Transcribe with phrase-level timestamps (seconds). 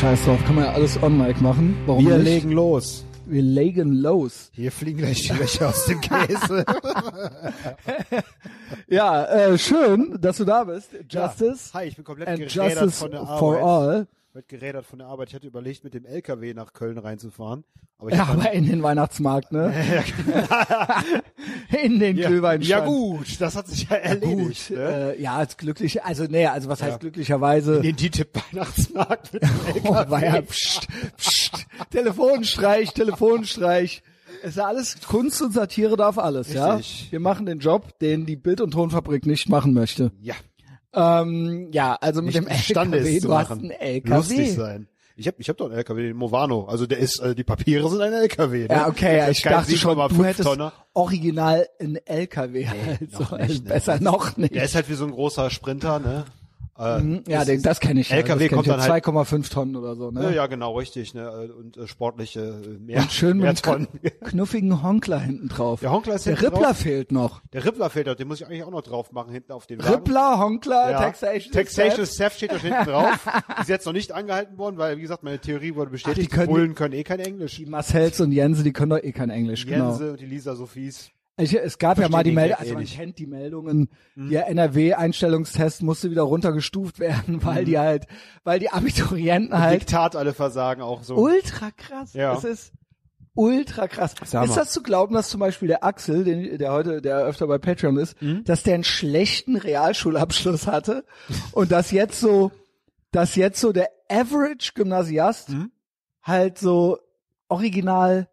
[0.00, 1.76] scheiß drauf, kann man ja alles on-mic machen.
[1.86, 2.24] Warum Wir nicht?
[2.24, 3.04] legen los.
[3.26, 4.50] Wir legen los.
[4.54, 6.64] Hier fliegen gleich die Löcher aus dem Käse.
[8.88, 10.90] Ja, äh, schön, dass du da bist.
[11.08, 13.38] Justice Hi, ich bin komplett and Justice von der Arbeit.
[13.38, 14.06] for all.
[14.32, 15.30] Wird gerädert von der Arbeit.
[15.30, 17.64] Ich hatte überlegt, mit dem LKW nach Köln reinzufahren.
[17.98, 19.74] Aber ich Ja, aber in den Weihnachtsmarkt, ne?
[21.82, 22.68] in den ja, Glühweinstand.
[22.68, 24.68] ja gut, das hat sich ja erledigt.
[24.68, 25.14] Gut, ne?
[25.16, 26.98] äh, ja, als glücklich, also nee, also was heißt Ja.
[26.98, 27.76] glücklicherweise?
[27.78, 29.50] In den DTIP-Weihnachtsmarkt mit dem
[29.84, 30.10] Oh, LKW.
[30.10, 34.02] war ja, pst, pst, Telefonstreich, Telefonstreich.
[34.42, 36.76] Es ist ja alles Kunst und Satire darf alles, ja.
[36.76, 37.10] Richtig.
[37.10, 40.12] Wir machen den Job, den die Bild- und Tonfabrik nicht machen möchte.
[40.22, 40.34] Ja,
[40.92, 44.16] Ähm, ja, also mit nicht dem LKW, du hast einen LKW.
[44.16, 44.88] Lustig sein.
[45.16, 46.64] Ich habe ich hab doch einen LKW, den Movano.
[46.64, 48.62] Also der ist, äh, die Papiere sind ein LKW.
[48.62, 48.68] Ne?
[48.70, 50.72] Ja, okay, ist ich dachte schon, 7,5 du hättest Tonner.
[50.94, 53.12] original einen LKW halt.
[53.12, 53.70] noch so, nicht, ne?
[53.70, 54.54] Besser noch nicht.
[54.54, 56.24] Der ist halt wie so ein großer Sprinter, ne?
[56.80, 58.10] Äh, Mhm, ja, das den, das kenne ich.
[58.10, 60.22] LKW kenn kommt ich dann halt- 2,5 Tonnen oder so, ne?
[60.24, 61.52] Ja, ja, genau, richtig, ne?
[61.52, 63.88] Und äh, sportliche äh, mehr, Und schön mehr mit Tonnen.
[64.02, 65.80] einem knuffigen Honkler hinten drauf.
[65.80, 66.78] Der Honkler ist Der Rippler drauf.
[66.78, 67.42] fehlt noch.
[67.52, 69.78] Der Rippler fehlt doch, den muss ich eigentlich auch noch drauf machen, hinten auf den
[69.82, 69.92] Wagen.
[69.94, 70.98] Rippler, Honkler, ja.
[71.00, 71.52] Taxation.
[71.52, 72.16] Taxation Theft.
[72.16, 73.28] Theft steht da hinten drauf.
[73.60, 76.30] Ist jetzt noch nicht angehalten worden, weil, wie gesagt, meine Theorie wurde bestätigt.
[76.32, 77.56] die können- Bullen können eh kein Englisch.
[77.56, 79.90] Die Marcells und Jense, die können doch eh kein Englisch, genau.
[79.90, 81.10] Jense und die Lisa Sophies.
[81.40, 84.46] Ich, es gab ja mal die Meldung, Gag also eh man kennt die Meldungen, der
[84.48, 88.06] NRW-Einstellungstest musste wieder runtergestuft werden, weil die halt,
[88.44, 91.16] weil die Abiturienten halt Diktat alle versagen auch so.
[91.16, 92.14] ultra krass.
[92.14, 92.34] Ja.
[92.34, 92.72] Das ist
[93.34, 94.14] ultra krass.
[94.24, 94.56] Sag Ist mal.
[94.56, 97.96] das zu glauben, dass zum Beispiel der Axel, den, der heute, der öfter bei Patreon
[97.96, 98.44] ist, Mhm.
[98.44, 101.04] dass der einen schlechten Realschulabschluss hatte
[101.52, 102.50] und dass jetzt so,
[103.12, 105.70] dass jetzt so der Average Gymnasiast Mhm.
[106.22, 106.98] halt so
[107.48, 108.28] original,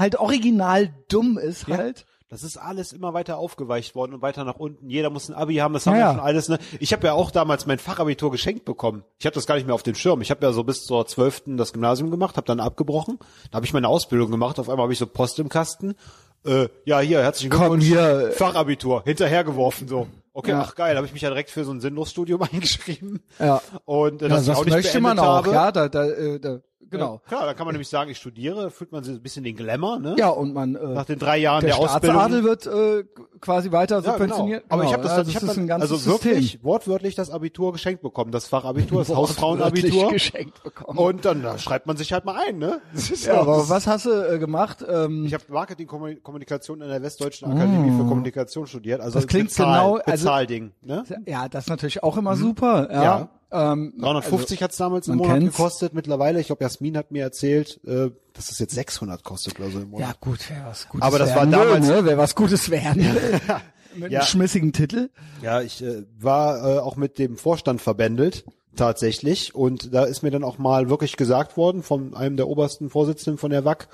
[0.00, 1.76] halt original dumm ist Ja.
[1.76, 2.06] halt.
[2.28, 4.88] Das ist alles immer weiter aufgeweicht worden und weiter nach unten.
[4.88, 6.10] Jeder muss ein Abi haben, das haben Ja, wir ja.
[6.12, 6.48] schon alles.
[6.48, 6.58] Ne?
[6.78, 9.02] Ich habe ja auch damals mein Fachabitur geschenkt bekommen.
[9.18, 10.20] Ich hatte das gar nicht mehr auf dem Schirm.
[10.20, 13.18] Ich habe ja so bis zur zwölften das Gymnasium gemacht, habe dann abgebrochen.
[13.50, 14.60] Da habe ich meine Ausbildung gemacht.
[14.60, 15.96] Auf einmal habe ich so Post im Kasten.
[16.46, 17.84] Äh, ja, hier, herzlichen Komm, Glückwunsch.
[17.86, 18.30] hier.
[18.36, 20.06] Fachabitur, hinterhergeworfen so.
[20.32, 20.60] Okay, Ja.
[20.60, 23.20] ach geil, habe ich mich ja direkt für so ein Sinnlosstudium eingeschrieben.
[23.40, 23.60] Ja.
[23.84, 25.50] Und äh, Ja, das, ich das auch nicht möchte man auch, habe.
[25.50, 27.14] ja, da, da, äh, da, genau.
[27.24, 29.56] Ja, klar, da kann man nämlich sagen, ich studiere, fühlt man so ein bisschen den
[29.56, 30.14] Glamour, ne?
[30.18, 32.16] Ja, und man, äh, Nach den drei Jahren der der, Ausbildung.
[32.20, 33.04] Staatsadel wird äh,
[33.40, 34.62] quasi weiter Ja, subventioniert.
[34.64, 34.74] Genau.
[34.74, 36.30] Aber ich Genau, habe das, ja, dann, ich hab dann ein ganzes also System.
[36.32, 40.10] wirklich wortwörtlich das Abitur geschenkt bekommen, das Fachabitur, das Hausfrauenabitur.
[40.10, 40.98] geschenkt bekommen.
[40.98, 42.80] Und dann da schreibt man sich halt mal ein, ne?
[42.94, 44.84] Das ja, aber das- was hast du äh, gemacht?
[44.88, 49.26] Ähm, Ich habe Marketing Kommuni- Kommunikation an der Westdeutschen Akademie für Kommunikation studiert, also Das
[49.26, 51.04] klingt Bezahl, genau- also- Bezahlding, ne?
[51.26, 52.88] ja, das ist natürlich auch immer super.
[52.92, 53.02] Ja.
[53.02, 53.28] Ja.
[53.52, 55.56] Ähm, 350 hat's damals im Monat kennt's.
[55.56, 55.92] gekostet.
[55.94, 59.80] Mittlerweile, ich glaube, Jasmin hat mir erzählt, äh, dass es jetzt 600 kostet oder so
[59.80, 60.08] im Monat.
[60.08, 62.04] ja, gut, wer was Gutes Aber das war damals- will, ne?
[62.04, 63.40] wer was Gutes werden will.
[63.96, 64.20] Mit Ja.
[64.20, 65.10] einem schmissigen Titel.
[65.42, 68.44] Ja, ich äh, war äh, auch mit dem Vorstand verbändelt,
[68.76, 69.54] tatsächlich.
[69.54, 73.36] Und da ist mir dann auch mal wirklich gesagt worden von einem der obersten Vorsitzenden
[73.36, 73.88] von der WAC,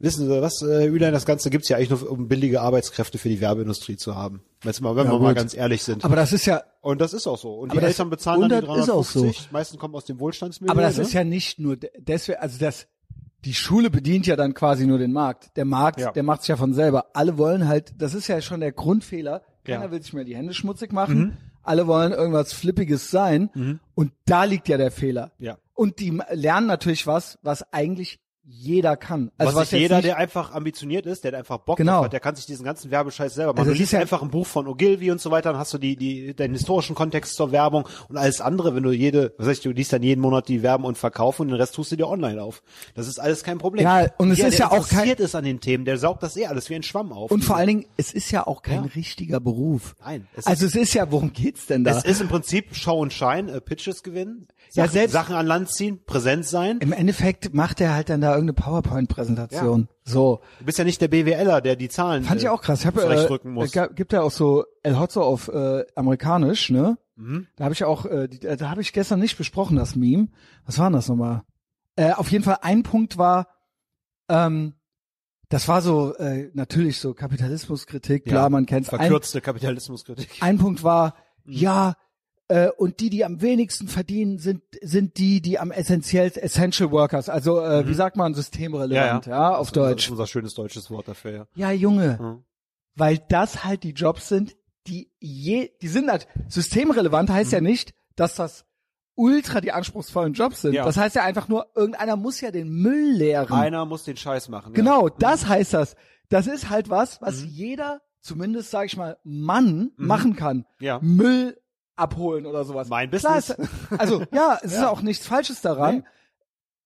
[0.00, 3.28] wissen Sie was, äh, Ülein, das Ganze gibt's ja eigentlich nur, um billige Arbeitskräfte für
[3.28, 4.42] die Werbeindustrie zu haben.
[4.64, 5.36] Jetzt mal, wenn Ja, wir mal gut.
[5.36, 6.04] ganz ehrlich sind.
[6.04, 7.54] Aber das ist ja, und das ist auch so.
[7.54, 9.36] Und die Eltern bezahlen dann die 100 ist auch 350.
[9.42, 9.48] so.
[9.48, 10.72] Die meisten kommen aus dem Wohlstandsmilieu.
[10.72, 11.02] aber das ne?
[11.04, 12.86] ist ja nicht nur de- deswegen, also das,
[13.44, 15.56] die Schule bedient ja dann quasi nur den Markt.
[15.56, 16.10] Der Markt, Ja.
[16.12, 17.06] der macht's ja von selber.
[17.14, 19.42] Alle wollen halt, das ist ja schon der Grundfehler.
[19.64, 19.86] Keiner Ja.
[19.88, 19.92] Mhm.
[19.92, 21.36] will sich mehr die Hände schmutzig machen.
[21.62, 23.80] Alle wollen irgendwas Flippiges sein.
[23.94, 25.32] Und da liegt ja der Fehler.
[25.38, 25.58] Ja.
[25.74, 29.30] Und die lernen natürlich was, was eigentlich jeder kann.
[29.38, 32.04] Also was, was, jeder, nicht, der einfach ambitioniert ist, der einfach Bock Genau.
[32.04, 33.60] hat, der kann sich diesen ganzen Werbescheiß selber machen.
[33.60, 35.72] Also du liest ist ja- einfach ein Buch von Ogilvy und so weiter, dann hast
[35.74, 39.46] du die, die, den historischen Kontext zur Werbung und alles andere, wenn du jede, was
[39.48, 41.96] ich, du liest dann jeden Monat die Werben und verkaufen und den Rest tust du
[41.96, 42.62] dir online auf.
[42.94, 43.84] Das ist alles kein Problem.
[43.84, 45.98] Ja, und es Der, ist der ja auch kein- interessiert ist an den Themen, der
[45.98, 47.30] saugt das eh alles wie ein Schwamm auf.
[47.30, 48.90] und vor allen Dingen, es ist ja auch kein Ja.
[48.96, 49.94] richtiger Beruf.
[50.04, 51.90] Nein, es also es ist ja, worum geht's denn da?
[51.96, 55.46] es ist im Prinzip Show und Shine, äh, Pitches gewinnen, Ja, Sachen, selbst- Sachen an
[55.46, 56.78] Land ziehen, präsent sein.
[56.78, 59.88] Im Endeffekt macht er halt dann da irgendeine PowerPoint-Präsentation.
[60.04, 60.40] So.
[60.58, 62.84] Du bist ja nicht der BWLer, der die Zahlen Fand ich äh, auch krass.
[62.84, 63.72] Ich zurechtrücken äh, muss.
[63.72, 66.98] gibt ja auch so El Hotzo auf äh, amerikanisch, ne?
[67.16, 67.46] Mhm.
[67.56, 70.28] Da habe ich auch, äh, die, äh, da habe ich gestern nicht besprochen das Meme.
[70.64, 71.42] Was war denn das nochmal?
[71.96, 73.48] Äh, auf jeden Fall ein Punkt war,
[74.28, 74.74] ähm,
[75.48, 78.88] das war so äh, natürlich so Kapitalismuskritik, klar, Ja, man kennt's.
[78.92, 80.28] Ein, Verkürzte Kapitalismuskritik.
[80.40, 81.14] ein Punkt war,
[81.44, 81.52] Mhm.
[81.52, 81.94] ja,
[82.76, 87.60] und die, die am wenigsten verdienen, sind sind die, die am essentiell Essential Workers, also
[87.60, 89.74] äh, wie sagt man systemrelevant, ja, auf Mhm.
[89.74, 90.04] Das Deutsch.
[90.06, 91.46] ist unser schönes deutsches Wort dafür, ja.
[91.54, 92.44] Ja, Junge, Mhm.
[92.96, 94.56] weil das halt die Jobs sind,
[94.86, 97.54] die je, die sind halt systemrelevant, heißt Mhm.
[97.56, 98.64] ja nicht, dass das
[99.14, 100.72] ultra die anspruchsvollen Jobs sind.
[100.72, 100.84] Ja.
[100.84, 103.52] Das heißt ja einfach nur, irgendeiner muss ja den Müll leeren.
[103.52, 104.72] Einer muss den Scheiß machen.
[104.72, 105.14] Genau, Ja.
[105.18, 105.94] das heißt das.
[106.30, 107.48] Das ist halt was, was Mhm.
[107.48, 110.64] jeder, zumindest sag ich mal, Mann machen kann.
[110.80, 110.98] Ja.
[111.02, 111.56] Müll
[112.00, 112.88] abholen oder sowas.
[112.88, 113.58] Mein Klar, Business.
[113.58, 113.70] ist-
[114.00, 116.04] also ja, es ist auch nichts Falsches daran, Nee.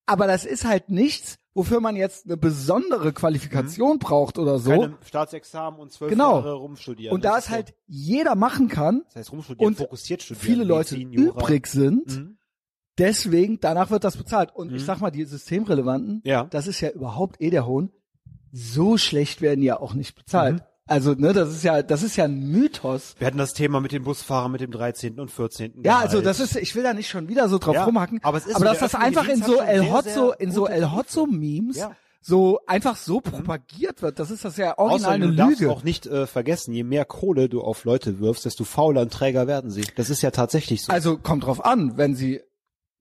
[0.07, 4.71] aber das ist halt nichts, wofür man jetzt eine besondere Qualifikation braucht oder so.
[4.71, 6.35] Keine Staatsexamen und zwölf Genau.
[6.39, 7.15] Jahre rumstudieren.
[7.15, 10.45] Und da es ist so- halt jeder machen kann das heißt rumstudieren, und fokussiert studieren.
[10.45, 12.39] viele Leute übrig sind, Mhm.
[12.99, 14.55] deswegen danach wird das bezahlt.
[14.55, 14.87] Und ich Mhm.
[14.87, 16.45] sag mal, die systemrelevanten, Ja.
[16.45, 17.91] das ist ja überhaupt eh der Hohn.
[18.53, 20.63] So schlecht werden ja auch nicht bezahlt.
[20.87, 23.15] Also, ne, das ist ja, das ist ja ein Mythos.
[23.19, 25.19] Wir hatten das Thema mit den Busfahrern mit dem 13.
[25.19, 25.73] und 14.
[25.77, 26.03] Ja, Gehalt.
[26.05, 28.47] also das ist, ich will da nicht schon wieder so drauf Ja, rumhacken, aber es
[28.47, 30.93] ist aber so, dass das einfach in so schon El Hotzo, in so El.
[30.93, 31.93] Hotzo Memes Ja.
[32.27, 35.71] So einfach so propagiert wird, das ist das ja original Außerdem, eine du darfst Lüge.
[35.73, 39.47] auch nicht äh, vergessen, je mehr Kohle du auf Leute wirfst, desto fauler und träger
[39.47, 39.85] werden sie.
[39.97, 40.93] Das ist ja tatsächlich so.
[40.93, 42.41] Also kommt drauf an, wenn sie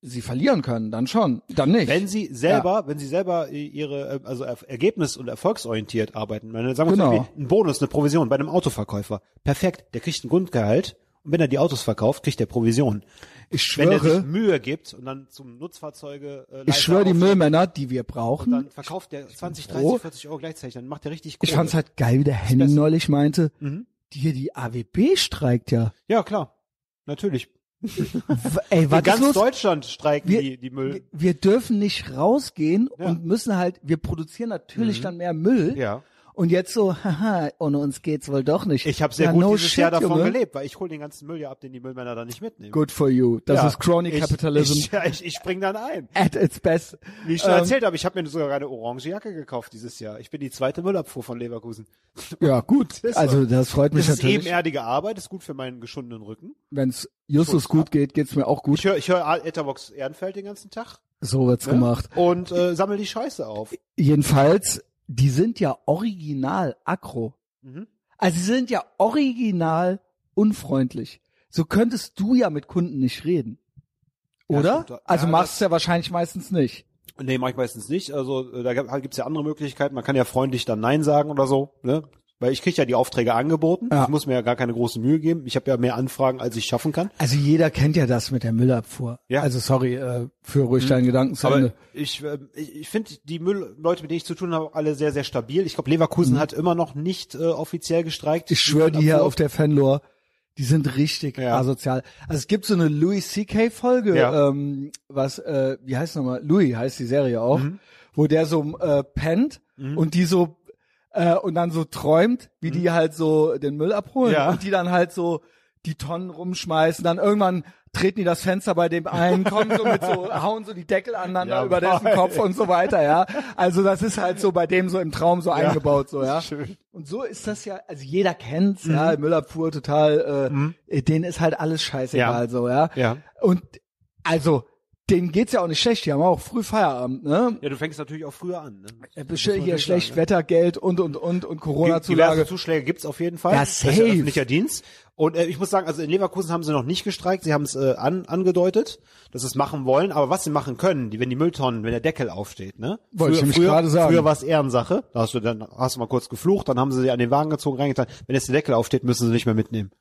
[0.05, 1.87] sie verlieren können, dann schon, dann nicht.
[1.87, 6.75] wenn sie selber, wenn sie selber ihre, äh, also er- ergebnis- und erfolgsorientiert arbeiten, meine,
[6.75, 7.09] sagen wir Genau.
[7.11, 9.21] zum Beispiel, ein Bonus, eine Provision bei einem Autoverkäufer.
[9.45, 13.03] Perfekt, der kriegt ein Grundgehalt und wenn er die Autos verkauft, kriegt er Provision.
[13.49, 17.13] ich Wenn er sich schwöre, Mühe gibt und dann zum Nutzfahrzeuge äh, ich schwöre die
[17.13, 18.51] Müllmänner, die wir brauchen.
[18.51, 19.91] dann verkauft der 20, froh.
[19.91, 21.49] 30, 40 Euro gleichzeitig, dann macht er richtig Kohle.
[21.49, 23.85] Ich fand's halt geil, wie der Henning neulich meinte, Mhm.
[24.11, 25.93] die hier die AWB streikt ja.
[26.09, 26.57] Ja, klar.
[27.05, 27.49] Natürlich.
[28.69, 29.33] Ey, In was ganz los?
[29.33, 30.93] Deutschland streiken Wir- die, die Müll.
[30.93, 33.05] Wir- Wir dürfen nicht rausgehen Ja.
[33.07, 35.77] und müssen halt, wir produzieren natürlich dann mehr Müll.
[35.77, 36.01] Ja.
[36.33, 38.85] Und jetzt so, haha, ohne uns geht's wohl doch nicht.
[38.85, 40.23] Ich habe sehr Ja, gut no dieses shit, Jahr davon Junge.
[40.31, 42.71] gelebt, weil ich hole den ganzen Müll ja ab, den die Müllmänner da nicht mitnehmen.
[42.71, 43.39] Good for you.
[43.45, 46.09] Das Ja, ist Crony ich, Capitalism Ich, ich, ich spring dann ein.
[46.13, 46.97] at its best.
[47.25, 49.99] Wie ich schon Ähm, erzählt habe, ich habe mir sogar eine orange Jacke gekauft dieses
[49.99, 50.19] Jahr.
[50.19, 51.85] Ich bin die zweite Müllabfuhr von Leverkusen.
[52.39, 52.99] Ja, gut.
[53.03, 53.45] Ist Also so.
[53.45, 54.41] das freut mich Das ist natürlich.
[54.45, 56.55] ebenerdige Arbeit, ist gut für meinen geschundenen Rücken.
[56.71, 57.91] Wenn's Justus gut ab.
[57.91, 58.79] geht, geht's mir auch gut.
[58.79, 61.73] Ich höre ich hör Etherbox Ehrenfeld den ganzen Tag So wird's ne?
[61.73, 62.09] gemacht.
[62.15, 63.73] und äh, sammel die Scheiße auf.
[63.97, 67.33] Jedenfalls, die sind ja original aggro.
[67.61, 67.87] Mhm.
[68.17, 69.99] Also sie sind ja original
[70.33, 71.21] unfreundlich.
[71.49, 73.59] So könntest du ja mit Kunden nicht reden.
[74.49, 74.81] Ja, Oder?
[74.83, 74.99] stimmt.
[75.05, 76.85] also Ja, machst du ja wahrscheinlich meistens nicht.
[77.21, 78.11] Nee, mach ich meistens nicht.
[78.11, 79.93] Also äh, da gibt- gibt's ja andere Möglichkeiten.
[79.93, 81.75] Man kann ja freundlich dann Nein sagen oder so.
[81.83, 82.03] Ne?
[82.43, 83.87] Weil ich krieg ja die Aufträge angeboten.
[83.89, 84.03] Ja.
[84.03, 85.43] Ich muss mir ja gar keine große Mühe geben.
[85.45, 87.09] Ich habe ja mehr Anfragen, als ich schaffen kann.
[87.17, 89.19] Also jeder kennt ja das mit der Müllabfuhr.
[89.29, 89.39] Ja.
[89.39, 89.43] Mhm.
[89.45, 91.73] Also sorry, äh, für ruhig deinen Gedanken zu Aber Ende.
[91.93, 95.13] ich, äh, ich, ich finde die Müllleute, mit denen ich zu tun habe, alle sehr,
[95.13, 95.65] sehr stabil.
[95.65, 95.93] Ich glaube, Mhm.
[95.93, 98.51] Leverkusen hat immer noch nicht äh, offiziell gestreikt.
[98.51, 100.01] Ich schwöre die hier auf der Fanlore,
[100.57, 101.57] die sind richtig Ja.
[101.57, 102.03] asozial.
[102.27, 103.69] Also es gibt so eine Louis C.K.
[103.69, 104.49] Folge, Ja.
[104.49, 106.41] ähm, was, äh, wie heißt nochmal?
[106.43, 107.79] Louis heißt die Serie auch, Mhm.
[108.13, 109.61] wo der so äh, pennt
[109.95, 110.57] und die so
[111.13, 114.35] äh, und dann so träumt, wie die halt so den Müll abholen Mhm.
[114.35, 114.49] Ja.
[114.49, 115.41] und die dann halt so
[115.85, 120.01] die Tonnen rumschmeißen, dann irgendwann treten die das Fenster bei dem ein, kommen so mit
[120.03, 122.09] so, hauen so die Deckel aneinander Ja, über dessen.
[122.15, 123.25] Kopf und so weiter, ja.
[123.55, 126.41] Also das ist halt so bei dem so im Traum so eingebaut, so, ja.
[126.41, 126.77] Schön.
[126.91, 128.95] Und so ist das ja, also jeder kennt's, Mhm.
[128.95, 130.51] ja, Müllabfuhr total,
[130.89, 132.49] äh, denen ist halt alles scheißegal, Ja.
[132.49, 132.89] so, ja.
[132.95, 133.17] Ja.
[133.41, 133.61] Und
[134.23, 134.63] also,
[135.09, 137.57] denen geht's ja auch nicht schlecht, die haben auch früh Feierabend, ne?
[137.61, 138.81] Ja, du fängst natürlich auch früher an.
[138.81, 138.87] Ne?
[139.15, 140.21] Äh, Muss man Hier schlecht sagen, ne?
[140.21, 142.45] Wettergeld und und und und Diverse Corona-Zulage.
[142.45, 143.53] Zuschläge gibt's auf jeden Fall.
[143.53, 144.03] Ja, Das ist safe.
[144.03, 144.85] öffentlicher Dienst.
[145.15, 147.63] Und äh, ich muss sagen, also in Leverkusen haben sie noch nicht gestreikt, sie haben
[147.63, 148.99] es äh, an, angedeutet,
[149.31, 150.11] dass sie es machen wollen.
[150.13, 152.99] Aber was sie machen können, die, wenn die Mülltonnen, wenn der Deckel aufsteht, ne?
[153.11, 154.11] Wollte ich früher, nämlich früher, gerade sagen.
[154.13, 155.03] Früher war es Ehrensache.
[155.13, 157.29] Da hast du dann hast du mal kurz geflucht, dann haben sie sie an den
[157.29, 158.07] Wagen gezogen, reingetan.
[158.25, 159.91] Wenn jetzt der Deckel aufsteht, müssen sie nicht mehr mitnehmen.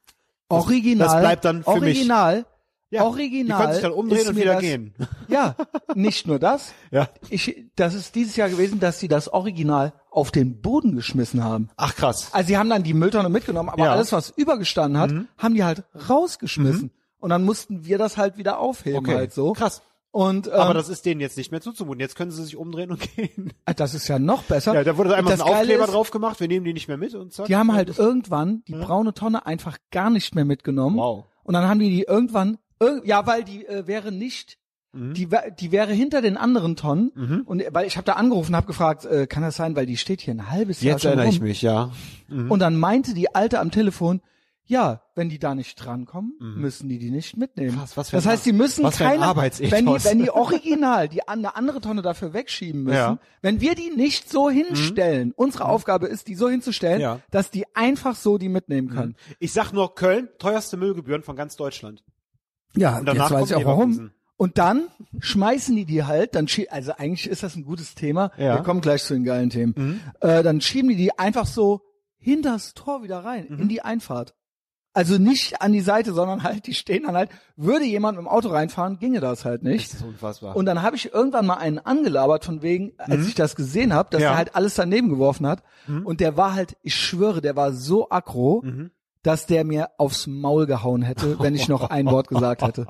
[0.48, 1.06] Original.
[1.08, 1.96] das bleibt dann für mich.
[1.96, 2.46] Original.
[2.92, 3.56] Ja, Original.
[3.58, 4.94] Die können sich dann umdrehen und wieder das, gehen.
[5.28, 5.56] Ja,
[5.94, 6.72] nicht nur das.
[6.90, 7.08] Ja.
[7.30, 11.70] Ich, das ist dieses Jahr gewesen, dass sie das Original auf den Boden geschmissen haben.
[11.76, 12.28] Ach krass.
[12.32, 13.86] Also sie haben dann die Mülltonne mitgenommen, aber Ja.
[13.86, 13.96] Mhm.
[13.96, 16.90] alles, was übergestanden hat, haben die halt rausgeschmissen.
[17.18, 19.14] Und dann mussten wir das halt wieder aufheben Okay.
[19.14, 19.52] halt so.
[19.52, 19.80] Krass.
[20.10, 21.98] Und ähm, Aber das ist denen jetzt nicht mehr zuzumuten.
[22.00, 23.54] Jetzt können sie sich umdrehen und gehen.
[23.64, 24.74] äh, das ist ja noch besser.
[24.74, 26.98] Ja, da wurde einmal das ein Aufkleber ist, drauf gemacht, wir nehmen die nicht mehr
[26.98, 27.46] mit und zack.
[27.46, 30.98] Die haben halt irgendwann die braune Tonne einfach gar nicht mehr mitgenommen.
[30.98, 31.24] Wow.
[31.44, 32.60] Und dann haben die die irgendwann, irg
[33.04, 34.58] ja, weil die äh, wäre nicht,
[34.94, 35.14] Mhm.
[35.14, 35.26] die,
[35.58, 37.44] die wäre hinter den anderen Tonnen.
[37.46, 40.20] Und weil ich habe da angerufen, habe gefragt, äh, kann das sein, weil die steht
[40.20, 41.34] hier ein halbes Jahr Jetzt erinnere rum.
[41.34, 41.90] ich mich, ja.
[42.28, 44.20] Und dann meinte die Alte am Telefon,
[44.66, 47.72] ja, wenn die da nicht drankommen, müssen die die nicht mitnehmen.
[47.74, 47.78] Mhm.
[47.78, 51.08] Krass, was für das ein- heißt, die müssen was keine, wenn die, wenn die original
[51.08, 53.12] die an- eine andere Tonne dafür wegschieben müssen, Ja.
[53.12, 53.18] Mhm.
[53.40, 57.20] wenn wir die nicht so hinstellen, unsere Aufgabe ist, die so hinzustellen, Ja.
[57.30, 59.16] dass die einfach so die mitnehmen können.
[59.38, 62.04] Ich sag nur Köln, teuerste Müllgebühren von ganz Deutschland.
[62.76, 63.90] Ja, Und jetzt weiß ich auch warum.
[63.90, 64.14] Leverkusen.
[64.36, 64.88] Und dann
[65.20, 68.32] schmeißen die die halt, dann also eigentlich ist das ein gutes Thema.
[68.36, 68.54] Ja.
[68.54, 68.58] Mhm.
[68.58, 70.00] Wir kommen gleich zu den geilen Themen.
[70.20, 71.82] Äh, dann schieben die die einfach so
[72.18, 73.58] hinters Tor wieder rein Mhm.
[73.62, 74.34] in die Einfahrt.
[74.94, 77.30] Also nicht an die Seite, sondern halt die stehen dann halt.
[77.56, 79.92] Würde jemand mit dem Auto reinfahren, ginge das halt nicht.
[79.92, 80.56] Das ist unfassbar.
[80.56, 84.08] Und dann habe ich irgendwann mal einen angelabert von wegen, als ich das gesehen habe,
[84.10, 84.24] dass Mhm.
[84.24, 84.30] Ja.
[84.30, 84.34] Mhm.
[84.34, 85.62] er halt alles daneben geworfen hat.
[86.04, 88.64] Und der war halt, ich schwöre, der war so aggro.
[89.22, 92.86] Dass der mir aufs Maul gehauen hätte, wenn ich noch ein Wort gesagt hätte.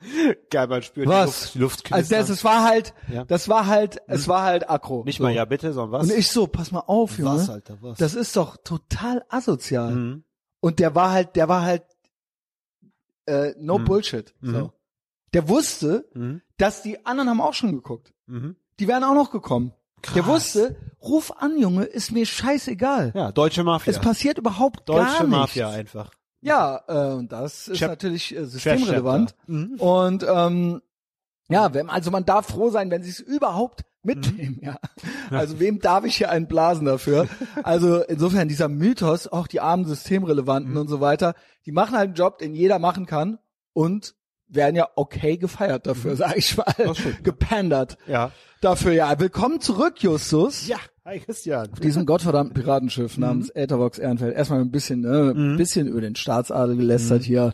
[0.50, 1.52] Geil, man spürt Was?
[1.52, 3.24] die Luft, die Luft Also das, es war halt, Ja.
[3.24, 5.04] das war halt, es war halt aggro.
[5.04, 5.22] Nicht so.
[5.24, 6.10] mal ja bitte, sondern was?
[6.10, 7.36] Und ich so, pass mal auf, Junge.
[7.36, 7.98] Was, Alter, was?
[7.98, 9.92] Das ist doch total asozial.
[9.92, 10.24] Mhm.
[10.60, 11.84] Und der war halt, der war halt
[13.26, 14.34] äh, no Bullshit.
[14.40, 14.50] So.
[14.52, 14.70] Mhm.
[15.34, 16.42] Der wusste, Mhm.
[16.56, 18.12] dass die anderen haben auch schon geguckt.
[18.26, 18.56] Mhm.
[18.80, 19.72] Die wären auch noch gekommen.
[20.14, 20.26] Der Krass.
[20.26, 23.12] wusste, ruf an, Junge, ist mir scheißegal.
[23.14, 23.92] Ja, deutsche Mafia.
[23.92, 25.28] Es passiert überhaupt gar deutsche nichts.
[25.28, 26.10] Mafia einfach.
[26.42, 29.34] Ja, äh, und das ist Chap- natürlich äh, systemrelevant.
[29.46, 29.74] Mhm.
[29.80, 30.82] Und ähm,
[31.48, 34.76] ja, wenn, also man darf froh sein, wenn sie es überhaupt mitnehmen, ja.
[35.30, 37.26] Also wem darf ich hier einen blasen dafür?
[37.64, 41.34] Also insofern dieser Mythos, auch die armen Systemrelevanten und so weiter,
[41.64, 43.38] die machen halt einen Job, den jeder machen kann
[43.72, 44.14] und
[44.48, 46.66] werden ja okay gefeiert dafür, sag ich mal.
[46.94, 47.24] Stimmt.
[47.24, 48.30] Gepandert Ja.
[48.60, 49.18] dafür, ja.
[49.18, 50.66] Willkommen zurück, Justus.
[50.68, 51.68] Ja, hi Christian.
[51.72, 54.36] Auf diesem gottverdammten Piratenschiff namens Äthervox Ehrenfeld.
[54.36, 57.52] Erstmal ein bisschen, ne, ein bisschen über den Staatsadel gelästert hier.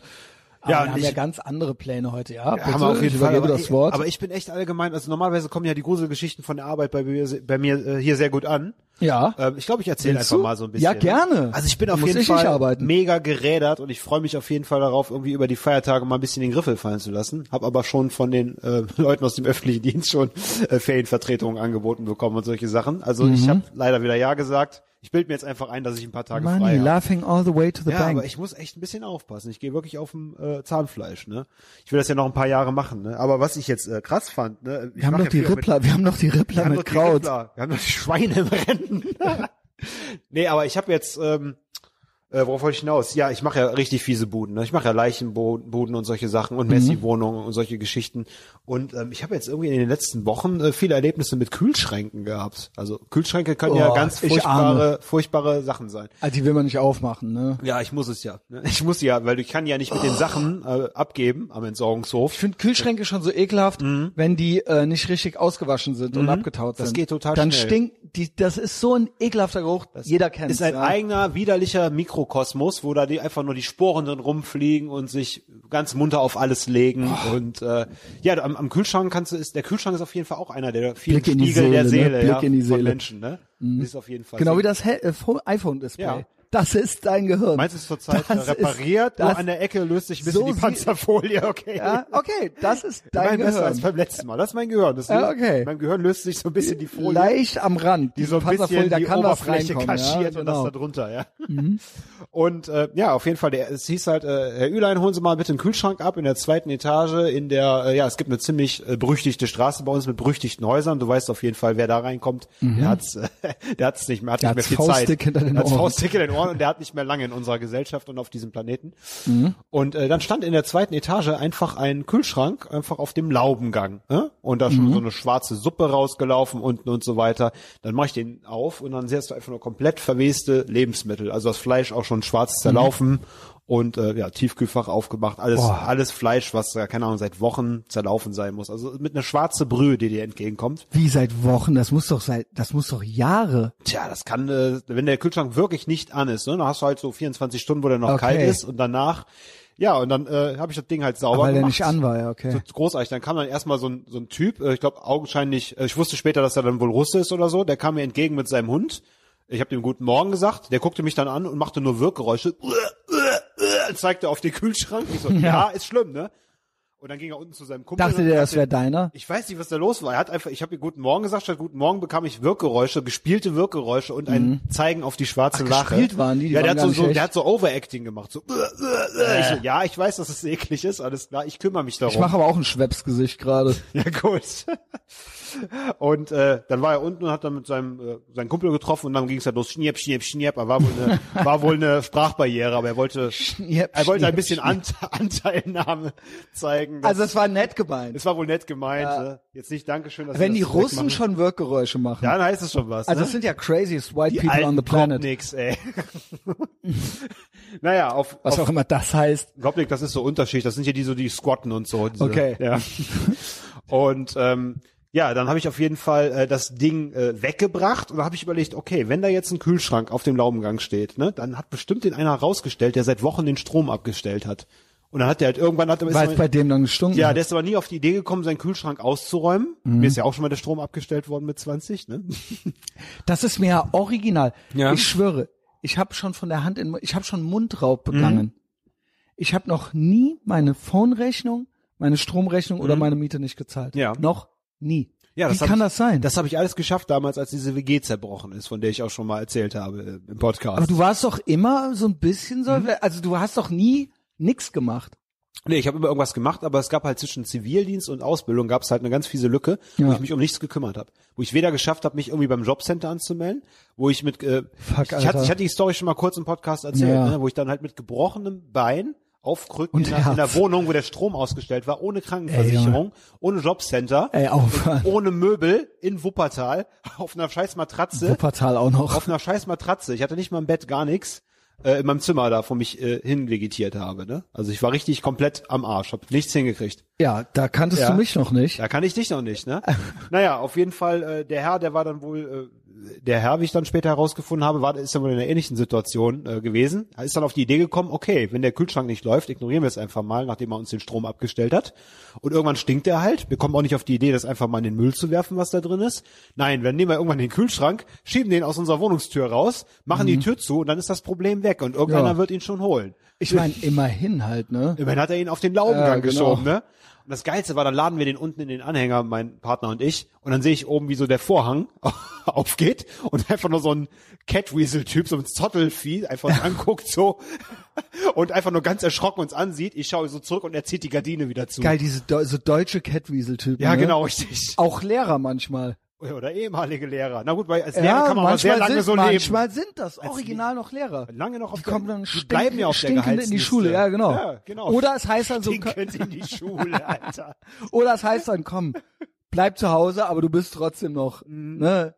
[0.63, 2.55] Aber Ja, wir haben ich- ja ganz andere Pläne heute, ja.
[2.55, 3.35] Ja, haben wir auf jeden Fall.
[3.35, 3.93] Aber, das Wort.
[3.93, 7.03] aber ich bin echt allgemein, also normalerweise kommen ja die Gruselgeschichten von der Arbeit bei
[7.03, 8.73] mir, bei mir äh, hier sehr gut an.
[8.99, 9.35] ja.
[9.37, 10.41] Ähm, ich glaube, ich erzähle einfach du?
[10.41, 10.85] mal so ein bisschen.
[10.85, 11.49] Ja, gerne.
[11.53, 14.63] Also ich bin auf Muss jeden Fall mega gerädert und ich freue mich auf jeden
[14.63, 17.43] Fall darauf, irgendwie über die Feiertage mal ein bisschen den Griffel fallen zu lassen.
[17.51, 20.31] Hab aber schon von den äh, Leuten aus dem öffentlichen Dienst schon
[20.69, 23.03] äh, Ferienvertretungen angeboten bekommen und solche Sachen.
[23.03, 23.33] Also Mhm.
[23.33, 24.81] ich habe leider wieder Ja gesagt.
[25.03, 26.83] Ich bild mir jetzt einfach ein, dass ich ein paar Tage frei Money habe.
[26.85, 28.17] laughing all the way to the Ja, bank.
[28.17, 29.51] aber ich muss echt ein bisschen aufpassen.
[29.51, 31.45] Ich gehe wirklich auf dem äh, Zahnfleisch, ne?
[31.85, 33.19] Ich will das ja noch ein paar Jahre machen, ne?
[33.19, 34.91] Aber was ich jetzt äh, krass fand, ne?
[34.95, 36.85] Ich wir haben noch ja die viel mit- Rippler, wir haben noch die Rippler mit
[36.85, 37.15] Kraut.
[37.15, 37.51] Rippler.
[37.55, 39.03] Wir haben noch die Schweine im Rennen.
[40.29, 41.57] nee, aber ich habe jetzt, ähm,
[42.33, 43.15] äh, worauf wollte ich hinaus?
[43.15, 44.55] Ja, ich mache ja richtig fiese Buden.
[44.55, 44.63] Ne?
[44.63, 46.59] Ich mache ja Leichenbuden und solche Sachen Mhm.
[46.59, 48.25] und Messi-Wohnungen und solche Geschichten.
[48.65, 52.25] Und ähm, ich habe jetzt irgendwie in den letzten Wochen äh, viele Erlebnisse mit Kühlschränken
[52.25, 52.71] gehabt.
[52.75, 56.07] Also Kühlschränke können ja Oh, ganz ich furchtbare, furchtbare Sachen sein.
[56.21, 57.57] Also die will man nicht aufmachen, ne?
[57.63, 58.39] Ja, ich muss es ja.
[58.49, 58.61] ne?
[58.65, 62.33] Ich muss ja, weil ich kann ja nicht mit den Sachen äh, abgeben am Entsorgungshof.
[62.33, 66.73] Ich finde Kühlschränke schon so ekelhaft, wenn die äh, nicht richtig ausgewaschen sind und abgetaut
[66.75, 66.77] Mhm.
[66.77, 66.95] Das sind.
[66.95, 67.67] geht total Dann schnell.
[67.67, 69.85] stinkt die, das ist so ein ekelhafter Geruch.
[70.03, 70.81] Jeder kennt ist ein ja.
[70.81, 71.89] eigener widerlicher
[72.23, 76.37] Mikrokosmos, wo da die einfach nur die Sporen drin rumfliegen und sich ganz munter auf
[76.37, 77.85] alles legen und äh,
[78.21, 80.71] ja am, am Kühlschrank kannst du ist der Kühlschrank ist auf jeden Fall auch einer
[80.71, 82.09] der vielen Blick in die Spiegel der Seele, ne?
[82.09, 82.89] Seele Blick ja, in die von Seele.
[82.89, 84.59] Menschen ne das ist auf jeden Fall Genau so.
[84.59, 86.03] wie das äh, Pho- iPhone-Display.
[86.05, 86.25] Ja.
[86.53, 87.57] Das ist dein Gehirn.
[87.57, 89.13] Meinst du es zurzeit Das repariert?
[89.13, 91.77] ist- nur an der Ecke löst sich ein bisschen so die Panzerfolie, okay.
[91.77, 93.91] Ja, okay, das ist dein besser als Gehirn.
[93.91, 94.37] beim letzten Mal.
[94.37, 94.95] Das ist mein Gehirn.
[94.95, 95.63] Das Ja, okay.
[95.65, 97.13] Mein Gehirn löst sich so ein bisschen die Folie.
[97.13, 98.15] Leicht am Rand.
[98.17, 99.87] die so ein Panzerfolie, bisschen da die kann was Oberfläche reinkommen.
[99.87, 100.63] kaschiert ja, und das genau.
[100.65, 101.25] da drunter, ja.
[102.31, 105.21] Und äh, ja, auf jeden Fall, der, es hieß halt, äh, Herr Ülein, holen Sie
[105.21, 108.29] mal bitte einen Kühlschrank ab in der zweiten Etage in der, äh, ja, es gibt
[108.29, 110.99] eine ziemlich äh, berüchtigte Straße bei uns mit berüchtigten Häusern.
[110.99, 112.47] Du weißt auf jeden Fall, wer da reinkommt.
[112.61, 113.27] Der hat's, äh,
[113.79, 115.21] der hat's nicht mehr, hat Der nicht mehr viel Zeit.
[115.21, 115.67] hinter den Ohren.
[115.67, 118.29] faustdick in den Ohren und der hat nicht mehr lange in unserer Gesellschaft und auf
[118.29, 118.93] diesem Planeten.
[119.25, 119.55] Mhm.
[119.69, 124.01] Und äh, dann stand in der zweiten Etage einfach ein Kühlschrank, einfach auf dem Laubengang.
[124.09, 124.21] Äh?
[124.41, 124.73] Und da Mhm.
[124.75, 127.51] schon so eine schwarze Suppe rausgelaufen unten und so weiter.
[127.81, 131.31] Dann mache ich den auf und dann siehst du einfach nur komplett verweste Lebensmittel.
[131.31, 133.19] Also das Fleisch auch schon schwarz zerlaufen
[133.65, 135.39] und äh, ja, Tiefkühlfach aufgemacht.
[135.39, 135.83] Alles, Boah.
[135.87, 138.69] alles Fleisch, was, ja, keine Ahnung, seit Wochen zerlaufen sein muss.
[138.69, 140.85] Also mit einer schwarze Brühe, die dir entgegenkommt.
[140.91, 141.73] Wie seit Wochen?
[141.73, 143.73] Das muss doch seit, das muss doch Jahre.
[143.85, 146.87] Tja, das kann, äh, wenn der Kühlschrank wirklich nicht an ist, ne, dann hast du
[146.87, 148.19] halt so 24 Stunden, wo der noch Okay.
[148.19, 149.25] kalt ist und danach,
[149.77, 151.69] ja, und dann äh, habe ich das Ding halt sauber Weil der gemacht.
[151.79, 152.51] nicht an war, ja, okay.
[152.51, 153.09] So großartig.
[153.09, 155.97] Dann kam dann erstmal so ein, so ein Typ, äh, ich glaube augenscheinlich, äh, ich
[155.97, 158.47] wusste später, dass er dann wohl Russe ist oder so, der kam mir entgegen mit
[158.49, 159.01] seinem Hund.
[159.47, 162.55] Ich habe dem guten Morgen gesagt, der guckte mich dann an und machte nur Wirkgeräusche.
[163.99, 165.07] Zeigte auf den Kühlschrank.
[165.13, 166.31] Ich so, ja, ist schlimm, ne?
[166.99, 168.07] Und dann ging er unten zu seinem Kumpel.
[168.07, 169.11] Dachte der, das wäre deiner?
[169.13, 170.13] ich weiß nicht, was da los war.
[170.13, 173.03] Er hat einfach, ich habe ihm guten Morgen gesagt, statt guten Morgen bekam ich Wirkgeräusche,
[173.03, 175.69] gespielte Wirkgeräusche und ein Zeigen auf die schwarze Mhm.
[175.73, 175.95] Ach, Lache.
[175.95, 176.47] gespielt waren die?
[176.47, 178.31] Die ja, der hat so, so der hat so Overacting gemacht.
[178.31, 179.39] So, äh, äh, äh.
[179.41, 182.13] Ich so, ja, ich weiß, dass es eklig ist, alles klar, ich kümmere mich darum.
[182.13, 183.75] Ich mache aber auch ein Schwepsgesicht gerade.
[183.91, 184.41] Ja, gut.
[185.99, 189.07] Und äh, dann war er unten und hat dann mit seinem äh, seinen Kumpel getroffen
[189.07, 190.57] und dann ging es halt los, schniep, schniep, schniep.
[190.57, 194.35] Er war wohl eine, war wohl eine Sprachbarriere, aber er wollte, Schniep, er wollte ein
[194.35, 194.67] bisschen schniep.
[194.67, 196.13] Ant Anteilnahme
[196.53, 197.01] zeigen.
[197.01, 198.15] Das, Also es war nett gemeint.
[198.15, 199.07] es war wohl nett gemeint.
[199.07, 199.39] Ne?
[199.53, 202.23] Jetzt nicht Dankeschön, dass Wenn die das Russen schon Wirkgeräusche machen.
[202.25, 203.07] ja, dann heißt es schon was.
[203.07, 203.25] also ne?
[203.25, 205.21] es sind ja craziest white die people on the planet.
[205.21, 205.77] Gopniks, ey.
[207.81, 209.53] naja, auf, Was auf auch immer das heißt.
[209.61, 210.65] Gopnik, das ist so Unterschicht.
[210.65, 212.09] Das sind ja die so die squatten und so.
[212.09, 212.55] Diese, Okay.
[212.59, 212.79] Ja.
[213.87, 214.77] Und ähm,
[215.15, 218.35] ja, dann habe ich auf jeden Fall äh, das Ding äh, weggebracht und da habe
[218.35, 221.69] ich überlegt, okay, wenn da jetzt ein Kühlschrank auf dem Laubengang steht, ne, dann hat
[221.69, 224.67] bestimmt den einer rausgestellt, der seit Wochen den Strom abgestellt hat.
[225.11, 226.81] Und dann hat der halt irgendwann hat er ist Weil es er- bei dem dann
[226.81, 229.75] gestunken ja, der ist aber nie auf die Idee gekommen, seinen Kühlschrank auszuräumen.
[229.83, 229.99] Mhm.
[229.99, 232.23] Mir ist ja auch schon mal der Strom abgestellt worden mit 20, ne?
[233.27, 234.53] Das ist mir ja original.
[234.73, 234.91] Ja.
[234.93, 235.49] Ich schwöre,
[235.83, 238.53] ich habe schon von der Hand in, ich habe schon Mundraub begangen.
[239.35, 241.67] Ich habe noch nie meine Phone-Rechnung,
[241.99, 243.95] meine Stromrechnung oder meine Miete nicht gezahlt.
[243.95, 244.13] Ja.
[244.19, 244.47] Noch
[244.79, 245.09] nie.
[245.35, 246.21] Ja, Wie das hab kann ich, das sein?
[246.21, 249.09] Das habe ich alles geschafft damals, als diese WG zerbrochen ist, von der ich auch
[249.09, 250.77] schon mal erzählt habe äh, im Podcast.
[250.77, 252.63] Aber du warst doch immer so ein bisschen Mhm.
[252.65, 255.17] so, also du hast doch nie nix gemacht.
[255.65, 258.81] Nee, ich habe immer irgendwas gemacht, aber es gab halt zwischen Zivildienst und Ausbildung gab
[258.81, 260.13] es halt eine ganz fiese Lücke, wo Ja.
[260.13, 261.09] ich mich um nichts gekümmert habe.
[261.35, 263.63] Wo ich weder geschafft habe, mich irgendwie beim Jobcenter anzumelden,
[263.95, 266.43] wo ich mit äh, Fuck, ich, hatte, ich hatte die Story schon mal kurz im
[266.45, 267.29] Podcast erzählt, Ja.
[267.29, 270.55] ne, wo ich dann halt mit gebrochenem Bein auf Krücken Und in, der, in der.
[270.55, 274.49] Wohnung, wo der Strom ausgestellt war, ohne Krankenversicherung, ohne Jobcenter, Ey,
[275.03, 279.15] ohne Möbel in Wuppertal, auf einer scheiß Matratze, Wuppertal auch noch.
[279.15, 280.15] auf einer scheiß Matratze.
[280.15, 281.43] Ich hatte nicht mal im Bett gar nichts
[281.83, 284.25] äh, in meinem Zimmer da, wo mich äh, hinvegetiert habe.
[284.25, 284.45] Ne?
[284.53, 287.03] Also ich war richtig komplett am Arsch, hab nichts hingekriegt.
[287.19, 288.11] Ja, da kanntest Ja.
[288.11, 288.79] du mich noch nicht.
[288.79, 289.81] Da kann ich dich noch nicht, ne?
[290.31, 292.82] naja, auf jeden Fall, äh, der Herr, der war dann wohl, äh,
[293.21, 295.75] der Herr, wie ich dann später herausgefunden habe, war, ist dann wohl in einer ähnlichen
[295.77, 297.07] Situation äh, gewesen.
[297.17, 299.87] Er ist dann auf die Idee gekommen, okay, wenn der Kühlschrank nicht läuft, ignorieren wir
[299.87, 301.93] es einfach mal, nachdem er uns den Strom abgestellt hat.
[302.41, 303.49] Und irgendwann stinkt er halt.
[303.49, 305.57] Wir kommen auch nicht auf die Idee, das einfach mal in den Müll zu werfen,
[305.57, 306.23] was da drin ist.
[306.55, 310.39] Nein, dann nehmen wir irgendwann den Kühlschrank, schieben den aus unserer Wohnungstür raus, machen die
[310.39, 312.37] Tür zu und dann ist das Problem weg und irgendeiner Ja.
[312.37, 313.13] wird ihn schon holen.
[313.39, 314.95] Ich meine, immerhin halt, ne?
[314.97, 316.23] Immerhin hat er ihn auf den Laubengang Ja, genau.
[316.25, 316.83] geschoben, ne?
[317.25, 320.01] Und das Geilste war, dann laden wir den unten in den Anhänger, mein Partner und
[320.01, 321.87] ich, und dann sehe ich oben, wie so der Vorhang
[322.45, 324.09] aufgeht und einfach nur so ein
[324.45, 327.39] Catweasel-Typ, so ein Zottelvieh, einfach uns anguckt so
[328.35, 329.95] und einfach nur ganz erschrocken uns ansieht.
[329.95, 331.81] Ich schaue so zurück und er zieht die Gardine wieder zu.
[331.81, 333.81] Geil, diese so deutsche Catweasel-Typen.
[333.81, 334.01] Ja, ne?
[334.01, 334.73] genau, richtig.
[334.75, 335.97] Auch Lehrer manchmal.
[336.35, 337.43] Oder ehemalige Lehrer.
[337.45, 339.25] Na gut, weil als Lehrer kann man aber sehr lange sind, so leben.
[339.27, 341.27] manchmal sind das original noch Lehrer.
[341.31, 343.59] Lange noch auf Die der, kommen dann die bleiben ja auf der stinkend in die.
[343.59, 344.31] Schule, ja genau.
[344.31, 344.89] Ja, genau.
[344.91, 347.55] Oder es heißt dann so, Stinkend in die Schule, Alter.
[347.91, 348.93] oder es heißt dann, komm,
[349.51, 351.77] bleib zu Hause, aber du bist trotzdem noch, Mhm.
[351.79, 352.15] ne?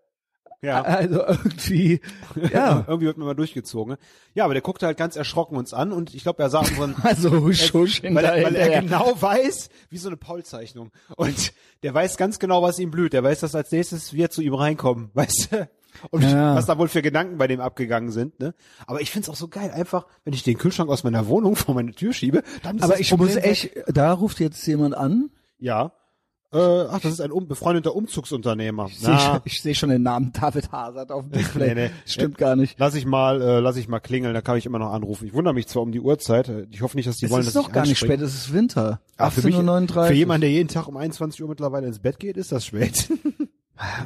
[0.62, 0.82] Ja.
[0.82, 2.02] Also irgendwie,
[2.54, 3.94] ja, Irgendwie wird man mal durchgezogen.
[3.94, 3.98] ne?
[4.34, 6.96] Ja, aber der guckte halt ganz erschrocken uns an und ich glaube, er sah unseren,
[7.04, 10.92] also husch, husch weil, er, weil er genau weiß, wie so eine Paul-Zeichnung.
[11.18, 13.14] Und der weiß ganz genau, was ihm blüht.
[13.14, 15.70] Der weiß, dass als nächstes wir zu ihm reinkommen, weißt du?
[16.12, 16.56] Und Ja.
[16.56, 18.54] was da wohl für Gedanken bei dem abgegangen sind, ne?
[18.86, 21.74] Aber ich find's auch so geil, einfach, wenn ich den Kühlschrank aus meiner Wohnung vor
[21.74, 24.96] meine Tür schiebe, dann ist Aber das ich Problem muss echt, da ruft jetzt jemand
[24.96, 25.30] an.
[25.58, 25.94] Ja.
[26.56, 28.88] Äh, ach, das ist ein um, befreundeter Umzugsunternehmer.
[28.90, 31.76] Ich sehe schon, ich seh schon den Namen David Hazard auf dem Display.
[31.76, 31.92] Nee, nee.
[32.06, 32.76] Stimmt gar nicht.
[32.80, 35.28] Lass ich mal, äh, lass ich mal klingeln, da kann ich immer noch anrufen.
[35.28, 36.48] Ich wundere mich zwar um die Uhrzeit.
[36.48, 38.22] äh, Ich hoffe nicht, dass die Es wollen, ist dass noch ich gar nicht spät,
[38.22, 39.00] es ist Winter.
[39.18, 42.20] Ah, für, mich, 18.39 für jemanden, der jeden Tag um 21 Uhr mittlerweile ins Bett
[42.20, 43.10] geht, ist das spät.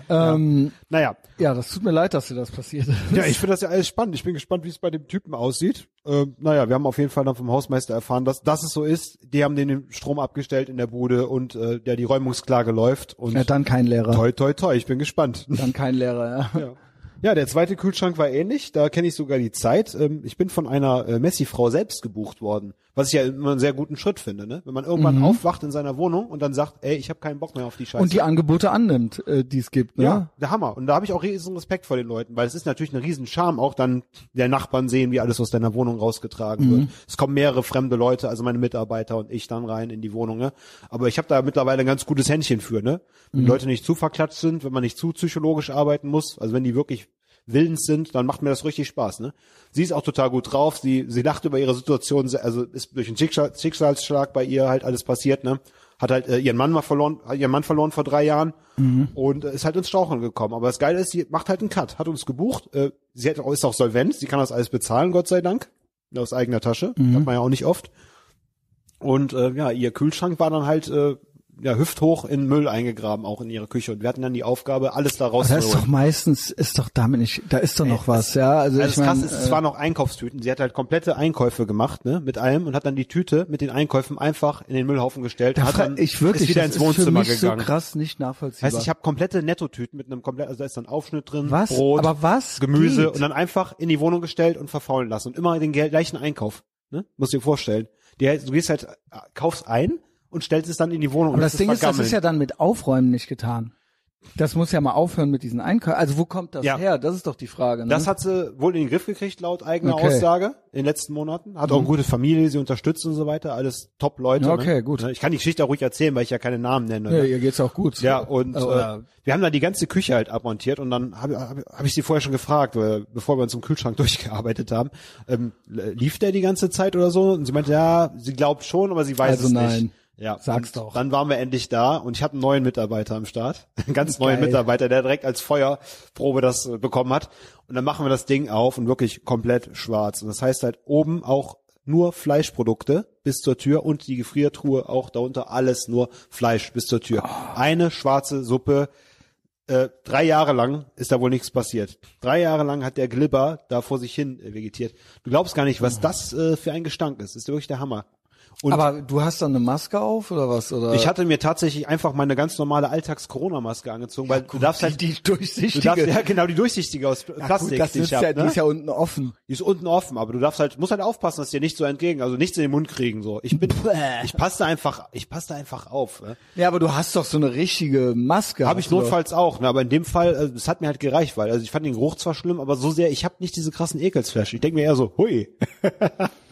[0.10, 2.98] Ähm, naja, ja, das tut mir leid, dass dir das passiert ist.
[3.16, 4.16] ja, ich finde das ja alles spannend.
[4.16, 5.88] Ich bin gespannt, wie es bei dem Typen aussieht.
[6.06, 8.84] Ähm, naja, wir haben auf jeden Fall dann vom Hausmeister erfahren, dass, dass es so
[8.84, 9.20] ist.
[9.24, 13.14] Die haben den Strom abgestellt in der Bude und äh, der die Räumungsklage läuft.
[13.14, 14.12] Und Ja, dann kein Lehrer.
[14.14, 15.46] toi, toi, toi, ich bin gespannt.
[15.50, 16.60] Dann kein Lehrer, ja.
[16.60, 16.74] Ja.
[17.22, 18.72] Ja, der zweite Kühlschrank war ähnlich.
[18.72, 19.94] Da kenne ich sogar die Zeit.
[19.94, 23.60] Ähm, Ich bin von einer äh, Messi-Frau selbst gebucht worden, was ich ja immer einen
[23.60, 24.48] sehr guten Schritt finde.
[24.48, 24.62] Ne?
[24.66, 27.56] Wenn man irgendwann aufwacht in seiner Wohnung und dann sagt, ey, ich habe keinen Bock
[27.56, 28.02] mehr auf die Scheiße.
[28.02, 30.04] Und die Angebote annimmt, äh, die es gibt, ne?
[30.04, 30.76] ja, der Hammer.
[30.76, 33.04] Und da habe ich auch riesen Respekt vor den Leuten, weil es ist natürlich eine
[33.04, 36.90] riesen Charme, auch dann der Nachbarn sehen, wie alles aus deiner Wohnung rausgetragen wird.
[37.08, 40.38] Es kommen mehrere fremde Leute, also meine Mitarbeiter und ich dann rein in die Wohnung.
[40.38, 40.52] Ne?
[40.90, 43.02] Aber ich habe da mittlerweile ein ganz gutes Händchen für, ne?
[43.32, 46.54] Wenn die Leute nicht zu verklatscht sind, wenn man nicht zu psychologisch arbeiten muss, also
[46.54, 47.08] wenn die wirklich
[47.52, 49.34] willens sind, dann macht mir das richtig Spaß, ne?
[49.72, 53.08] Sie ist auch total gut drauf, sie, sie lacht über ihre Situation, also ist durch
[53.08, 55.60] einen Schicksal, Schicksalsschlag bei ihr halt alles passiert, ne?
[56.00, 58.54] Hat halt äh, ihren Mann mal verloren, hat ihren Mann verloren vor drei Jahren
[59.16, 60.54] und äh, ist halt ins Straucheln gekommen.
[60.54, 63.38] Aber das Geile ist, sie macht halt einen Cut, hat uns gebucht, äh, sie hat,
[63.38, 65.70] ist auch solvent, sie kann das alles bezahlen, Gott sei Dank,
[66.16, 67.92] aus eigener Tasche, hat man ja auch nicht oft.
[69.00, 71.16] Und äh, ja, ihr Kühlschrank war dann halt äh,
[71.62, 73.92] ja, hüfthoch in Müll eingegraben, auch in ihre Küche.
[73.94, 75.82] Und wir hatten dann die Aufgabe, alles da Das ist rauszuholen.
[75.82, 78.60] doch meistens, ist doch damit nicht, da ist doch noch was, ja.
[78.60, 80.42] Also, Also ich das meine, ist, es waren noch Einkaufstüten.
[80.42, 83.62] Sie hat halt komplette Einkäufe gemacht, ne, mit allem und hat dann die Tüte mit
[83.62, 85.58] den Einkäufen einfach in den Müllhaufen gestellt.
[85.58, 87.60] da hat dann, ich wirklich, ist wieder das ins Wohnzimmer ist für mich gegangen.
[87.62, 88.72] so krass nicht nachvollziehbar.
[88.72, 91.70] Heißt, ich habe komplette Nettotüten mit einem komplett, also da ist dann Aufschnitt drin, Was?
[91.70, 93.16] Brot, Aber was Gemüse geht?
[93.16, 96.64] und dann einfach in die Wohnung gestellt und verfaulen lassen und immer den gleichen Einkauf,
[96.92, 97.06] ne?
[97.18, 97.88] Musst dir vorstellen.
[98.20, 101.30] Die, du gehst halt, äh, kaufst ein und stellst es dann in die Wohnung.
[101.30, 103.74] Aber und das Ding ist, das ist ja dann mit Aufräumen nicht getan.
[104.36, 105.98] Das muss ja mal aufhören mit diesen Einkäufen.
[105.98, 106.78] Also wo kommt das Ja.
[106.78, 106.98] her?
[106.98, 107.84] Das ist doch die Frage.
[107.84, 107.90] Ne?
[107.90, 110.08] Das hat sie wohl in den Griff gekriegt, laut eigener Okay.
[110.10, 110.14] Mhm.
[110.14, 111.58] Aussage, in den letzten Monaten.
[111.58, 113.54] Hat auch eine gute Familie, sie unterstützt und so weiter.
[113.54, 114.46] Alles Top-Leute.
[114.48, 114.84] Ja, okay, ne?
[114.84, 115.04] gut.
[115.04, 117.16] Ich kann die Geschichte auch ruhig erzählen, weil ich ja keine Namen nenne.
[117.16, 117.30] ja, ne?
[117.30, 118.02] ihr geht's auch gut.
[118.02, 121.40] Ja, und Äh, äh, wir haben da die ganze Küche halt abmontiert und dann habe
[121.40, 124.90] hab, hab ich sie vorher schon gefragt, äh, bevor wir uns im Kühlschrank durchgearbeitet haben,
[125.30, 127.32] ähm, lief der die ganze Zeit oder so?
[127.32, 129.82] Und sie meinte, ja, sie glaubt schon, aber sie weiß Also es nein.
[129.84, 129.94] nicht.
[130.20, 130.94] Ja, Sag's doch.
[130.94, 133.68] Dann waren wir endlich da und ich habe einen neuen Mitarbeiter am Start.
[133.86, 134.48] Einen ganz neuen Geil.
[134.48, 137.30] Mitarbeiter, der direkt als Feuerprobe das äh, bekommen hat.
[137.68, 140.22] Und dann machen wir das Ding auf und wirklich komplett schwarz.
[140.22, 145.10] Und das heißt halt oben auch nur Fleischprodukte bis zur Tür und die Gefriertruhe auch
[145.10, 147.24] darunter alles nur Fleisch bis zur Tür.
[147.56, 148.90] Eine schwarze Suppe.
[149.68, 151.98] Äh, drei Jahre lang ist da wohl nichts passiert.
[152.22, 154.94] Drei Jahre lang hat der Glibber da vor sich hin vegetiert.
[155.24, 157.36] Du glaubst gar nicht, was das äh, für ein Gestank ist.
[157.36, 158.06] Das ist wirklich der Hammer.
[158.62, 160.74] Und Aber du hast dann eine Maske auf oder was?
[160.74, 160.94] Oder?
[160.94, 165.14] ich hatte mir tatsächlich einfach meine ganz normale Alltags-Corona-Maske angezogen, weil du darfst halt, die,
[165.14, 165.82] die du durchsichtige.
[165.86, 168.42] darfst, ja genau, die durchsichtige aus Ja, Plastik, gut, das die ist hab, ja, ne?
[168.42, 169.34] die ist ja unten offen.
[169.48, 171.86] Die ist unten offen, aber du darfst halt, musst halt aufpassen, dass dir nicht so
[171.86, 173.40] entgegen, also nichts in den Mund kriegen, so.
[173.44, 173.70] Ich bin,
[174.26, 176.36] ich passe einfach, ich passe einfach auf, ne?
[176.56, 178.68] Ja, aber du hast doch so eine richtige Maske.
[178.68, 179.00] Habe ich doch.
[179.00, 179.70] notfalls auch, ne?
[179.70, 181.94] aber in dem Fall, äh, es hat mir halt gereicht, weil, also ich fand den
[181.94, 184.54] Geruch zwar schlimm, aber so sehr, ich habe nicht diese krassen Ekelsflash.
[184.54, 185.48] Ich denke mir eher so, hui.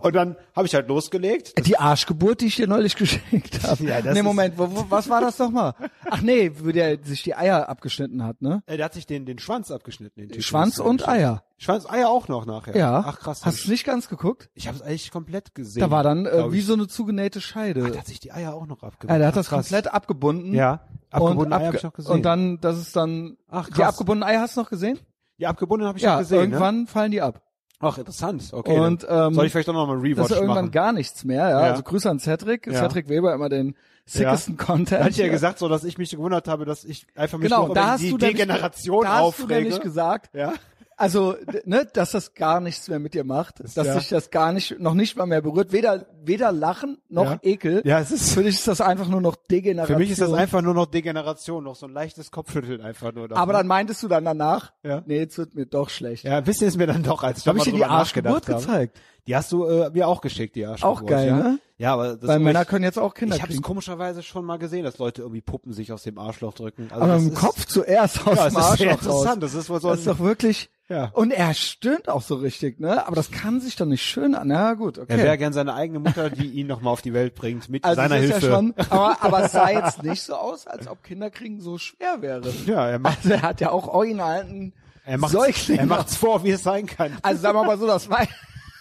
[0.00, 1.66] Und dann habe ich halt losgelegt.
[1.66, 3.84] Die Arschgeburt, die ich dir neulich geschenkt habe.
[3.84, 5.74] Ja, das nee, Moment, wo, wo, was war das nochmal?
[6.08, 8.62] Ach nee, wo der sich die Eier abgeschnitten hat, ne?
[8.66, 10.20] Äh, der hat sich den, den Schwanz abgeschnitten.
[10.20, 10.42] Den Typen.
[10.42, 11.42] Schwanz ist und Eier.
[11.58, 12.76] Schwanz, Eier auch noch nachher.
[12.76, 13.04] Ja.
[13.06, 13.44] Ach krass.
[13.44, 14.48] Hast du nicht ganz geguckt?
[14.54, 15.80] Ich habe es eigentlich komplett gesehen.
[15.80, 16.66] Da war dann äh, wie ich.
[16.66, 17.84] so eine zugenähte Scheide.
[17.84, 19.12] Ah, der hat sich die Eier auch noch abgebunden.
[19.12, 19.66] ja, der hat Ach, das krass.
[19.66, 20.54] komplett abgebunden.
[20.54, 22.12] Ja, abgebundene und, Eier hab ich noch gesehen.
[22.12, 23.88] und dann, das ist dann, Ach, die krass.
[23.88, 24.98] abgebundenen Eier hast du noch gesehen?
[25.38, 26.38] Die abgebundene habe ich ja, noch gesehen.
[26.38, 27.42] irgendwann fallen die ab.
[27.80, 28.50] Ach, interessant.
[28.52, 28.78] Okay.
[28.78, 30.70] Und, ähm, soll ich vielleicht auch noch mal einen Das Rewatch ist irgendwann machen?
[30.70, 31.50] gar nichts mehr, ja.
[31.50, 31.70] Ja.
[31.72, 32.66] Also Grüße an Cedric.
[32.66, 32.74] Ja.
[32.74, 34.92] Cedric Weber immer den sickesten Content.
[34.92, 37.48] Da hatte ich ja gesagt, so dass ich mich gewundert habe, dass ich einfach mich
[37.48, 39.54] Genau, noch da über die du nämlich- Degeneration da hast du aufrege.
[39.62, 40.52] nämlich gesagt, ja.
[41.00, 41.34] Also,
[41.64, 43.94] ne, dass das gar nichts mehr mit dir macht, dass ja.
[43.98, 47.38] dich das gar nicht, noch nicht mal mehr berührt, weder, weder Lachen noch Ja.
[47.42, 47.82] Ekel.
[47.84, 49.96] Ja, es ist Für dich ist das einfach nur noch Degeneration.
[49.96, 53.28] für mich ist das einfach nur noch Degeneration, noch so ein leichtes Kopfschütteln einfach nur.
[53.28, 53.42] davon.
[53.42, 55.02] Aber dann meintest du dann danach, Ja.
[55.06, 56.24] nee, jetzt wird mir doch schlecht.
[56.24, 58.98] ja, ein bisschen ist mir dann doch, als ich ich dir die Arschgeburt gezeigt?
[59.26, 61.02] Die hast du äh, mir auch geschickt, die Arschgeburt.
[61.02, 61.36] Auch geil, ja?
[61.36, 61.58] ne?
[61.78, 64.58] Ja, aber das Weil Männer können jetzt auch Kinder Ich habe es komischerweise schon mal
[64.58, 66.88] gesehen, dass Leute irgendwie Puppen sich aus dem Arschloch drücken.
[66.90, 68.92] Also Aber das im ist- Kopf zuerst aus ja, dem das ist Arschloch raus.
[69.00, 69.42] interessant.
[69.42, 71.10] Das ist wohl so Das ist doch wirklich, Ja.
[71.14, 73.06] und er stöhnt auch so richtig, ne?
[73.06, 74.50] Aber das kann sich doch nicht schön an.
[74.50, 75.12] Ja, gut, okay.
[75.12, 77.84] er wäre gern seine eigene Mutter, die ihn noch mal auf die Welt bringt mit
[77.84, 78.46] Also seiner Hilfe.
[78.46, 82.20] ja schon, aber, aber es sah jetzt nicht so aus, als ob Kinderkriegen so schwer
[82.20, 82.42] wäre.
[82.66, 84.72] ja, er macht Also er hat ja auch original einen
[85.06, 85.78] er macht's, Säugling.
[85.78, 87.16] er macht's vor, wie es sein kann.
[87.22, 88.26] Also sagen wir mal so, das war.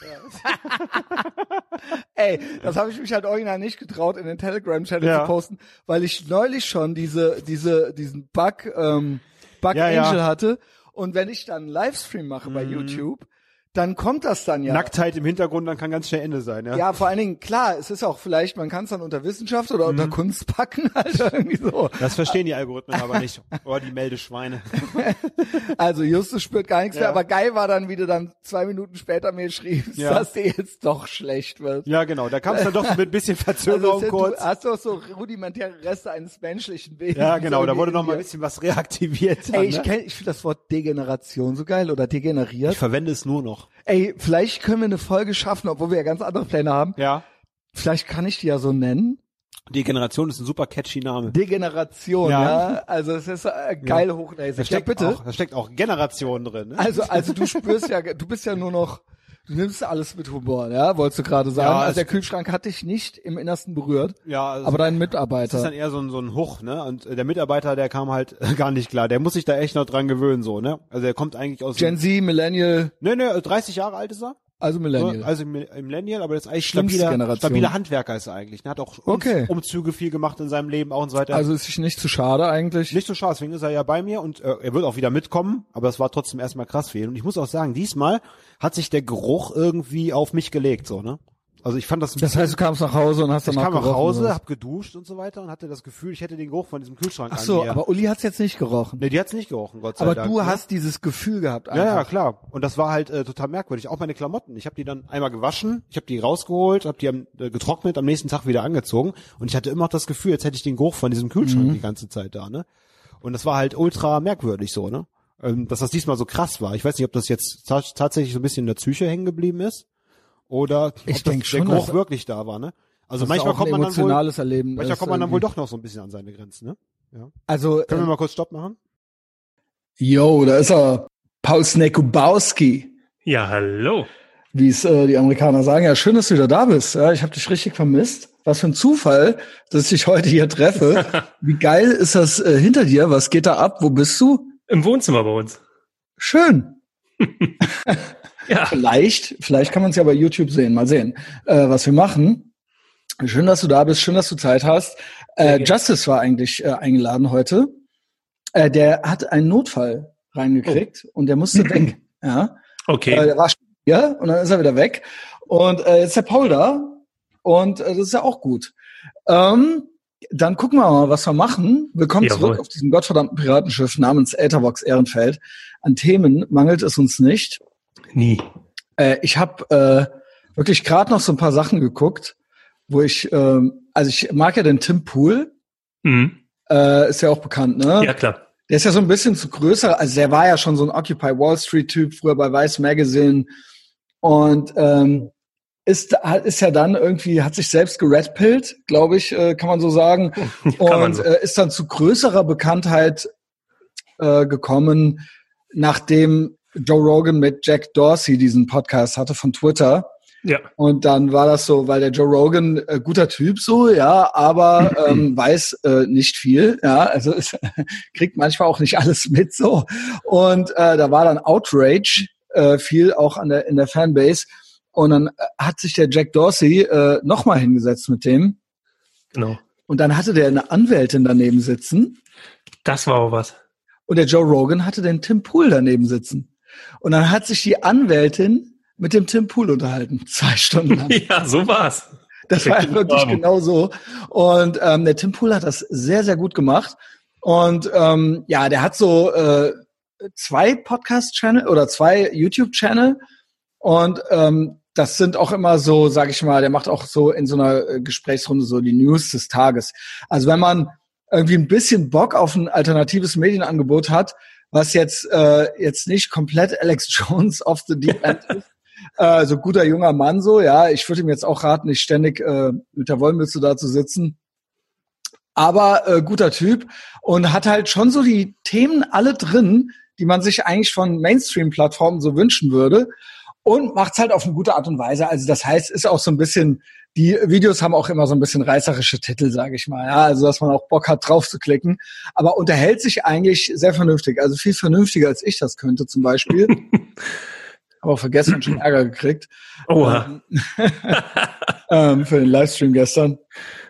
[2.16, 5.22] Ey, das habe ich mich halt original nicht getraut, in den Telegram-Channel Ja.
[5.22, 9.20] zu posten, weil ich neulich schon diese, diese, diesen Bug, ähm,
[9.62, 10.04] Bug Ja, ja.
[10.04, 10.60] Angel hatte.
[10.94, 13.26] Und wenn ich dann einen Livestream mache bei YouTube,
[13.74, 14.74] dann kommt das dann ja.
[14.74, 16.76] Nacktheit im Hintergrund, dann kann ganz schnell Ende sein, ja.
[16.76, 19.72] Ja, vor allen Dingen, klar, es ist auch vielleicht, man kann es dann unter Wissenschaft
[19.72, 21.90] oder unter Kunst packen, halt irgendwie so.
[22.00, 23.42] Das verstehen die Algorithmen aber nicht.
[23.66, 24.62] Oder die Meldeschweine.
[25.78, 27.02] Also Justus spürt gar nichts Ja.
[27.04, 30.14] mehr, aber geil war dann, wie du dann zwei Minuten später mir schriebst, Ja.
[30.14, 31.88] dass dir jetzt doch schlecht wird.
[31.88, 32.30] Ja, genau.
[32.30, 34.38] Da kam es dann doch mit ein bisschen Also Verzögerung es ist- kurz.
[34.40, 37.18] du hast doch so rudimentäre Reste eines menschlichen Wesens.
[37.18, 37.58] Ja, genau.
[37.66, 39.40] Da irgendwie wurde noch mal ein bisschen was reaktiviert.
[39.54, 39.82] dann, Ey, ich ne?
[39.84, 42.74] kenn, ich finde das Wort Degeneration so geil oder degeneriert.
[42.74, 43.59] ich verwende es nur noch.
[43.86, 46.94] Ey, vielleicht können wir eine Folge schaffen, obwohl wir ja ganz andere Pläne haben.
[46.98, 47.24] Ja.
[47.74, 49.20] Vielleicht kann ich die ja so nennen.
[49.72, 51.32] Die Generation ist ein super catchy Name.
[51.32, 52.72] Degeneration, ja.
[52.72, 52.84] Ja.
[52.88, 54.58] Also es ist äh, geil Da hochnäsig.
[54.58, 55.10] Ja, steckt, bitte.
[55.10, 56.70] Auch, da steckt auch Generation drin.
[56.70, 56.80] Ne?
[56.80, 59.02] Also, also du spürst ja, du bist ja nur noch,
[59.50, 61.70] du nimmst alles mit Humor, ja, wolltest du gerade sagen.
[61.70, 65.08] Ja, also der Kühlschrank hat dich nicht im Innersten berührt, ja, also aber dein das
[65.08, 65.62] ist Mitarbeiter.
[65.64, 66.84] dann eher so ein, so ein Huch, ne?
[66.84, 69.08] Und äh, der Mitarbeiter, der kam halt gar nicht klar.
[69.08, 70.80] Der muss sich da echt noch dran gewöhnen, so, ne?
[70.90, 74.36] Also er kommt eigentlich aus Gen Z, Millennial, Ne, ne, 30 Jahre alt ist er.
[74.60, 75.20] Also Millennial.
[75.20, 78.64] So, Also im im Millennial, aber jetzt eigentlich Schlimmste stabiler, stabiler Handwerker ist er eigentlich.
[78.64, 78.72] Ne?
[78.72, 79.46] Hat auch um, Okay.
[79.48, 81.36] Umzüge viel gemacht in seinem Leben auch und so weiter.
[81.36, 82.94] Also ist sich nicht zu schade eigentlich.
[82.94, 85.10] nicht so schade, deswegen ist er ja bei mir und äh, er wird auch wieder
[85.10, 87.10] mitkommen, aber es war trotzdem erstmal krass für ihn.
[87.10, 88.22] Und ich muss auch sagen, diesmal
[88.60, 91.20] hat sich der Geruch irgendwie auf mich gelegt, so, ne?
[91.64, 93.72] Also ich fand das ein Das heißt, du kamst nach Hause und hast ich danach
[93.72, 96.50] kam nach Hause, hab geduscht und so weiter und hatte das Gefühl, ich hätte den
[96.50, 99.00] Geruch von diesem Kühlschrank Ach so, aber Uli hat's jetzt nicht gerochen.
[99.02, 100.30] nee, die hat's nicht gerochen, Gott sei aber Dank.
[100.32, 100.46] du ne?
[100.46, 102.10] hast dieses Gefühl gehabt Ja, ja, einfach.
[102.10, 102.42] klar.
[102.52, 103.88] Und das war halt äh, total merkwürdig.
[103.90, 104.56] Auch meine Klamotten.
[104.56, 107.98] Ich habe die dann einmal gewaschen, ich habe die rausgeholt, habe die am, äh, getrocknet,
[107.98, 109.14] am nächsten Tag wieder angezogen.
[109.40, 111.66] Und ich hatte immer noch das Gefühl, jetzt hätte ich den Geruch von diesem Kühlschrank
[111.68, 111.74] Mhm.
[111.74, 112.50] die ganze Zeit da.
[112.50, 112.66] ne?
[113.22, 115.06] Und das war halt ultra merkwürdig so, ne?
[115.42, 116.76] Ähm, dass das diesmal so krass war.
[116.76, 119.26] Ich weiß nicht, ob das jetzt ta tatsächlich so ein bisschen in der Psyche hängen
[119.26, 119.86] geblieben ist
[120.50, 122.60] oder Ich ob denk das, schon, der Geruch wirklich da war.
[122.60, 122.74] ne?
[123.08, 124.76] Also manchmal kommt man dann wohl, Erleben.
[124.76, 126.68] manchmal kommt man dann wohl doch noch so ein bisschen an seine Grenzen.
[126.68, 126.78] Ne?
[127.14, 127.30] Ja.
[127.48, 128.78] Also, Können wir äh, mal kurz Stopp machen?
[129.96, 131.08] yo, da ist er.
[131.42, 132.92] Paul Snekubowski.
[133.24, 134.06] Ja, hallo.
[134.54, 135.86] wie es äh, die Amerikaner sagen.
[135.86, 136.96] Ja, schön, dass du wieder da bist.
[136.96, 138.30] Ja, ich habe dich richtig vermisst.
[138.44, 139.38] Was für ein Zufall,
[139.70, 141.06] dass ich dich heute hier treffe.
[141.42, 143.10] Wie geil ist das äh, hinter dir?
[143.10, 143.78] Was geht da ab?
[143.82, 144.46] Wo bist du?
[144.68, 145.62] Im Wohnzimmer bei uns.
[146.18, 146.82] Schön.
[148.50, 148.66] Ja.
[148.66, 150.74] Vielleicht, vielleicht kann man es ja bei YouTube sehen.
[150.74, 152.54] Mal sehen, äh, was wir machen.
[153.26, 154.98] Schön, dass du da bist, schön, dass du Zeit hast.
[155.36, 157.68] Äh, Justice war eigentlich äh, eingeladen heute.
[158.54, 161.12] Äh, der hat einen Notfall reingekriegt oh.
[161.14, 161.98] und der musste weg.
[162.24, 162.56] Ja.
[162.88, 163.14] Okay.
[163.14, 163.52] Äh, der war
[163.86, 165.04] hier und dann ist er wieder weg.
[165.48, 166.82] Und äh, jetzt ist der Paul da
[167.44, 168.74] und das ist ja auch gut.
[169.28, 169.84] Ähm,
[170.32, 171.92] dann gucken wir mal, was wir machen.
[171.94, 172.40] Willkommen Jawohl.
[172.40, 175.40] zurück auf diesem gottverdammten Piratenschiff namens Etherbox Ehrenfeld.
[175.82, 177.60] An Themen mangelt es uns nicht.
[178.14, 178.42] Nie.
[178.98, 182.36] Äh, ich habe äh, wirklich gerade noch so ein paar Sachen geguckt,
[182.88, 183.62] wo ich, äh,
[183.94, 185.54] also ich mag ja den Tim Pool.
[186.04, 186.40] Mhm.
[186.70, 188.04] Äh, ist ja auch bekannt, ne?
[188.06, 188.48] Ja, klar.
[188.70, 190.92] Der ist ja so ein bisschen zu größer, also der war ja schon so ein
[190.92, 193.46] Occupy Wall Street Typ, früher bei Vice Magazine.
[194.20, 195.32] Und ähm,
[195.86, 199.90] ist, ist ja dann irgendwie, hat sich selbst geredpillt, glaube ich, äh, kann man so
[199.90, 200.34] sagen.
[200.78, 201.24] und so.
[201.24, 203.28] Äh, ist dann zu größerer Bekanntheit
[204.20, 205.28] äh, gekommen,
[205.74, 210.10] nachdem Joe Rogan mit Jack Dorsey diesen Podcast hatte von Twitter.
[210.44, 210.60] Ja.
[210.78, 214.96] Und dann war das so, weil der Joe Rogan äh, guter Typ so, ja, aber
[215.08, 217.58] ähm, weiß äh, nicht viel, ja, also es,
[218.14, 219.84] kriegt manchmal auch nicht alles mit so.
[220.24, 224.46] Und äh, da war dann Outrage äh, viel auch an der in der Fanbase.
[224.92, 228.60] Und dann äh, hat sich der Jack Dorsey äh, nochmal hingesetzt mit dem.
[229.34, 229.58] Genau.
[229.88, 232.22] Und dann hatte der eine Anwältin daneben sitzen.
[232.84, 233.56] Das war auch was.
[234.06, 236.49] Und der Joe Rogan hatte den Tim Pool daneben sitzen.
[237.00, 241.10] Und dann hat sich die Anwältin mit dem Tim Pool unterhalten, zwei Stunden lang.
[241.10, 242.10] ja, so war's.
[242.50, 243.92] Das war ja wirklich genau so.
[244.30, 246.96] Und ähm, der Tim Pool hat das sehr, sehr gut gemacht.
[247.42, 249.72] Und ähm, ja, der hat so äh,
[250.36, 253.20] zwei Podcast-Channel oder zwei YouTube-Channel.
[253.78, 257.48] Und ähm, das sind auch immer so, sag ich mal, der macht auch so in
[257.48, 259.94] so einer äh, Gesprächsrunde so die News des Tages.
[260.28, 260.90] Also wenn man
[261.32, 264.34] irgendwie ein bisschen Bock auf ein alternatives Medienangebot hat,
[264.72, 268.72] was jetzt äh, jetzt nicht komplett Alex Jones of the Deep End ist,
[269.18, 270.90] äh, so guter junger Mann so, ja.
[270.90, 274.38] Ich würde ihm jetzt auch raten, nicht ständig äh, mit der Wollmütze da zu sitzen.
[275.54, 276.88] Aber äh, guter Typ
[277.22, 282.22] und hat halt schon so die Themen alle drin, die man sich eigentlich von Mainstream-Plattformen
[282.22, 283.10] so wünschen würde
[283.64, 285.30] und macht's halt auf eine gute Art und Weise.
[285.30, 286.82] Also das heißt, ist auch so ein bisschen,
[287.18, 290.06] die Videos haben auch immer so ein bisschen reißerische Titel, sage ich mal.
[290.06, 291.98] Ja, also dass man auch Bock hat, drauf zu klicken.
[292.34, 294.42] Aber unterhält sich eigentlich sehr vernünftig.
[294.42, 296.68] Also viel vernünftiger, als ich das könnte zum Beispiel.
[298.02, 299.50] aber vergessen und schon Ärger gekriegt.
[299.88, 300.42] Oha.
[300.48, 300.62] Ähm,
[301.90, 303.38] ähm, für den Livestream gestern.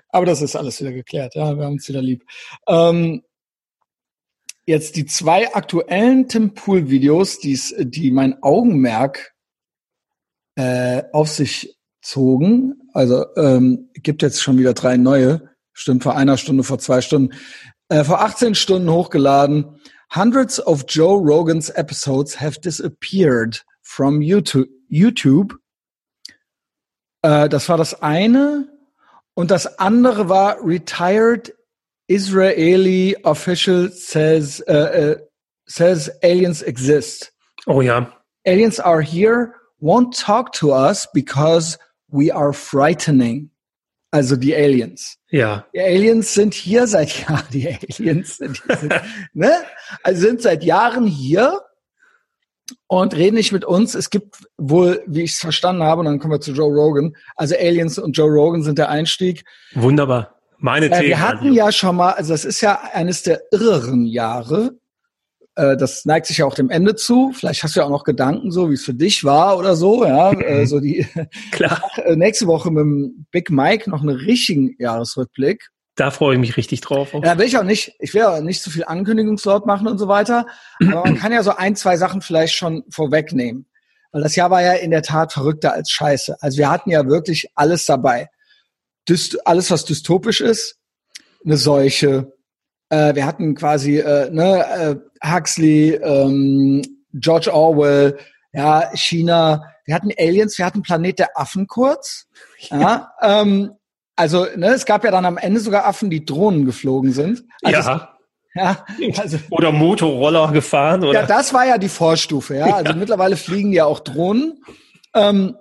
[0.10, 2.25] Aber das ist alles wieder geklärt, ja, wir haben uns wieder lieb.
[2.67, 3.23] Ähm,
[4.65, 9.36] jetzt die zwei aktuellen Tim Pool Videos, die's, die mein Augenmerk
[10.55, 12.79] äh, auf sich zogen.
[12.93, 17.36] Also ähm, gibt jetzt schon wieder drei neue, stimmt vor einer Stunde, vor zwei Stunden,
[17.89, 19.80] äh, vor 18 Stunden hochgeladen.
[20.13, 24.69] Hundreds of Joe Rogan's episodes have disappeared from YouTube.
[24.88, 25.56] YouTube.
[27.21, 28.67] Äh, das war das eine.
[29.36, 31.54] Und das andere war Retired
[32.10, 35.15] Israeli Official says, uh, uh,
[35.67, 37.32] says aliens exist.
[37.67, 38.12] Oh ja.
[38.45, 41.78] Aliens are here, won't talk to us because
[42.12, 43.52] we are frightening.
[44.12, 45.17] Also die Aliens.
[45.30, 45.65] Ja.
[45.74, 48.93] Die Aliens sind hier seit Jahren, die Aliens sind, sind
[49.34, 49.52] ne?
[50.04, 51.62] Also sind seit Jahren hier
[52.88, 53.93] und reden nicht mit uns.
[53.93, 57.15] Es gibt wohl, wie ich es verstanden habe, und dann kommen wir zu Joe Rogan.
[57.36, 59.43] Also Aliens und Joe Rogan sind der Einstieg.
[59.74, 60.39] Wunderbar.
[60.58, 64.79] Meine äh, Wir hatten ja schon mal, also das ist ja eines der irreren Jahre.
[65.60, 67.34] Äh, das neigt sich ja auch dem Ende zu.
[67.34, 70.06] Vielleicht hast du ja auch noch Gedanken, so wie es für dich war oder so.
[70.06, 71.06] Ja, äh, so die.
[71.52, 71.82] Klar.
[72.00, 75.67] Äh, nächste Woche mit dem Big Mike noch einen richtigen Jahresrückblick.
[75.95, 77.10] Da freue ich mich richtig drauf.
[77.13, 77.93] Ja, will ich auch nicht.
[78.00, 80.45] Ich will auch nicht zu viel Ankündigungslord machen und so weiter.
[80.80, 83.65] Aber man kann ja so ein, zwei Sachen vielleicht schon vorwegnehmen.
[84.12, 86.41] Weil das Jahr war ja in der Tat verrückter als Scheiße.
[86.41, 88.30] Also wir hatten ja wirklich alles dabei.
[89.10, 90.78] Dyst alles, was dystopisch ist,
[91.43, 92.32] eine Seuche.
[92.89, 96.82] Äh, wir hatten quasi äh, ne, äh, Huxley, ähm,
[97.13, 98.17] George Orwell,
[98.53, 99.63] ja, China.
[99.86, 102.27] Wir hatten Aliens, wir hatten Planet der Affen kurz.
[102.69, 103.71] Ja, ähm,
[104.15, 107.45] also, ne, es gab ja dann am Ende sogar Affen, die Drohnen geflogen sind.
[107.63, 108.10] Also ja.
[108.53, 108.86] ja,
[109.17, 111.21] also, oder Motorroller gefahren, oder?
[111.21, 112.65] Ja, das war ja die Vorstufe, ja.
[112.75, 112.97] Also ja.
[112.97, 114.62] mittlerweile fliegen ja auch Drohnen.
[115.13, 115.55] Ähm,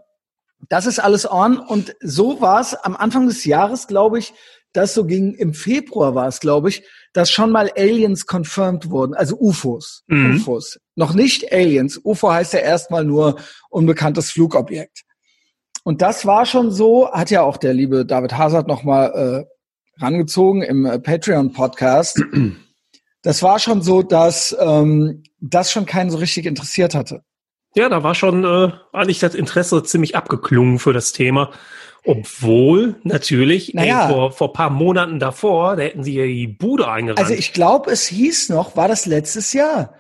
[0.69, 1.59] das ist alles on.
[1.59, 4.35] Und so war es am Anfang des Jahres, glaube ich,
[4.73, 9.15] dass so ging, im Februar war es, glaube ich, dass schon mal Aliens confirmed wurden,
[9.15, 10.05] also UFOs.
[10.07, 10.37] Mhm.
[10.37, 10.79] UFOs.
[10.95, 12.01] Noch nicht Aliens.
[12.05, 13.37] UFO heißt ja erstmal nur
[13.71, 15.03] unbekanntes Flugobjekt.
[15.85, 20.63] Und das war schon so, hat ja auch der liebe David Hazard nochmal äh, rangezogen
[20.63, 22.23] im äh, Patreon-Podcast.
[23.23, 27.25] Das war schon so, dass ähm, das schon keinen so richtig interessiert hatte.
[27.75, 31.51] Ja, da war schon äh, eigentlich das Interesse ziemlich abgeklungen für das Thema.
[32.09, 34.07] Obwohl, natürlich, Naja.
[34.07, 37.19] ey, vor, vor paar Monaten davor, da hätten sie ja die Bude eingerannt.
[37.19, 39.95] Also ich glaube, es hieß noch, war das letztes Jahr?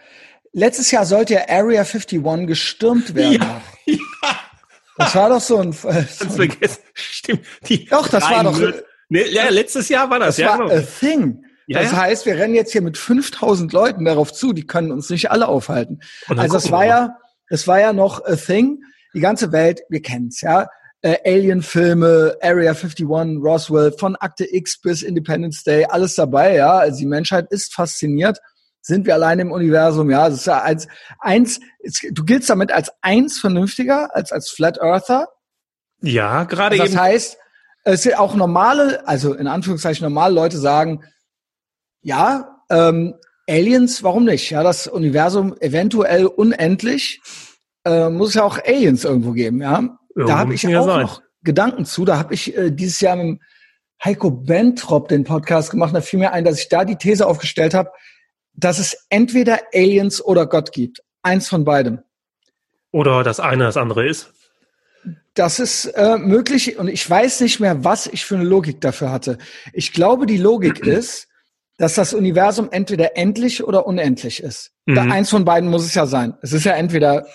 [0.54, 3.34] Letztes Jahr sollte ja Area 51 gestürmt werden.
[3.42, 3.98] Ja, ja.
[4.96, 6.82] Das war doch so ein, so ein vergessen.
[6.94, 7.42] Stimmt.
[7.68, 8.58] Die Doch, das war doch-
[9.10, 10.48] Nee, ja, letztes Jahr war das, das ja.
[10.58, 10.80] war genau.
[10.80, 11.44] a thing.
[11.66, 11.98] Ja, das ja.
[11.98, 15.48] heißt, wir rennen jetzt hier mit 5000 Leuten darauf zu, die können uns nicht alle
[15.48, 16.00] aufhalten.
[16.26, 17.18] Also es war ja,
[17.50, 18.82] es war ja noch a thing.
[19.14, 20.68] Die ganze Welt, wir kennen's, ja.
[21.00, 26.78] Äh, Alien-Filme, Area 51, Roswell, von Akte X bis Independence Day, alles dabei, ja.
[26.78, 28.38] Also die Menschheit ist fasziniert.
[28.80, 30.28] Sind wir allein im Universum, ja.
[30.28, 30.88] Das ist ja eins,
[31.20, 35.28] eins, es, du giltst damit als eins vernünftiger, als als Flat Earther.
[36.00, 37.00] Ja, gerade Das eben.
[37.00, 37.38] heißt,
[37.84, 41.04] es sind auch normale, also in Anführungszeichen normale Leute sagen,
[42.02, 43.14] ja, ähm,
[43.48, 44.50] Aliens, warum nicht?
[44.50, 47.20] Ja, das Universum eventuell unendlich,
[47.84, 49.97] äh, muss ja auch Aliens irgendwo geben, ja.
[50.26, 51.02] Da habe ich auch sein.
[51.02, 52.04] noch Gedanken zu.
[52.04, 53.40] Da habe ich äh, dieses Jahr mit
[54.04, 55.94] Heiko Bentrop den Podcast gemacht.
[55.94, 57.90] Da fiel mir ein, dass ich da die These aufgestellt habe,
[58.54, 61.02] dass es entweder Aliens oder Gott gibt.
[61.22, 62.00] Eins von beidem.
[62.90, 64.32] Oder das eine das andere ist.
[65.34, 69.12] Das ist äh, möglich und ich weiß nicht mehr, was ich für eine Logik dafür
[69.12, 69.38] hatte.
[69.72, 71.28] Ich glaube, die Logik ist,
[71.76, 74.72] dass das Universum entweder endlich oder unendlich ist.
[74.86, 75.12] Da, Mhm.
[75.12, 76.34] eins von beiden muss es ja sein.
[76.42, 77.26] Es ist ja entweder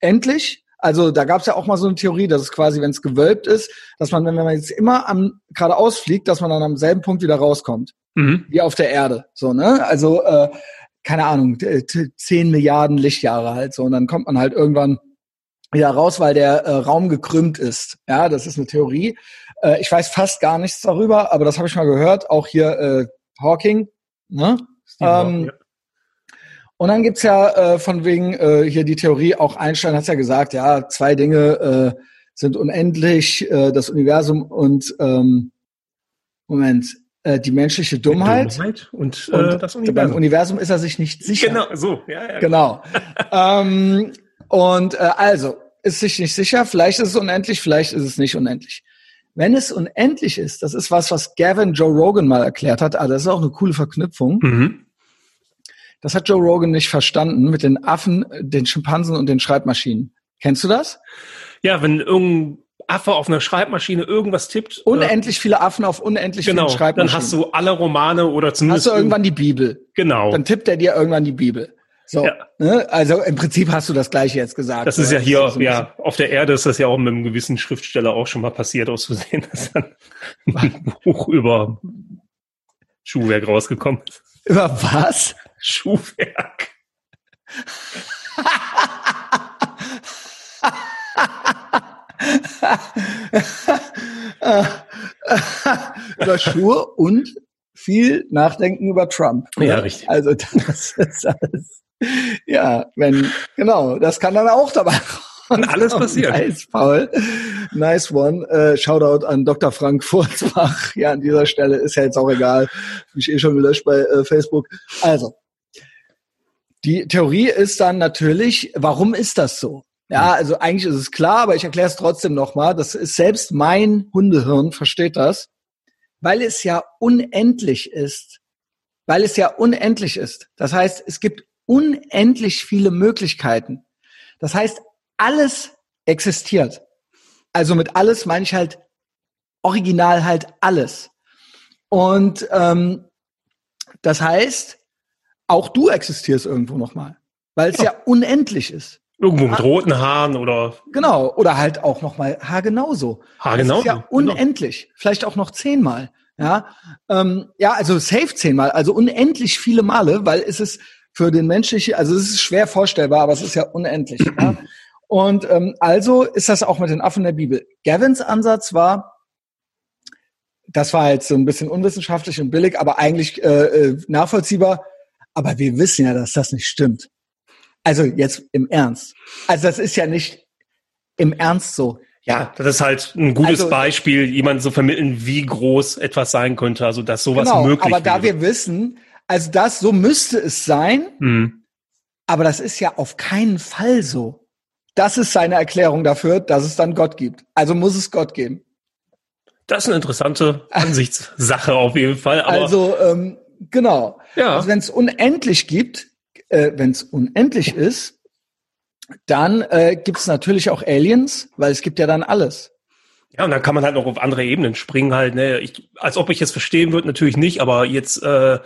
[0.00, 2.90] endlich, also da gab es ja auch mal so eine Theorie, dass es quasi, wenn
[2.90, 6.62] es gewölbt ist, dass man, wenn man jetzt immer am geradeaus fliegt, dass man dann
[6.62, 8.44] am selben Punkt wieder rauskommt, Mhm.
[8.50, 9.24] wie auf der Erde.
[9.32, 9.86] So, ne?
[9.86, 10.48] Also, äh,
[11.04, 13.84] keine Ahnung, t- t- 10 Milliarden Lichtjahre halt so.
[13.84, 14.98] Und dann kommt man halt irgendwann
[15.72, 17.96] wieder raus, weil der äh, Raum gekrümmt ist.
[18.06, 19.16] Ja, das ist eine Theorie.
[19.62, 22.28] Äh, ich weiß fast gar nichts darüber, aber das habe ich mal gehört.
[22.28, 23.06] Auch hier äh,
[23.40, 23.88] Hawking.
[24.28, 24.58] Ne?
[24.84, 25.50] Steve Ähm.
[26.82, 30.16] Und dann gibt's ja äh, von wegen äh, hier die Theorie, auch Einstein hat's ja
[30.16, 32.02] gesagt, ja, zwei Dinge äh,
[32.34, 35.52] sind unendlich, äh, das Universum und ähm,
[36.48, 36.86] Moment,
[37.22, 38.58] äh, die menschliche Dummheit.
[38.58, 40.16] Dummheit und, Und äh, das beim Universum.
[40.16, 41.50] Universum ist er sich nicht sicher.
[41.50, 42.00] Genau, so.
[42.08, 42.40] Ja, ja.
[42.40, 42.82] Genau.
[43.30, 44.12] ähm,
[44.48, 48.34] und äh, also, ist sich nicht sicher, vielleicht ist es unendlich, vielleicht ist es nicht
[48.34, 48.82] unendlich.
[49.36, 53.12] Wenn es unendlich ist, das ist was, was Gavin Joe Rogan mal erklärt hat, also
[53.12, 54.40] das ist auch eine coole Verknüpfung.
[54.42, 54.86] Mhm.
[56.02, 60.14] Das hat Joe Rogan nicht verstanden mit den Affen, den Schimpansen und den Schreibmaschinen.
[60.40, 60.98] Kennst du das?
[61.62, 66.44] Ja, wenn irgendein Affe auf einer Schreibmaschine irgendwas tippt, äh, Unendlich viele Affen auf unendlich
[66.46, 67.12] genau, vielen Schreibmaschinen.
[67.12, 69.86] dann hast du alle Romane oder zumindest hast du irgendwann die Bibel.
[69.94, 70.32] genau.
[70.32, 71.74] Dann tippt er dir irgendwann die Bibel.
[72.06, 72.34] So, Ja.
[72.58, 72.86] ne?
[72.92, 74.86] Also im Prinzip hast du das gleiche jetzt gesagt.
[74.88, 77.22] Das ist ja hier, so ja, auf der Erde ist das ja auch mit einem
[77.22, 79.94] gewissen Schriftsteller auch schon mal passiert, aus Versehen, dass dann
[80.54, 81.80] ein Buch über
[83.04, 84.22] Schuhwerk rausgekommen ist.
[84.44, 85.36] Über was?
[85.62, 86.68] Schuhwerk.
[96.18, 97.32] über Schuhe und
[97.74, 99.46] viel Nachdenken über Trump.
[99.56, 99.84] Ja, ne?
[99.84, 100.10] richtig.
[100.10, 101.82] Also das ist alles.
[102.46, 105.00] Ja, wenn, genau, das kann dann auch dabei
[105.48, 106.32] Kann alles passieren.
[106.32, 107.10] Nice, Paul.
[107.72, 108.48] Nice one.
[108.48, 109.70] Äh, Shoutout an Dr.
[109.72, 110.94] Frank Furzbach.
[110.96, 112.68] Ja, an dieser Stelle ist ja jetzt auch egal.
[113.14, 114.68] Mich eh schon gelöscht bei äh, Facebook.
[115.02, 115.34] Also,
[116.84, 119.84] die Theorie ist dann natürlich, warum ist das so?
[120.08, 122.74] Ja, also eigentlich ist es klar, aber ich erkläre es trotzdem nochmal.
[122.74, 125.48] Das ist selbst mein Hundehirn versteht das,
[126.20, 128.40] weil es ja unendlich ist.
[129.06, 130.48] Weil es ja unendlich ist.
[130.56, 133.86] Das heißt, es gibt unendlich viele Möglichkeiten.
[134.38, 134.82] Das heißt,
[135.16, 135.72] alles
[136.04, 136.82] existiert.
[137.54, 138.78] Also mit alles meine ich halt
[139.62, 141.10] original halt alles.
[141.88, 143.08] Und ähm,
[144.02, 144.78] das heißt,
[145.52, 147.16] auch du existierst irgendwo nochmal,
[147.54, 147.94] weil es ja.
[148.04, 149.00] unendlich ist.
[149.18, 151.32] Irgendwo mit roten Haaren oder Genau.
[151.36, 153.20] Oder halt auch nochmal Haar genauso.
[153.38, 153.78] Haar Das genau.
[153.78, 154.90] ist ja unendlich.
[154.96, 156.10] Vielleicht auch noch zehnmal.
[156.38, 156.66] Ja,
[157.08, 160.80] ähm, ja, also safe zehnmal, also unendlich viele Male, weil es ist
[161.12, 164.20] für den menschlichen, also es ist schwer vorstellbar, aber es ist ja unendlich.
[164.40, 164.56] ja?
[165.08, 167.66] Und ähm, also ist das auch mit den Affen der Bibel.
[167.84, 169.18] Gavins Ansatz war,
[170.68, 174.86] das war jetzt so ein bisschen unwissenschaftlich und billig, aber eigentlich äh, äh, nachvollziehbar.
[175.34, 177.08] Aber wir wissen ja, dass das nicht stimmt.
[177.84, 179.14] Also jetzt im Ernst.
[179.48, 180.46] Also das ist ja nicht
[181.16, 181.98] im Ernst so.
[182.24, 186.54] Ja, das ist halt ein gutes Also- Beispiel, jemand so vermitteln, wie groß etwas sein
[186.54, 188.40] könnte, also dass sowas genau, möglich aber da wäre.
[188.40, 191.64] wir wissen, also das, so müsste es sein, Hm.
[192.28, 194.46] aber das ist ja auf keinen Fall so.
[194.94, 197.44] Das ist seine Erklärung dafür, dass es dann Gott gibt.
[197.54, 198.62] Also muss es Gott geben.
[199.66, 202.42] Das ist eine interessante Ansichtssache auf jeden Fall.
[202.42, 203.38] Also ähm,
[203.70, 204.20] genau.
[204.36, 206.08] ja, Also wenn es unendlich gibt,
[206.48, 208.20] äh, wenn es unendlich ist,
[209.26, 212.72] dann äh, gibt es natürlich auch Aliens, weil es gibt ja dann alles.
[213.36, 215.58] Ja, und dann kann man halt noch auf andere Ebenen springen halt, ne?
[215.60, 218.58] Ich, als ob ich es verstehen würde, natürlich nicht, aber jetzt äh,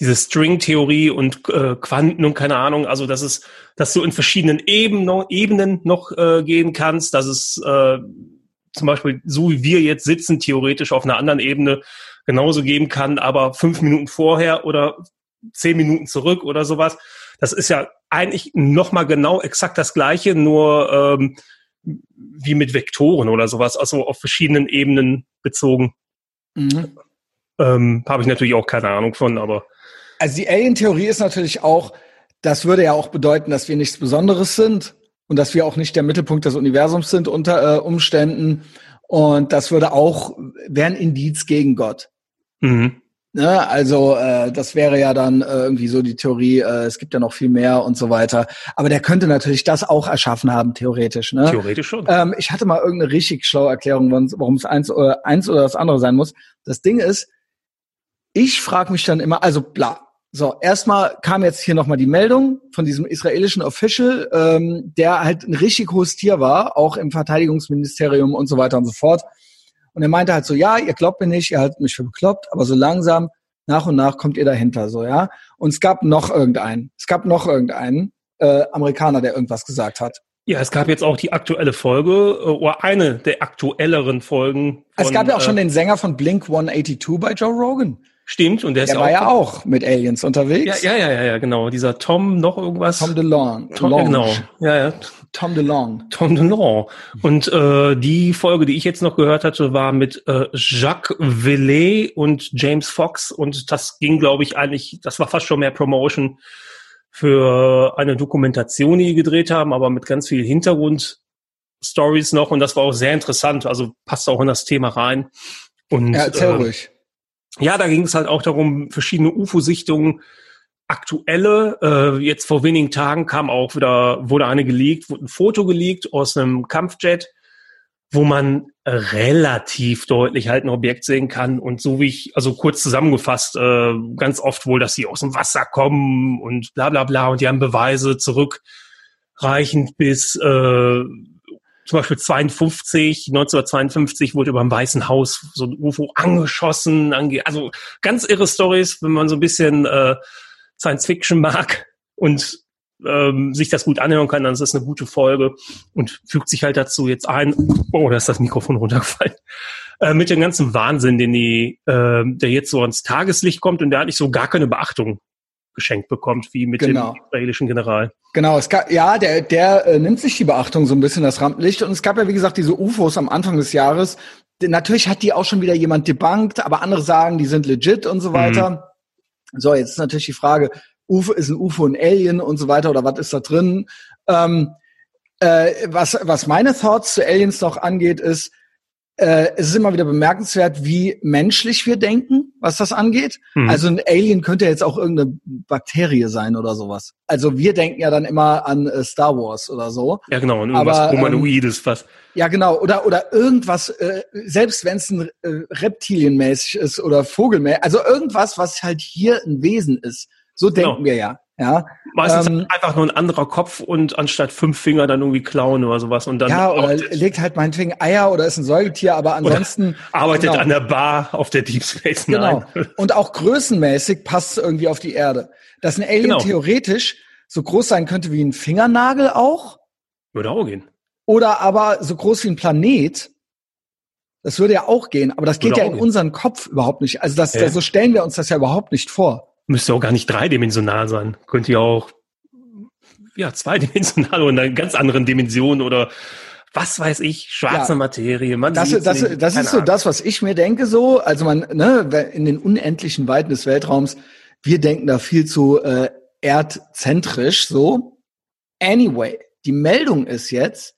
[0.00, 3.42] diese String-Theorie und äh, Quanten und keine Ahnung, also dass es,
[3.76, 7.98] dass du in verschiedenen Ebenen, Ebenen noch äh, gehen kannst, dass es äh,
[8.76, 11.82] zum Beispiel so wie wir jetzt sitzen, theoretisch auf einer anderen Ebene
[12.26, 14.96] genauso geben kann, aber fünf Minuten vorher oder
[15.52, 16.98] zehn Minuten zurück oder sowas.
[17.38, 21.36] Das ist ja eigentlich nochmal genau exakt das Gleiche, nur ähm,
[21.82, 25.94] wie mit Vektoren oder sowas, also auf verschiedenen Ebenen bezogen.
[26.54, 26.98] Mhm.
[27.58, 29.66] Ähm, Habe ich natürlich auch keine Ahnung von, aber.
[30.18, 31.92] Also die Alien-Theorie ist natürlich auch,
[32.42, 34.96] das würde ja auch bedeuten, dass wir nichts Besonderes sind
[35.28, 38.62] und dass wir auch nicht der Mittelpunkt des Universums sind unter äh, Umständen.
[39.08, 40.36] Und das würde auch,
[40.68, 42.08] wäre ein Indiz gegen Gott.
[42.60, 43.02] Mhm.
[43.36, 43.68] Ne?
[43.68, 47.20] Also äh, das wäre ja dann äh, irgendwie so die Theorie, äh, es gibt ja
[47.20, 48.46] noch viel mehr und so weiter.
[48.76, 51.34] Aber der könnte natürlich das auch erschaffen haben, theoretisch.
[51.34, 51.50] Ne?
[51.50, 52.06] Theoretisch schon.
[52.08, 55.76] Ähm, ich hatte mal irgendeine richtig schlaue Erklärung, warum es eins oder, eins oder das
[55.76, 56.32] andere sein muss.
[56.64, 57.28] Das Ding ist,
[58.32, 60.05] ich frage mich dann immer, also bla.
[60.32, 65.44] So, erstmal kam jetzt hier nochmal die Meldung von diesem israelischen Official, ähm, der halt
[65.44, 69.22] ein richtig hohes Tier war, auch im Verteidigungsministerium und so weiter und so fort.
[69.94, 72.48] Und er meinte halt so, ja, ihr glaubt mir nicht, ihr haltet mich für bekloppt,
[72.52, 73.30] aber so langsam,
[73.66, 75.28] nach und nach kommt ihr dahinter, so, ja.
[75.56, 80.18] Und es gab noch irgendeinen, es gab noch irgendeinen äh, Amerikaner, der irgendwas gesagt hat.
[80.44, 84.84] Ja, es gab jetzt auch die aktuelle Folge, äh, oder eine der aktuelleren Folgen.
[84.94, 87.98] Von, es gab ja auch schon äh, den Sänger von Blink 182 bei Joe Rogan.
[88.28, 90.82] Stimmt, und der, der ist war ja auch mit Aliens unterwegs.
[90.82, 91.70] Ja, ja, ja, ja, genau.
[91.70, 92.98] Dieser Tom noch irgendwas.
[92.98, 93.70] Tom DeLong.
[93.76, 94.04] Tom, Long.
[94.06, 94.34] genau.
[94.58, 94.94] Ja, ja.
[95.30, 96.02] Tom DeLong.
[96.10, 96.90] Tom DeLong.
[97.22, 102.16] Und äh, die Folge, die ich jetzt noch gehört hatte, war mit äh, Jacques Villet
[102.16, 103.30] und James Fox.
[103.30, 106.40] Und das ging, glaube ich, eigentlich, das war fast schon mehr Promotion
[107.12, 111.20] für eine Dokumentation, die die gedreht haben, aber mit ganz viel Hintergrund.
[111.84, 115.28] Stories noch und das war auch sehr interessant, also passt auch in das Thema rein.
[115.90, 116.90] Und, ja, erzähl äh, ruhig
[117.58, 120.20] ja, da ging es halt auch darum, verschiedene UFO-Sichtungen,
[120.88, 121.78] aktuelle.
[121.82, 126.12] Äh, jetzt vor wenigen Tagen kam auch wieder, wurde eine geleakt, wurde ein Foto geleakt
[126.12, 127.28] aus einem Kampfjet,
[128.12, 131.58] wo man relativ deutlich halt ein Objekt sehen kann.
[131.58, 135.34] Und so wie ich, also kurz zusammengefasst, äh, ganz oft wohl, dass sie aus dem
[135.34, 141.04] Wasser kommen und bla bla bla und die haben Beweise zurückreichend bis äh,
[141.86, 147.70] zum Beispiel 52, 1952 wurde über dem Weißen Haus so ein UFO angeschossen, ange also
[148.02, 150.16] ganz irre Stories, wenn man so ein bisschen äh,
[150.78, 152.58] Science Fiction mag und
[153.04, 155.54] ähm, sich das gut anhören kann, dann ist das eine gute Folge
[155.92, 157.54] und fügt sich halt dazu jetzt ein.
[157.92, 159.34] Oh, da ist das Mikrofon runtergefallen.
[160.00, 163.90] Äh, mit dem ganzen Wahnsinn, den die, äh, der jetzt so ans Tageslicht kommt und
[163.90, 165.20] der hat nicht so gar keine Beachtung
[165.76, 167.12] geschenkt bekommt, wie mit genau.
[167.12, 168.12] dem israelischen General.
[168.32, 171.40] Genau, es gab, ja, der, der äh, nimmt sich die Beachtung so ein bisschen das
[171.40, 171.82] Rampenlicht.
[171.82, 174.16] Und es gab ja, wie gesagt, diese UFOs am Anfang des Jahres.
[174.60, 178.20] Natürlich hat die auch schon wieder jemand debunked, aber andere sagen, die sind legit und
[178.20, 178.70] so weiter.
[179.52, 179.60] Mhm.
[179.60, 180.70] So, jetzt ist natürlich die Frage,
[181.06, 183.86] UFO ist ein UFO ein Alien und so weiter oder was ist da drin?
[184.26, 184.70] Ähm,
[185.40, 188.50] äh, was, was meine Thoughts zu Aliens noch angeht, ist,
[189.16, 193.40] äh, es ist immer wieder bemerkenswert, wie menschlich wir denken, was das angeht.
[193.54, 193.70] Mhm.
[193.70, 197.14] Also ein Alien könnte jetzt auch irgendeine Bakterie sein oder sowas.
[197.26, 200.20] Also wir denken ja dann immer an äh, Star Wars oder so.
[200.30, 202.04] Ja, genau, und irgendwas Aber, Humanoides, ähm, was.
[202.34, 207.82] Ja, genau, oder oder irgendwas, äh, selbst wenn es ein äh, Reptilienmäßig ist oder Vogelmäßig,
[207.82, 210.28] also irgendwas, was halt hier ein Wesen ist.
[210.54, 210.88] So genau.
[210.88, 211.38] denken wir ja.
[211.58, 211.86] Ja,
[212.16, 216.00] Meistens ähm, einfach nur ein anderer Kopf und anstatt fünf Finger dann irgendwie klauen oder
[216.00, 216.48] sowas und dann.
[216.48, 219.96] Ja, oder legt halt meinetwegen Eier oder ist ein Säugetier, aber ansonsten.
[220.12, 220.62] arbeitet genau.
[220.62, 222.66] an der Bar auf der Deep Space Nine.
[222.72, 222.86] Genau.
[222.96, 225.50] Und auch größenmäßig passt es irgendwie auf die Erde.
[225.82, 226.38] Dass ein Alien genau.
[226.38, 227.16] theoretisch
[227.48, 229.78] so groß sein könnte wie ein Fingernagel auch.
[230.32, 230.88] Würde auch gehen.
[231.26, 233.30] Oder aber so groß wie ein Planet.
[234.42, 236.00] Das würde ja auch gehen, aber das würde geht ja in gehen.
[236.00, 237.22] unseren Kopf überhaupt nicht.
[237.22, 237.68] Also das, ja.
[237.68, 241.36] so stellen wir uns das ja überhaupt nicht vor müsste auch gar nicht dreidimensional sein.
[241.46, 242.10] Könnte ja auch
[243.36, 246.10] ja zweidimensional oder in einer ganz anderen Dimension oder
[246.72, 248.56] was weiß ich, schwarze ja, Materie.
[248.56, 250.86] Man das, das, nicht, das ist so das, was ich mir denke.
[250.86, 254.16] So, also man ne, in den unendlichen Weiten des Weltraums,
[254.62, 256.10] wir denken da viel zu äh,
[256.42, 257.66] erdzentrisch.
[257.68, 258.18] So,
[258.78, 260.94] anyway, die Meldung ist jetzt,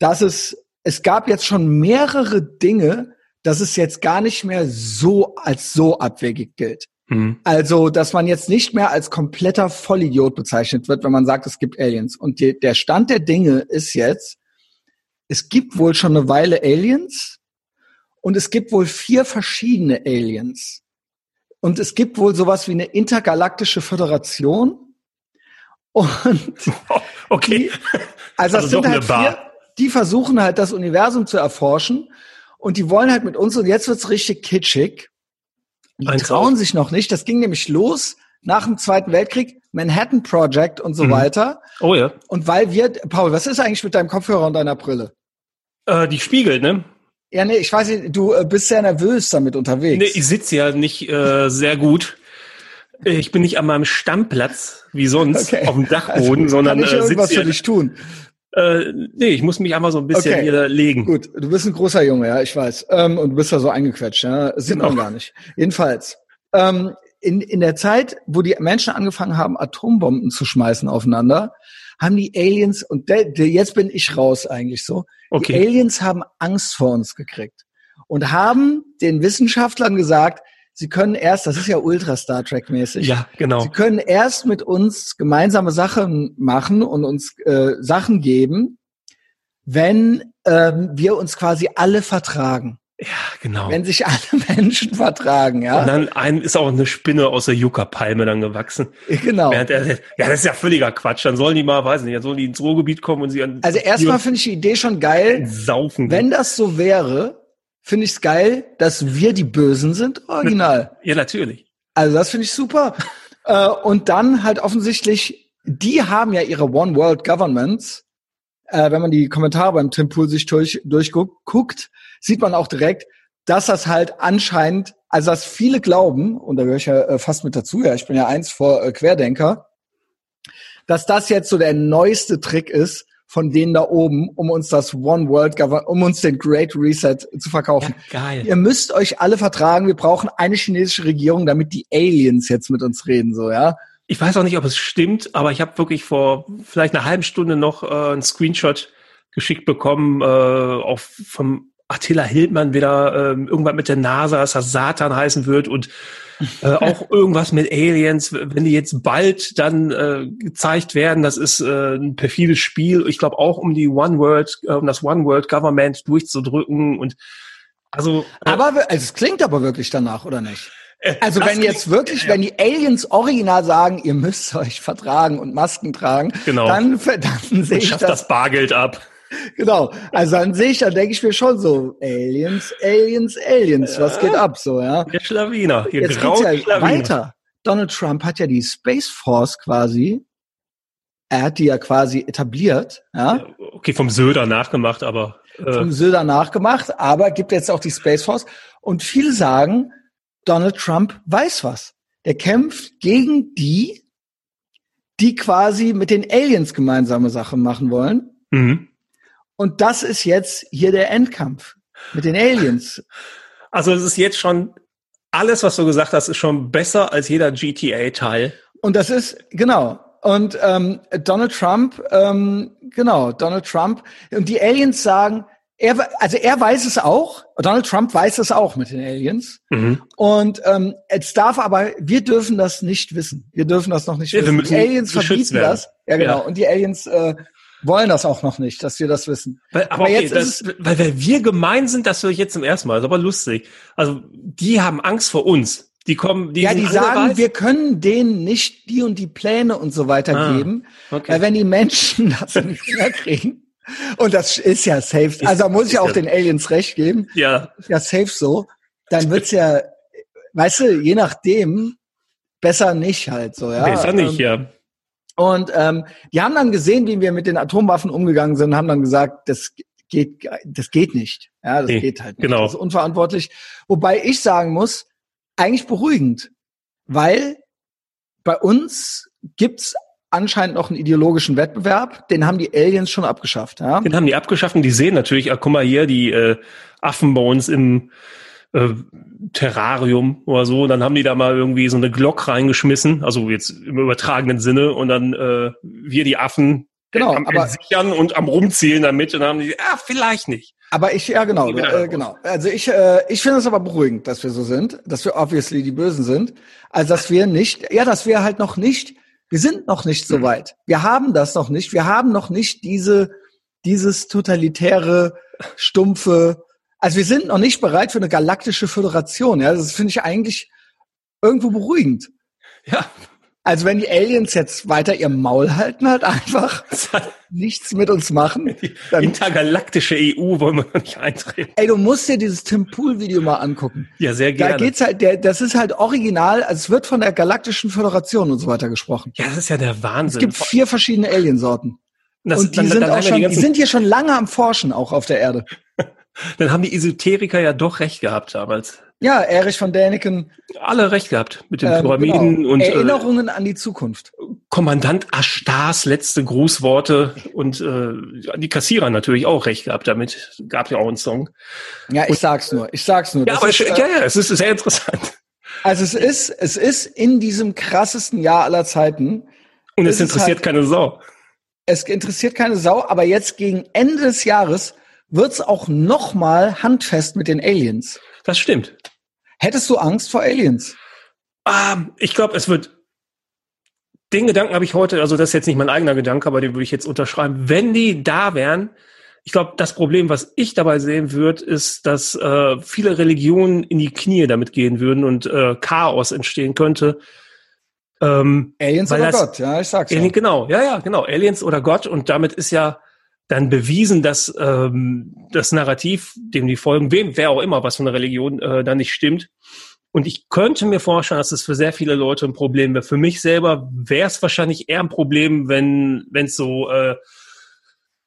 [0.00, 5.34] dass es es gab jetzt schon mehrere Dinge, dass es jetzt gar nicht mehr so
[5.36, 6.86] als so abwegig gilt.
[7.08, 7.40] Mhm.
[7.44, 11.58] Also, dass man jetzt nicht mehr als kompletter Vollidiot bezeichnet wird, wenn man sagt, es
[11.58, 12.16] gibt Aliens.
[12.16, 14.38] Und die, der Stand der Dinge ist jetzt,
[15.28, 17.38] es gibt wohl schon eine Weile Aliens
[18.20, 20.82] und es gibt wohl vier verschiedene Aliens.
[21.60, 24.94] Und es gibt wohl sowas wie eine intergalaktische Föderation.
[25.92, 26.52] Und
[27.30, 27.58] okay.
[27.58, 27.70] Die,
[28.36, 29.38] also, das also sind halt vier,
[29.78, 32.10] die versuchen halt das Universum zu erforschen
[32.58, 35.10] Und die wollen halt mit uns, und jetzt wird's richtig kitschig.
[35.98, 36.58] Die Eins trauen aus.
[36.58, 37.12] sich noch nicht.
[37.12, 41.10] Das ging nämlich los nach dem Zweiten Weltkrieg, Manhattan Project und so Mhm.
[41.10, 41.62] weiter.
[41.80, 42.12] Oh ja.
[42.28, 45.12] Und weil wir, Paul, was ist eigentlich mit deinem Kopfhörer und deiner Brille?
[45.86, 46.84] Äh, die spiegelt, ne?
[47.30, 49.98] Ja, nee, ich weiß nicht, du äh, bist sehr nervös damit unterwegs.
[49.98, 52.16] Nee, ich sitze ja nicht äh, sehr gut.
[53.02, 55.66] Ich bin nicht an meinem Stammplatz wie sonst Okay.
[55.66, 57.96] auf dem Dachboden, sondern Kann ich äh, irgendwas für dich tun?
[58.56, 60.42] Äh, nee, ich muss mich einfach so ein bisschen Okay.
[60.42, 61.04] hier legen.
[61.04, 62.86] Gut, du bist ein großer Junge, ja, ich weiß.
[62.90, 64.52] Ähm, und du bist da so eingequetscht, ja.
[64.52, 65.02] Das sieht man Genau.
[65.02, 65.34] gar nicht.
[65.56, 66.18] Jedenfalls,
[66.52, 71.52] ähm, in, in der Zeit, wo die Menschen angefangen haben, Atombomben zu schmeißen aufeinander,
[72.00, 75.66] haben die Aliens, und der, der, jetzt bin ich raus eigentlich so, die Okay.
[75.66, 77.62] Aliens haben Angst vor uns gekriegt
[78.06, 83.06] und haben den Wissenschaftlern gesagt, sie können erst, das ist ja ultra Star Trek mäßig,
[83.06, 83.60] Ja, genau.
[83.60, 88.78] Sie können erst mit uns gemeinsame Sachen machen und uns äh, Sachen geben,
[89.64, 92.78] wenn ähm, wir uns quasi alle vertragen.
[93.00, 93.08] Ja,
[93.40, 93.70] genau.
[93.70, 94.18] Wenn sich alle
[94.56, 95.84] Menschen vertragen, Und ja.
[95.84, 98.88] dann ein, ist auch eine Spinne aus der Yucca-Palme dann gewachsen.
[99.08, 99.50] Genau.
[99.50, 101.24] Während er, ja, das ist ja völliger Quatsch.
[101.24, 103.58] Dann sollen die mal, weiß nicht, dann sollen die ins Ruhrgebiet kommen und sie an
[103.62, 105.46] Also erstmal finde ich die Idee schon geil.
[105.46, 106.10] saufen.
[106.10, 107.43] Wenn das so wäre,
[107.84, 110.96] finde ich es geil, dass wir die Bösen sind, original.
[111.02, 111.66] ja, natürlich.
[111.92, 112.94] Also das finde ich super.
[113.44, 118.04] äh, und dann halt offensichtlich, die haben ja ihre One World Governments.
[118.68, 123.06] Äh, wenn man die Kommentare beim Tim Pool sich durch, durchguckt, sieht man auch direkt,
[123.44, 127.44] dass das halt anscheinend, also dass viele glauben, und da gehöre ich ja äh, fast
[127.44, 129.66] mit dazu, ja, ich bin ja eins vor äh, Querdenker,
[130.86, 133.04] dass das jetzt so der neueste Trick ist
[133.34, 137.16] von denen da oben, um uns das One World Government, um uns den Great Reset
[137.36, 137.92] zu verkaufen.
[138.08, 138.46] geil.
[138.46, 139.88] Ihr müsst euch alle vertragen.
[139.88, 143.76] Wir brauchen eine chinesische Regierung, damit die Aliens jetzt mit uns reden, so, ja.
[144.06, 147.24] Ich weiß auch nicht, ob es stimmt, aber ich habe wirklich vor vielleicht einer halben
[147.24, 148.92] Stunde noch äh, einen Screenshot
[149.32, 154.70] geschickt bekommen, äh, auch vom Attila Hildmann wieder ähm, irgendwas mit der NASA, dass das
[154.70, 155.88] Satan heißen wird und
[156.62, 161.60] äh, auch irgendwas mit Aliens, wenn die jetzt bald dann äh, gezeigt werden, das ist
[161.60, 163.06] äh, ein perfides Spiel.
[163.08, 167.16] Ich glaube auch um die One World, äh, um das One World Government durchzudrücken und
[167.90, 170.72] also äh, Aber also es klingt aber wirklich danach, oder nicht?
[171.20, 175.54] Also das wenn jetzt wirklich, wenn die Aliens original sagen, ihr müsst euch vertragen und
[175.54, 176.66] Masken tragen, Genau.
[176.66, 179.00] dann, dann sehe ich schafft das, das Bargeld ab.
[179.56, 179.92] Genau.
[180.12, 184.34] Also dann sehe ich, dann denke ich mir schon so, Aliens, Aliens, Aliens, was geht
[184.34, 185.04] ab so, ja?
[185.04, 186.80] Der Schlawiner, hier Jetzt geht's ja Schlawiner.
[186.82, 187.34] weiter.
[187.62, 190.24] Donald Trump hat ja die Space Force quasi,
[191.28, 193.46] er hat die ja quasi etabliert, ja?
[193.72, 198.22] Okay, vom Söder nachgemacht, aber äh, vom Söder nachgemacht, aber gibt jetzt auch die Space
[198.22, 198.46] Force.
[198.80, 199.92] Und viele sagen,
[200.44, 201.94] Donald Trump weiß was.
[202.24, 204.04] Der kämpft gegen die,
[205.20, 208.30] die quasi mit den Aliens gemeinsame Sachen machen wollen.
[208.50, 208.88] mhm.
[209.56, 211.74] Und das ist jetzt hier der Endkampf
[212.12, 213.02] mit den Aliens.
[213.70, 214.74] also es ist jetzt schon
[215.30, 218.52] alles, was du gesagt hast, ist schon besser als jeder GTA-Teil.
[218.82, 219.98] Und das ist, genau.
[220.22, 224.02] Und ähm, Donald Trump, ähm, genau, Donald Trump.
[224.30, 225.44] Und die Aliens sagen,
[225.76, 229.60] er, also er weiß es auch, Donald Trump weiß es auch mit den Aliens.
[229.70, 230.02] Mhm.
[230.16, 233.50] Und ähm, es darf aber, wir dürfen das nicht wissen.
[233.52, 234.64] Wir dürfen das noch nicht Ja, wir wissen.
[234.68, 235.70] die Aliens verbieten werden.
[235.70, 235.88] das.
[236.06, 236.38] Ja, genau.
[236.38, 236.44] Ja.
[236.44, 237.34] Und die Aliens äh,
[237.86, 239.60] wollen das auch noch nicht, dass wir das wissen.
[239.72, 242.38] Weil, aber, Aber okay, jetzt das, ist weil, weil wir gemein sind, das höre ich
[242.38, 242.94] jetzt zum ersten Mal.
[242.94, 243.68] Das ist aber lustig.
[243.96, 245.90] Also die haben Angst vor uns.
[246.06, 247.36] Die kommen, die ja, die sagen, weiß.
[247.38, 251.32] wir können denen nicht die und die Pläne und so weiter Ah, geben, okay.
[251.32, 253.62] weil wenn die Menschen das in die Finger kriegen,
[254.18, 257.72] und das ist ja safe, also da muss ich auch den Aliens recht geben, ja,
[257.78, 258.66] ist ja safe so,
[259.08, 259.80] dann wird's ja,
[260.52, 261.96] weißt du, je nachdem,
[262.60, 263.84] besser nicht halt so, ja.
[263.84, 264.66] besser nicht, Ähm, ja.
[265.36, 269.00] Und ähm, die haben dann gesehen, wie wir mit den Atomwaffen umgegangen sind, haben dann
[269.00, 269.72] gesagt, das
[270.08, 271.50] geht, das geht nicht.
[271.62, 272.42] Ja, das Nee, geht halt nicht.
[272.46, 272.62] genau.
[272.62, 273.50] Das ist unverantwortlich.
[273.88, 275.06] Wobei ich sagen muss,
[275.56, 276.50] eigentlich beruhigend,
[277.06, 277.56] weil
[278.44, 279.94] bei uns gibt's
[280.30, 283.80] anscheinend noch einen ideologischen Wettbewerb, den haben die Aliens schon abgeschafft.
[283.80, 284.00] Ja?
[284.00, 286.56] Den haben die abgeschafft und die sehen natürlich, ah, guck mal hier, die äh,
[287.00, 288.10] Affen bei uns im
[288.74, 288.90] äh,
[289.52, 290.82] Terrarium oder so.
[290.82, 294.58] Und dann haben die da mal irgendwie so eine Glock reingeschmissen, also jetzt im übertragenen
[294.60, 294.92] Sinne.
[294.92, 299.32] Und dann äh, wir die Affen Genau, am aber- sichern und am rumzielen damit.
[299.34, 300.74] Und dann haben die, ah, vielleicht nicht.
[300.90, 302.36] Aber ich, ja genau, äh, genau.
[302.42, 305.82] Also ich, äh, ich finde es aber beruhigend, dass wir so sind, dass wir obviously
[305.82, 306.54] die Bösen sind.
[306.90, 309.14] Also dass wir nicht, ja, dass wir halt noch nicht,
[309.50, 310.42] wir sind noch nicht so Mhm.
[310.42, 310.76] weit.
[310.86, 311.92] Wir haben das noch nicht.
[311.92, 313.30] Wir haben noch nicht diese,
[313.84, 315.34] dieses totalitäre,
[315.76, 316.62] stumpfe,
[317.04, 319.60] also wir sind noch nicht bereit für eine galaktische Föderation.
[319.60, 320.70] Ja, das finde ich eigentlich
[321.42, 322.30] irgendwo beruhigend.
[322.86, 323.04] Ja,
[323.62, 326.82] Also wenn die Aliens jetzt weiter ihr Maul halten, halt einfach
[327.50, 328.74] nichts mit uns machen.
[328.80, 328.94] Die
[329.24, 331.72] intergalaktische EU wollen wir noch nicht eintreten.
[331.76, 334.08] Ey, du musst dir dieses Tim Pool Video mal angucken.
[334.16, 334.72] Ja, sehr gerne.
[334.72, 338.50] Da geht's halt, der, das ist halt original, also es wird von der Galaktischen Föderation
[338.50, 339.32] und so weiter gesprochen.
[339.36, 340.40] Ja, das ist ja der Es Wahnsinn.
[340.40, 341.98] gibt vier verschiedene Aliensorten.
[342.44, 344.46] das, und die dann, sind dann ja schon, die, die, sind hier schon lange am
[344.46, 345.64] Forschen, auch auf der Erde.
[346.58, 348.98] dann haben die Esoteriker ja doch recht gehabt damals.
[349.20, 350.50] Ja, Erich von Däniken.
[350.80, 352.70] Alle recht gehabt mit den ähm, Pyramiden genau.
[352.70, 354.32] und äh, Erinnerungen an die Zukunft.
[354.68, 360.60] Kommandant Ashtars letzte Grußworte und äh, die Kassierer natürlich auch recht gehabt damit.
[360.68, 361.48] Gab ja auch einen Song.
[362.10, 362.92] Ja, ich sag's nur.
[362.92, 363.46] Ich sag's nur.
[363.46, 365.38] Ja, Das aber ist, äh, ja, ja, es ist sehr interessant.
[365.84, 369.48] Also es ist, es ist in diesem krassesten Jahr aller Zeiten.
[369.96, 371.20] Und es interessiert halt- keine Sau.
[371.86, 374.94] Es interessiert keine Sau, aber jetzt gegen Ende des Jahres
[375.28, 378.20] wird's auch noch mal handfest mit den Aliens.
[378.44, 378.96] Das stimmt.
[379.58, 380.96] Hättest du Angst vor Aliens?
[381.64, 382.96] Ah, ich glaube, es wird.
[384.32, 386.74] Den Gedanken habe ich heute, also das ist jetzt nicht mein eigener Gedanke, aber den
[386.74, 387.68] würde ich jetzt unterschreiben.
[387.68, 388.90] Wenn die da wären,
[389.44, 393.98] ich glaube, das Problem, was ich dabei sehen würde, ist, dass äh, viele Religionen in
[393.98, 397.18] die Knie damit gehen würden und äh, Chaos entstehen könnte.
[398.20, 399.58] Ähm, Aliens oder das- Gott?
[399.58, 400.18] Ja, ich sag's ja.
[400.18, 401.22] Alien, genau, ja, ja, genau.
[401.24, 402.06] Aliens oder Gott.
[402.06, 403.00] Und damit ist ja
[403.48, 408.06] dann bewiesen, dass ähm, das Narrativ, dem die folgen, wem, wer auch immer, was von
[408.06, 409.48] der Religion äh, dann nicht stimmt.
[410.12, 413.02] Und ich könnte mir vorstellen, dass es für sehr viele Leute ein Problem wäre.
[413.02, 417.16] Für mich selber wäre es wahrscheinlich eher ein Problem, wenn es so äh,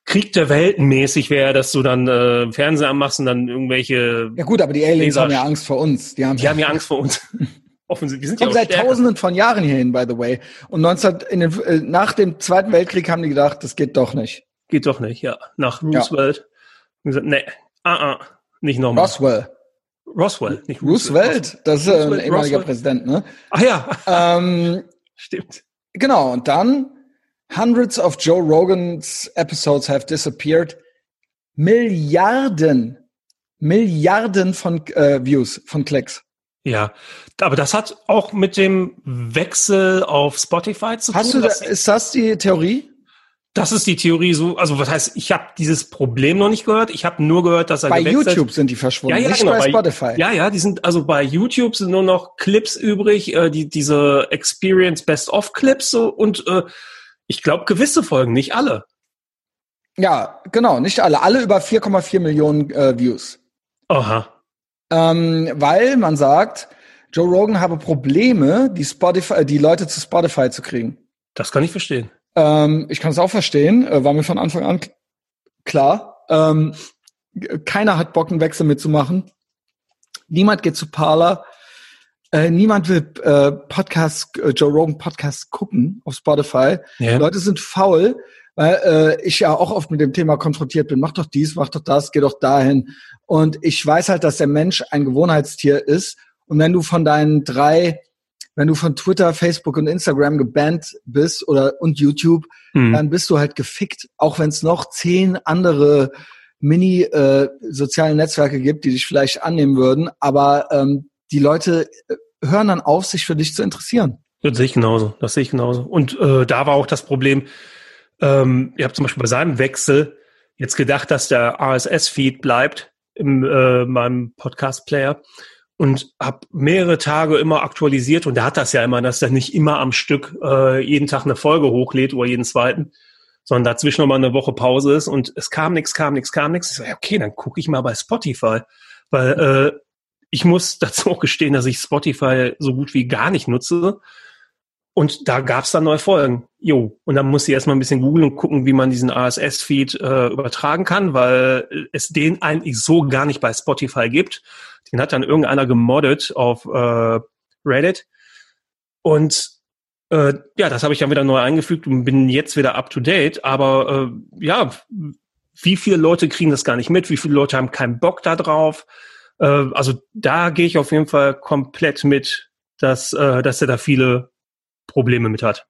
[0.07, 4.43] Krieg der Welten mäßig wäre, dass du dann äh, Fernseher anmachst und dann irgendwelche, Ja
[4.45, 6.15] gut, aber die Aliens Laser- haben ja Angst vor uns.
[6.15, 7.21] Die haben, die haben ja Angst vor uns.
[7.89, 8.87] Offensichtlich, wir sind ja auch seit stärker.
[8.87, 10.39] Tausenden von Jahren hierhin, by the way.
[10.69, 14.13] Und 19, in den, äh, nach dem Zweiten Weltkrieg haben die gedacht, das geht doch
[14.13, 14.46] nicht.
[14.69, 15.37] Geht doch nicht, ja.
[15.57, 16.47] Nach Roosevelt.
[17.03, 17.43] Und gesagt, nee,
[17.83, 18.19] ah, ah,
[18.61, 19.05] nicht nochmal.
[19.05, 19.49] Roswell.
[20.07, 22.65] Roswell, nicht Roosevelt, das ist äh, ein Roosevelt, ehemaliger Roswell.
[22.65, 23.23] Präsident, ne?
[23.49, 24.83] Ach ja, Ähm,
[25.15, 25.63] stimmt.
[25.93, 26.89] genau, und dann
[27.55, 30.77] hundreds of Joe Rogans episodes have disappeared.
[31.55, 32.97] Milliarden,
[33.59, 36.23] Milliarden von äh, Views, von Klicks.
[36.63, 36.93] Ja,
[37.41, 41.41] aber das hat auch mit dem Wechsel auf Spotify zu Hast tun.
[41.41, 42.89] du, da, ist das die Theorie?
[43.53, 46.91] Das ist die Theorie so, also was heißt, ich habe dieses Problem noch nicht gehört.
[46.91, 49.53] Ich habe nur gehört, dass er Bei YouTube sind die verschwunden, Ja, ja, nicht genau,
[49.53, 50.13] bei bei- Spotify.
[50.17, 54.27] Ja, ja, die sind also bei YouTube sind nur noch Clips übrig, äh, die diese
[54.29, 56.61] Experience Best of Clips so und äh,
[57.25, 58.85] ich glaube gewisse Folgen, nicht alle.
[59.97, 61.23] Ja, genau, nicht alle.
[61.23, 63.39] Alle über 4,4 Millionen äh, Views.
[63.87, 64.31] Aha.
[64.91, 66.67] Ähm, weil man sagt,
[67.11, 70.97] Joe Rogan habe Probleme, die Spotify, die Leute zu Spotify zu kriegen.
[71.33, 72.11] Das kann ich verstehen.
[72.37, 74.79] Ähm, ich kann es auch verstehen, äh, war mir von Anfang an
[75.65, 76.17] klar.
[76.29, 76.75] Ähm,
[77.65, 79.31] keiner hat Bock, einen Wechsel mitzumachen.
[80.27, 81.45] Niemand geht zu Parler.
[82.31, 86.77] Äh, niemand will äh, Podcast, äh, Joe Rogan Podcast gucken auf Spotify.
[86.99, 87.17] Ja.
[87.17, 88.17] Leute sind faul,
[88.55, 90.99] weil äh, ich ja auch oft mit dem Thema konfrontiert bin.
[90.99, 92.89] Mach doch dies, mach doch das, geh doch dahin.
[93.25, 96.17] Und ich weiß halt, dass der Mensch ein Gewohnheitstier ist.
[96.45, 97.99] Und wenn du von deinen drei,
[98.57, 102.91] wenn du von Twitter, Facebook und Instagram gebannt bist oder und YouTube, Hm.
[102.91, 106.11] dann bist du halt gefickt, auch wenn es noch zehn andere
[106.59, 110.09] Mini äh, soziale Netzwerke gibt, die dich vielleicht annehmen würden.
[110.19, 114.17] Aber ähm, die Leute äh, hören dann auf, sich für dich zu interessieren.
[114.41, 115.15] Das sehe ich genauso.
[115.19, 115.83] Das sehe ich genauso.
[115.83, 117.43] Und äh, da war auch das Problem,
[118.21, 120.17] ähm, ihr habt zum Beispiel bei seinem Wechsel
[120.55, 125.21] jetzt gedacht, dass der RSS-Feed bleibt in äh, meinem Podcast-Player
[125.77, 129.53] und habe mehrere Tage immer aktualisiert und der hat das ja immer, dass er nicht
[129.53, 132.91] immer am Stück äh, jeden Tag eine Folge hochlädt oder jeden zweiten,
[133.43, 136.71] sondern dazwischen nochmal eine Woche Pause ist und es kam nichts, kam nichts, kam nichts.
[136.71, 138.61] Ich so, ja, okay, dann gucke ich mal bei Spotify,
[139.11, 139.79] weil äh,
[140.31, 143.99] ich muss dazu auch gestehen, dass ich Spotify so gut wie gar nicht nutze.
[144.97, 146.47] Und da gab's dann neue Folgen.
[146.57, 146.99] Jo.
[147.03, 150.25] Und dann muss ich erstmal ein bisschen googeln und gucken, wie man diesen RSS-Feed äh,
[150.29, 154.41] übertragen kann, weil es den eigentlich so gar nicht bei Spotify gibt.
[154.91, 157.19] Den hat dann irgendeiner gemoddet auf äh,
[157.63, 158.07] Reddit.
[159.03, 159.51] Und
[160.09, 162.99] äh, ja, das habe ich dann wieder neu eingefügt und bin jetzt wieder up to
[162.99, 163.45] date.
[163.45, 164.71] Aber äh, ja,
[165.61, 167.11] wie viele Leute kriegen das gar nicht mit?
[167.11, 168.87] Wie viele Leute haben keinen Bock da drauf?
[169.37, 173.77] Äh, also da gehe ich auf jeden Fall komplett mit, dass, äh, dass er da
[173.77, 174.31] viele
[174.87, 175.67] Probleme mit hat.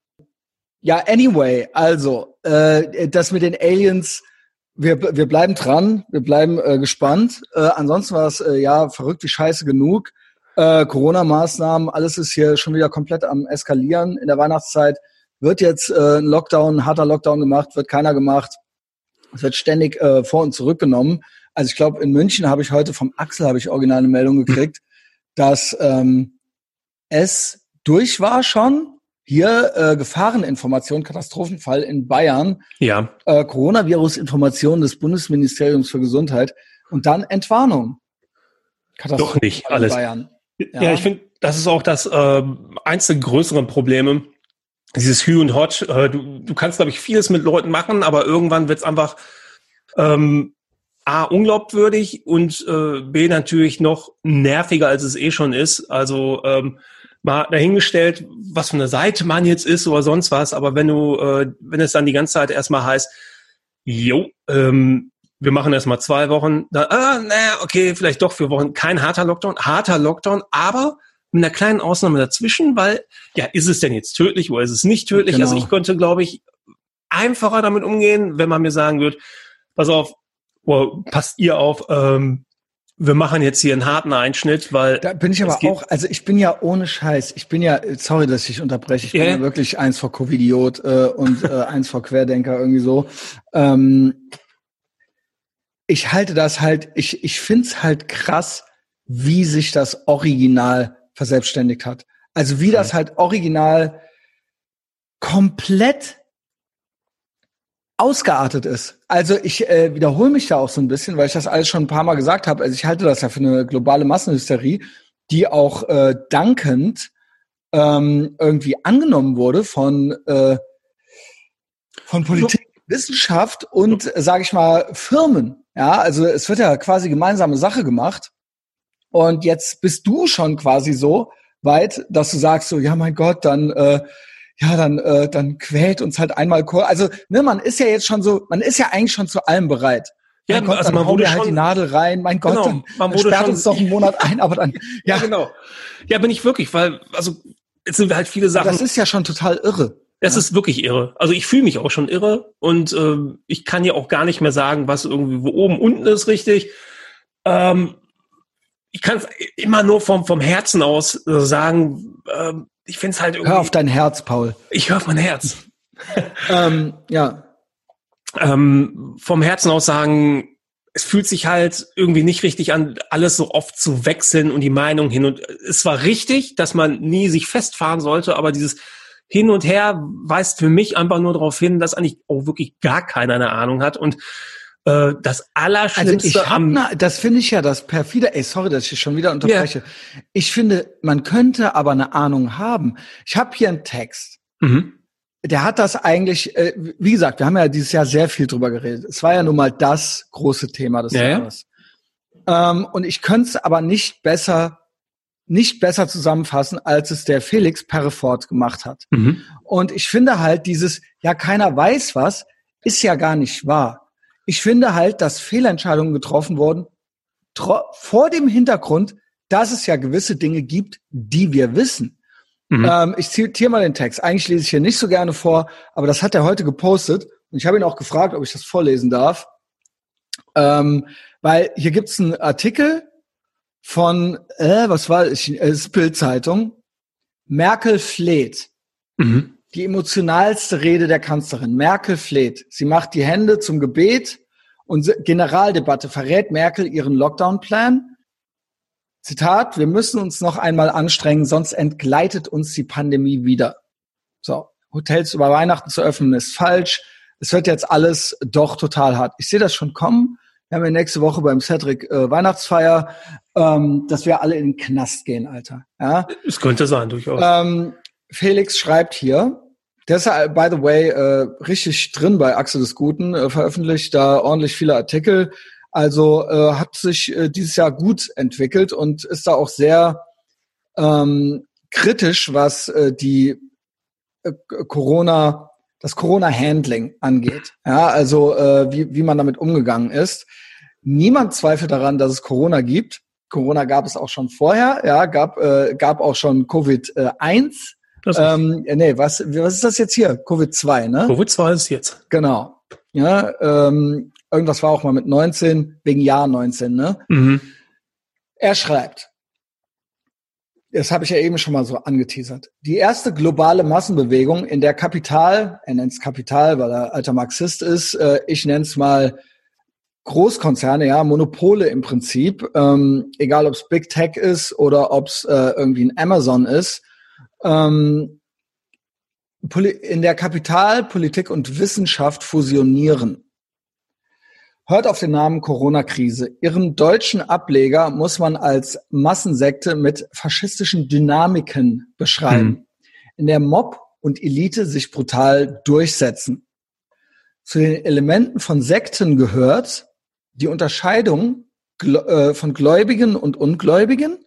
[0.82, 4.24] Ja, anyway, also äh, das mit den Aliens,
[4.76, 7.42] wir, wir bleiben dran, wir bleiben äh, gespannt.
[7.54, 10.12] Äh, ansonsten war es äh, ja verrückt wie scheiße genug.
[10.56, 14.18] Äh, Corona-Maßnahmen, alles ist hier schon wieder komplett am eskalieren.
[14.18, 14.98] In der Weihnachtszeit
[15.40, 18.56] wird jetzt äh, ein Lockdown, ein harter Lockdown gemacht, wird keiner gemacht.
[19.34, 21.22] Es wird ständig äh, vor und zurückgenommen.
[21.54, 24.46] Also ich glaube, in München habe ich heute vom Axel habe ich original eine Meldung
[24.46, 24.80] gekriegt,
[25.36, 26.40] dass ähm,
[27.10, 28.97] es durch war schon,
[29.30, 33.10] hier äh, Gefahreninformation, Katastrophenfall in Bayern, Ja.
[33.26, 36.56] äh, Coronavirus-Information des Bundesministeriums für Gesundheit
[36.90, 38.00] und dann Entwarnung.
[39.18, 39.94] Doch nicht in alles.
[39.94, 40.30] Bayern.
[40.58, 44.24] Ja, ich finde, das ist auch das ähm, eins der größeren Probleme.
[44.96, 45.82] Dieses Hü und Hot.
[45.82, 49.18] Äh, du, du kannst, glaube ich, vieles mit Leuten machen, aber irgendwann wird's einfach
[49.98, 50.56] ähm,
[51.04, 55.92] A, unglaubwürdig und äh, B, natürlich noch nerviger, als es eh schon ist.
[55.92, 56.80] Also ähm,
[57.28, 61.18] mal dahingestellt, was für eine Seite man jetzt ist oder sonst was, aber wenn du,
[61.18, 63.10] äh, wenn es dann die ganze Zeit erstmal heißt,
[63.84, 68.74] jo, ähm, wir machen erstmal zwei Wochen, dann, ah, naja, okay, vielleicht doch vier Wochen,
[68.74, 70.98] kein harter Lockdown, harter Lockdown, aber
[71.32, 73.04] mit einer kleinen Ausnahme dazwischen, weil,
[73.36, 75.36] ja, ist es denn jetzt tödlich oder ist es nicht tödlich?
[75.36, 75.46] Genau.
[75.46, 76.42] Also ich könnte, glaube ich,
[77.10, 79.18] einfacher damit umgehen, wenn man mir sagen würde,
[79.76, 80.14] pass auf,
[80.64, 82.46] oder passt ihr auf, ähm,
[83.00, 86.26] wir machen jetzt hier einen harten Einschnitt, weil Da bin ich aber auch, also ich
[86.26, 89.36] bin ja ohne Scheiß, ich bin ja, sorry, dass ich unterbreche, ich Ja, bin ja.
[89.38, 93.08] ja wirklich eins vor Covidiot äh, und äh, eins vor Querdenker irgendwie so.
[93.54, 94.30] Ähm,
[95.86, 98.66] ich halte das halt, ich, ich find's halt krass,
[99.06, 102.06] wie sich das Original verselbstständigt hat.
[102.34, 104.02] Also wie das halt original
[105.20, 106.18] komplett
[107.98, 109.00] ausgeartet ist.
[109.08, 111.84] Also ich äh, wiederhole mich da auch so ein bisschen, weil ich das alles schon
[111.84, 112.64] ein paar Mal gesagt habe.
[112.64, 114.84] Also ich halte das ja für eine globale Massenhysterie,
[115.32, 117.12] die auch äh, dankend
[117.74, 120.58] ähm, irgendwie angenommen wurde von äh,
[122.06, 125.66] von Politik, Wissenschaft und äh, sage ich mal Firmen.
[125.76, 128.32] Ja, also es wird ja quasi gemeinsame Sache gemacht.
[129.10, 131.32] Und jetzt bist du schon quasi so
[131.62, 134.02] weit, dass du sagst so, ja mein Gott, dann äh,
[134.60, 136.88] ja, dann, äh, dann quält uns halt einmal Chor.
[136.88, 139.68] Also, ne, man ist ja jetzt schon so, man ist ja eigentlich schon zu allem
[139.68, 140.10] bereit.
[140.50, 142.84] Ja, Gott, also dann man wurde halt schon- die Nadel rein, mein Gott, Genau, dann,
[142.98, 144.74] man dann wurde sperrt schon- uns doch einen Monat ein, aber dann,
[145.06, 145.50] ja, genau.
[146.08, 147.36] Ja, bin ich wirklich, weil, also,
[147.86, 148.68] jetzt sind wir halt viele Sachen.
[148.72, 149.98] das ist ja schon total irre.
[150.20, 151.14] Es ist wirklich irre.
[151.20, 154.42] Also ich fühle mich auch schon irre und ähm, ich kann ja auch gar nicht
[154.42, 156.72] mehr sagen, was irgendwie wo oben unten ist richtig.
[157.46, 157.94] Ähm,
[158.92, 159.28] ich kann es
[159.58, 162.24] immer nur vom vom Herzen aus äh, sagen.
[162.36, 163.52] Ähm, ich finde es halt irgendwie.
[163.52, 164.56] Hör auf dein Herz, Paul.
[164.72, 165.58] ich höre auf mein Herz.
[166.50, 167.44] Ähm, ja,
[168.40, 170.50] Ähm, vom Herzen aus sagen,
[170.94, 174.70] es fühlt sich halt irgendwie nicht richtig an, alles so oft zu wechseln und die
[174.70, 178.78] Meinung hin und es war richtig, dass man nie sich festfahren sollte, aber dieses
[179.28, 183.06] hin und her weist für mich einfach nur darauf hin, dass eigentlich auch wirklich gar
[183.06, 184.18] keiner eine Ahnung hat und
[184.88, 188.34] äh, das also Allerschlimmste ich hab am na, das finde ich ja das perfide.
[188.34, 189.84] Ey, sorry, dass ich schon wieder unterbreche.
[190.32, 192.96] Ich finde, man könnte aber eine Ahnung haben.
[193.26, 194.40] Ich habe hier einen Text.
[194.62, 194.94] mhm.
[195.44, 198.72] der hat das eigentlich, äh, wie gesagt, wir haben ja dieses Jahr sehr viel drüber
[198.72, 199.06] geredet.
[199.10, 201.30] Es war ja nun mal das große Thema des Ja, ja.
[201.32, 201.66] Jahres.
[202.48, 204.80] Ähm, und ich könnte es aber nicht besser,
[205.48, 209.04] nicht besser zusammenfassen, als es der Felix Perrefort gemacht hat.
[209.12, 209.42] Mhm.
[209.64, 212.46] Und ich finde halt dieses, ja, keiner weiß was,
[212.84, 214.07] ist ja gar nicht wahr.
[214.48, 216.88] Ich finde halt, dass Fehlentscheidungen getroffen wurden
[217.92, 219.16] vor dem Hintergrund,
[219.50, 222.18] dass es ja gewisse Dinge gibt, die wir wissen.
[222.70, 222.86] Mhm.
[222.90, 224.24] Ähm, ich zitiere mal den Text.
[224.24, 227.26] Eigentlich lese ich hier nicht so gerne vor, aber das hat er heute gepostet.
[227.52, 229.48] Und ich habe ihn auch gefragt, ob ich das vorlesen darf.
[230.56, 231.08] Ähm,
[231.42, 233.04] weil hier gibt's einen Artikel
[233.82, 235.50] von, äh, was war es?
[235.50, 236.72] Äh, es ist Bild-Zeitung.
[237.48, 238.70] Merkel fleht.
[239.18, 239.57] Mhm.
[239.74, 241.76] Die emotionalste Rede der Kanzlerin.
[241.76, 242.66] Merkel fleht.
[242.70, 244.40] Sie macht die Hände zum Gebet
[244.86, 248.16] und Generaldebatte verrät Merkel ihren Lockdown-Plan.
[249.22, 253.76] Zitat, wir müssen uns noch einmal anstrengen, sonst entgleitet uns die Pandemie wieder.
[254.42, 257.02] So, Hotels über Weihnachten zu öffnen ist falsch.
[257.40, 259.34] Es wird jetzt alles doch total hart.
[259.38, 260.38] Ich sehe das schon kommen.
[260.70, 263.16] Wir haben ja nächste Woche beim Cedric äh, Weihnachtsfeier,
[263.56, 265.86] ähm, dass wir alle in den Knast gehen, Alter.
[266.00, 266.28] Ja?
[266.46, 267.42] Es könnte sein, durchaus.
[267.44, 267.94] Ähm,
[268.32, 269.62] Felix schreibt hier,
[270.08, 274.14] der ist ja, by the way, äh, richtig drin bei Achse des Guten, äh, veröffentlicht
[274.14, 275.52] da ordentlich viele Artikel.
[275.92, 280.24] Also äh, hat sich äh, dieses Jahr gut entwickelt und ist da auch sehr
[280.98, 283.60] ähm, kritisch, was äh, die
[284.44, 284.52] äh,
[284.88, 287.74] Corona, das Corona-Handling angeht.
[287.86, 290.46] Ja, also äh, wie, wie man damit umgegangen ist.
[291.02, 293.22] Niemand zweifelt daran, dass es Corona gibt.
[293.50, 297.96] Corona gab es auch schon vorher, ja, gab, äh, gab auch schon Covid-1.
[298.38, 300.44] Ähm, äh, nee, was, was ist das jetzt hier?
[300.46, 301.28] Covid-2, ne?
[301.28, 302.30] Covid 2 ist jetzt.
[302.30, 302.82] Genau.
[303.14, 307.18] Ja, ähm, irgendwas war auch mal mit 19, wegen Jahr 19, ne?
[307.28, 307.62] Mhm.
[308.56, 309.30] Er schreibt,
[310.92, 314.94] das habe ich ja eben schon mal so angeteasert, die erste globale Massenbewegung, in der
[314.94, 319.38] Kapital, er nennt es Kapital, weil er alter Marxist ist, äh, ich nenne es mal
[320.24, 325.46] Großkonzerne, ja, Monopole im Prinzip, ähm, egal ob es Big Tech ist oder ob es
[325.46, 327.02] äh, irgendwie ein Amazon ist,
[327.64, 328.40] ähm,
[330.02, 333.44] in der Kapital, Politik und Wissenschaft fusionieren.
[334.86, 336.56] Hört auf den Namen Corona-Krise.
[336.62, 342.88] Ihren deutschen Ableger muss man als Massensekte mit faschistischen Dynamiken beschreiben, hm.
[343.36, 346.68] in der Mob und Elite sich brutal durchsetzen.
[347.64, 350.08] Zu den Elementen von Sekten gehört
[350.54, 351.66] die Unterscheidung
[352.02, 354.38] äh, von Gläubigen und Ungläubigen.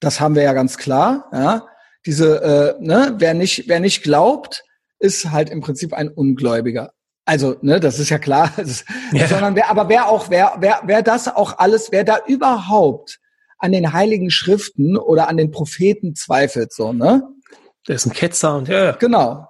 [0.00, 1.28] Das haben wir ja ganz klar.
[1.32, 1.67] Ja.
[2.06, 4.64] Diese, äh, ne, wer nicht, wer nicht glaubt,
[4.98, 6.92] ist halt im Prinzip ein Ungläubiger.
[7.24, 8.52] Also, ne, das ist ja klar.
[9.12, 9.26] ja.
[9.28, 13.18] Sondern wer, aber wer auch, wer, wer, wer das auch alles, wer da überhaupt
[13.58, 17.22] an den heiligen Schriften oder an den Propheten zweifelt, so, ne?
[17.86, 18.92] Der ist ein Ketzer und ja, ja.
[18.92, 19.46] Genau.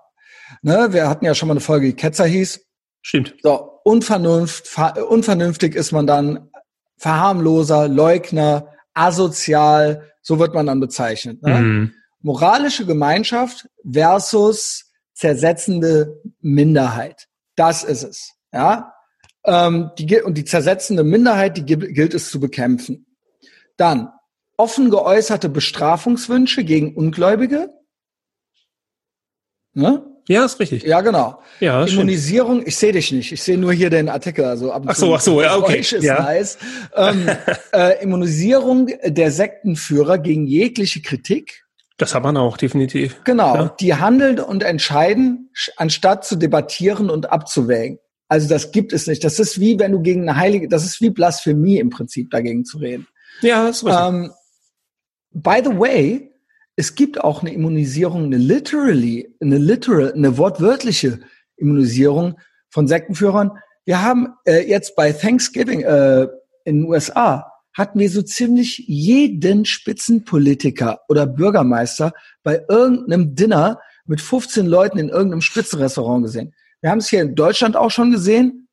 [0.63, 2.65] Ne, wir hatten ja schon mal eine Folge, die Ketzer hieß.
[3.03, 3.35] Stimmt.
[3.43, 4.77] So, Unvernunft,
[5.09, 6.51] unvernünftig ist man dann
[6.97, 11.43] Verharmloser, Leugner, asozial, so wird man dann bezeichnet.
[11.43, 11.55] Ne?
[11.55, 11.93] Mhm.
[12.21, 17.29] Moralische Gemeinschaft versus zersetzende Minderheit.
[17.57, 18.35] Das ist es.
[18.53, 18.95] Ja,
[19.45, 23.07] ähm, die, und die zersetzende Minderheit, die gilt es zu bekämpfen.
[23.77, 24.11] Dann
[24.57, 27.71] offen geäußerte Bestrafungswünsche gegen Ungläubige.
[29.73, 30.05] Ne?
[30.29, 30.83] Ja, ist richtig.
[30.83, 31.41] Ja, genau.
[31.61, 33.33] Ja, Immunisierung, ich sehe dich nicht.
[33.33, 34.45] Ich sehe nur hier den Artikel.
[34.45, 35.79] Also ab und ach so, ach so, ja, okay.
[35.79, 36.23] Ist ja.
[36.23, 36.59] nice.
[36.95, 37.31] ähm,
[37.73, 41.65] äh, Immunisierung der Sektenführer gegen jegliche Kritik.
[41.99, 43.23] Das hat man auch, definitiv.
[43.25, 43.77] Genau, ja.
[43.81, 47.99] die handeln und entscheiden, anstatt zu debattieren und abzuwägen.
[48.29, 49.25] Also das gibt es nicht.
[49.25, 52.65] Das ist wie, wenn du gegen eine heilige, das ist wie Blasphemie im Prinzip, dagegen
[52.65, 53.09] zu reden.
[53.41, 54.07] Ja, das ist richtig.
[54.07, 54.31] Ähm,
[55.33, 56.31] by the way,
[56.77, 61.19] es gibt auch eine Immunisierung, eine literally, eine literal, eine wortwörtliche
[61.57, 62.39] Immunisierung
[62.71, 63.51] von Sektenführern.
[63.85, 66.29] Wir haben äh, jetzt bei Thanksgiving äh,
[66.65, 72.13] in den USA hatten wir so ziemlich jeden Spitzenpolitiker oder Bürgermeister
[72.43, 76.55] bei irgendeinem Dinner mit 15 Leuten in irgendeinem Spitzenrestaurant gesehen.
[76.81, 78.69] Wir haben es hier in Deutschland auch schon gesehen.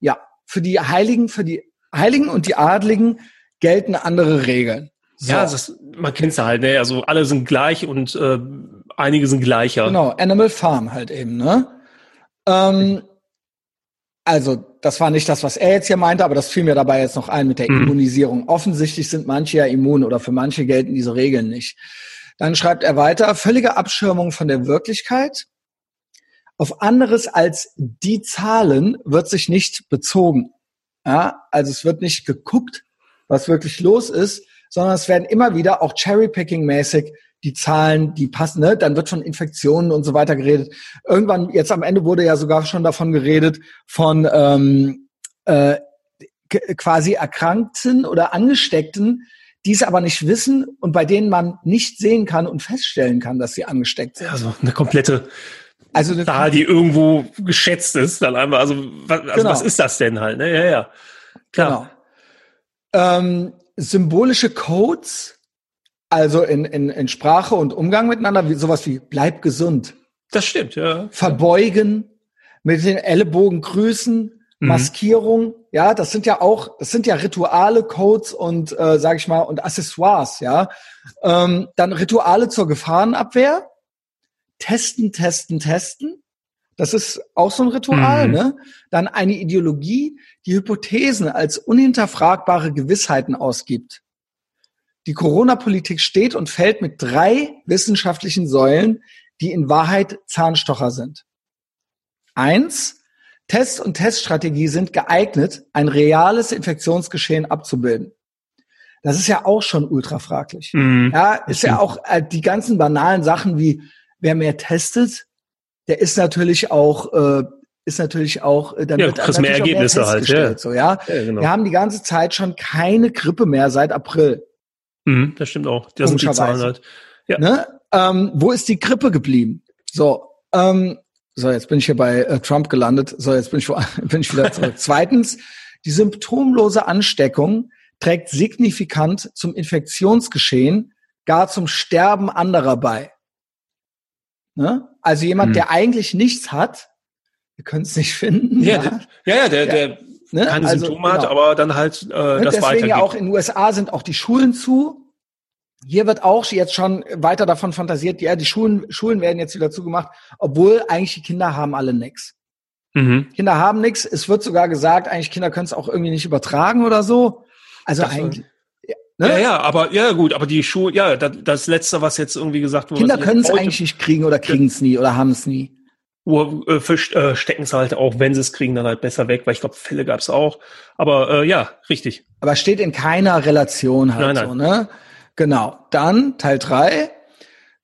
[0.00, 1.62] Ja, für die Heiligen, für die
[1.94, 3.20] Heiligen und die Adligen
[3.60, 4.90] gelten andere Regeln.
[5.16, 5.32] So.
[5.32, 6.78] Ja, das, man kennt es halt, ne?
[6.78, 8.38] Also alle sind gleich und äh,
[8.96, 9.86] einige sind gleicher.
[9.86, 11.66] Genau, Animal Farm halt eben, ne?
[12.46, 13.02] Ähm,
[14.28, 17.00] also, das war nicht das, was er jetzt hier meinte, aber das fiel mir dabei
[17.00, 17.84] jetzt noch ein mit der mhm.
[17.84, 18.46] Immunisierung.
[18.46, 21.78] Offensichtlich sind manche ja immun oder für manche gelten diese Regeln nicht.
[22.36, 25.46] Dann schreibt er weiter, völlige Abschirmung von der Wirklichkeit.
[26.58, 30.50] Auf anderes als die Zahlen wird sich nicht bezogen.
[31.06, 32.84] Ja, also es wird nicht geguckt,
[33.28, 37.14] was wirklich los ist, sondern es werden immer wieder auch Cherry-Picking-mäßig
[37.44, 38.76] die Zahlen, die passen, ne?
[38.76, 40.74] dann wird von Infektionen und so weiter geredet.
[41.06, 45.08] Irgendwann, jetzt am Ende wurde ja sogar schon davon geredet, von ähm,
[45.44, 45.76] äh,
[46.76, 49.26] quasi Erkrankten oder Angesteckten,
[49.66, 53.38] die es aber nicht wissen und bei denen man nicht sehen kann und feststellen kann,
[53.38, 54.32] dass sie angesteckt sind.
[54.32, 55.28] Also eine komplette
[55.92, 58.76] also eine Zahl, die irgendwo geschätzt ist, dann einmal, also,
[59.06, 59.50] was, also genau.
[59.50, 60.38] was ist das denn halt?
[60.38, 60.52] Ne?
[60.52, 60.90] Ja, ja.
[61.52, 61.90] Klar.
[62.92, 63.18] Genau.
[63.18, 65.37] Ähm, symbolische Codes,
[66.10, 69.94] also in, in, in Sprache und Umgang miteinander, wie sowas wie bleib gesund.
[70.30, 71.08] Das stimmt, ja.
[71.10, 72.10] Verbeugen,
[72.62, 74.68] mit den Ellenbogen grüßen, mhm.
[74.68, 79.28] Maskierung, ja, das sind ja auch, das sind ja Rituale, Codes und äh, sag ich
[79.28, 80.68] mal und Accessoires, ja.
[81.22, 83.68] Ähm, dann Rituale zur Gefahrenabwehr,
[84.58, 86.22] testen, testen, testen.
[86.76, 88.34] Das ist auch so ein Ritual, mhm.
[88.34, 88.56] ne?
[88.90, 94.02] Dann eine Ideologie, die Hypothesen als unhinterfragbare Gewissheiten ausgibt.
[95.08, 99.02] Die Corona-Politik steht und fällt mit drei wissenschaftlichen Säulen,
[99.40, 101.24] die in Wahrheit Zahnstocher sind.
[102.34, 103.00] Eins,
[103.46, 108.12] Test und Teststrategie sind geeignet, ein reales Infektionsgeschehen abzubilden.
[109.02, 110.72] Das ist ja auch schon ultra fraglich.
[110.74, 113.80] Mm, ja, ist ja auch äh, die ganzen banalen Sachen wie,
[114.18, 115.24] wer mehr testet,
[115.86, 117.44] der ist natürlich auch äh,
[117.86, 120.58] ist natürlich auch äh, dann ja, wird mehr Ergebnisse mehr halt ja.
[120.58, 121.40] so ja, ja genau.
[121.40, 124.44] wir haben die ganze Zeit schon keine Grippe mehr seit April
[125.08, 126.80] mhm, das stimmt auch das sind die Zahlen halt
[127.26, 127.38] ja.
[127.38, 127.66] ne?
[127.92, 130.98] ähm, wo ist die Grippe geblieben so ähm,
[131.34, 133.68] so jetzt bin ich hier bei äh, Trump gelandet so jetzt bin ich
[134.02, 135.38] bin ich wieder zurück zweitens
[135.84, 140.94] die symptomlose Ansteckung trägt signifikant zum Infektionsgeschehen
[141.24, 143.10] gar zum Sterben anderer bei
[144.58, 144.88] Ne?
[145.02, 145.52] Also jemand, hm.
[145.52, 146.88] der eigentlich nichts hat,
[147.54, 148.60] wir können es nicht finden.
[148.60, 149.98] Ja, ja, ja, ja der, der
[150.32, 150.46] ne?
[150.46, 151.30] keine also, Symptome hat, genau.
[151.30, 152.40] aber dann halt äh, ne?
[152.42, 154.97] das Deswegen ja auch in den USA sind auch die Schulen zu.
[155.88, 159.70] Hier wird auch jetzt schon weiter davon fantasiert, ja, die Schulen, Schulen werden jetzt wieder
[159.70, 160.08] zugemacht,
[160.38, 162.34] obwohl eigentlich die Kinder haben alle nix.
[162.92, 163.28] Mhm.
[163.34, 164.04] Kinder haben nix.
[164.04, 167.44] Es wird sogar gesagt, eigentlich Kinder können es auch irgendwie nicht übertragen oder so.
[167.86, 168.44] Also das eigentlich,
[169.20, 169.30] Ne?
[169.30, 172.60] Ja, ja, aber ja gut, aber die Schuhe, ja, das, das letzte, was jetzt irgendwie
[172.60, 173.00] gesagt wurde.
[173.00, 175.72] Kinder können es eigentlich nicht kriegen oder kriegen es nie oder haben es nie.
[176.24, 179.54] Äh, äh, stecken es halt auch, wenn sie es kriegen, dann halt besser weg, weil
[179.54, 180.60] ich glaube, Fälle gab es auch.
[180.96, 182.26] Aber äh, ja, richtig.
[182.40, 184.48] Aber steht in keiner Relation halt nein, nein.
[184.48, 184.88] so, ne?
[185.38, 185.78] Genau.
[185.92, 187.12] Dann Teil drei.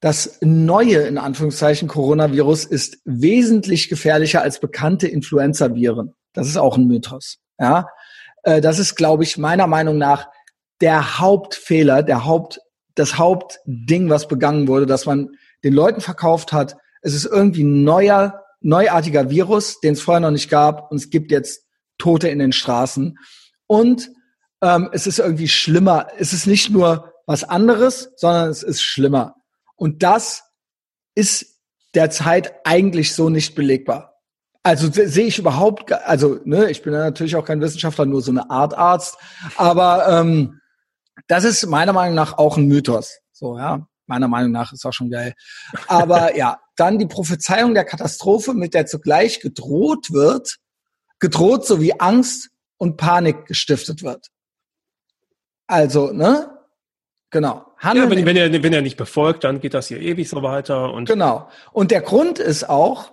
[0.00, 6.14] Das neue, in Anführungszeichen, Coronavirus ist wesentlich gefährlicher als bekannte Influenza-Viren.
[6.32, 7.38] Das ist auch ein Mythos.
[7.60, 7.86] Ja,
[8.42, 10.28] äh, das ist, glaube ich, meiner Meinung nach
[10.80, 12.58] der Hauptfehler, der Haupt,
[12.96, 15.30] das Hauptding, was begangen wurde, dass man
[15.62, 20.32] den Leuten verkauft hat, es ist irgendwie ein neuer, neuartiger Virus, den es vorher noch
[20.32, 23.16] nicht gab und es gibt jetzt Tote in den Straßen.
[23.68, 24.10] Und
[24.60, 26.08] ähm, es ist irgendwie schlimmer.
[26.18, 29.36] Es ist nicht nur was anderes, sondern es ist schlimmer.
[29.76, 30.44] Und das
[31.14, 31.46] ist
[31.94, 34.14] derzeit eigentlich so nicht belegbar.
[34.62, 38.30] Also sehe ich überhaupt, also ne, ich bin ja natürlich auch kein Wissenschaftler, nur so
[38.30, 39.18] eine Art Arzt,
[39.56, 40.60] aber ähm,
[41.28, 43.18] das ist meiner Meinung nach auch ein Mythos.
[43.32, 43.86] So, ja.
[44.06, 45.34] Meiner Meinung nach ist auch schon geil.
[45.86, 50.56] Aber ja, dann die Prophezeiung der Katastrophe, mit der zugleich gedroht wird,
[51.20, 54.28] gedroht sowie Angst und Panik gestiftet wird.
[55.66, 56.53] Also, ne?
[57.34, 57.66] Genau.
[57.78, 60.44] Handeln ja, wenn, wenn, er, wenn er nicht befolgt, dann geht das hier ewig so
[60.44, 60.92] weiter.
[60.92, 61.48] Und genau.
[61.72, 63.10] Und der Grund ist auch,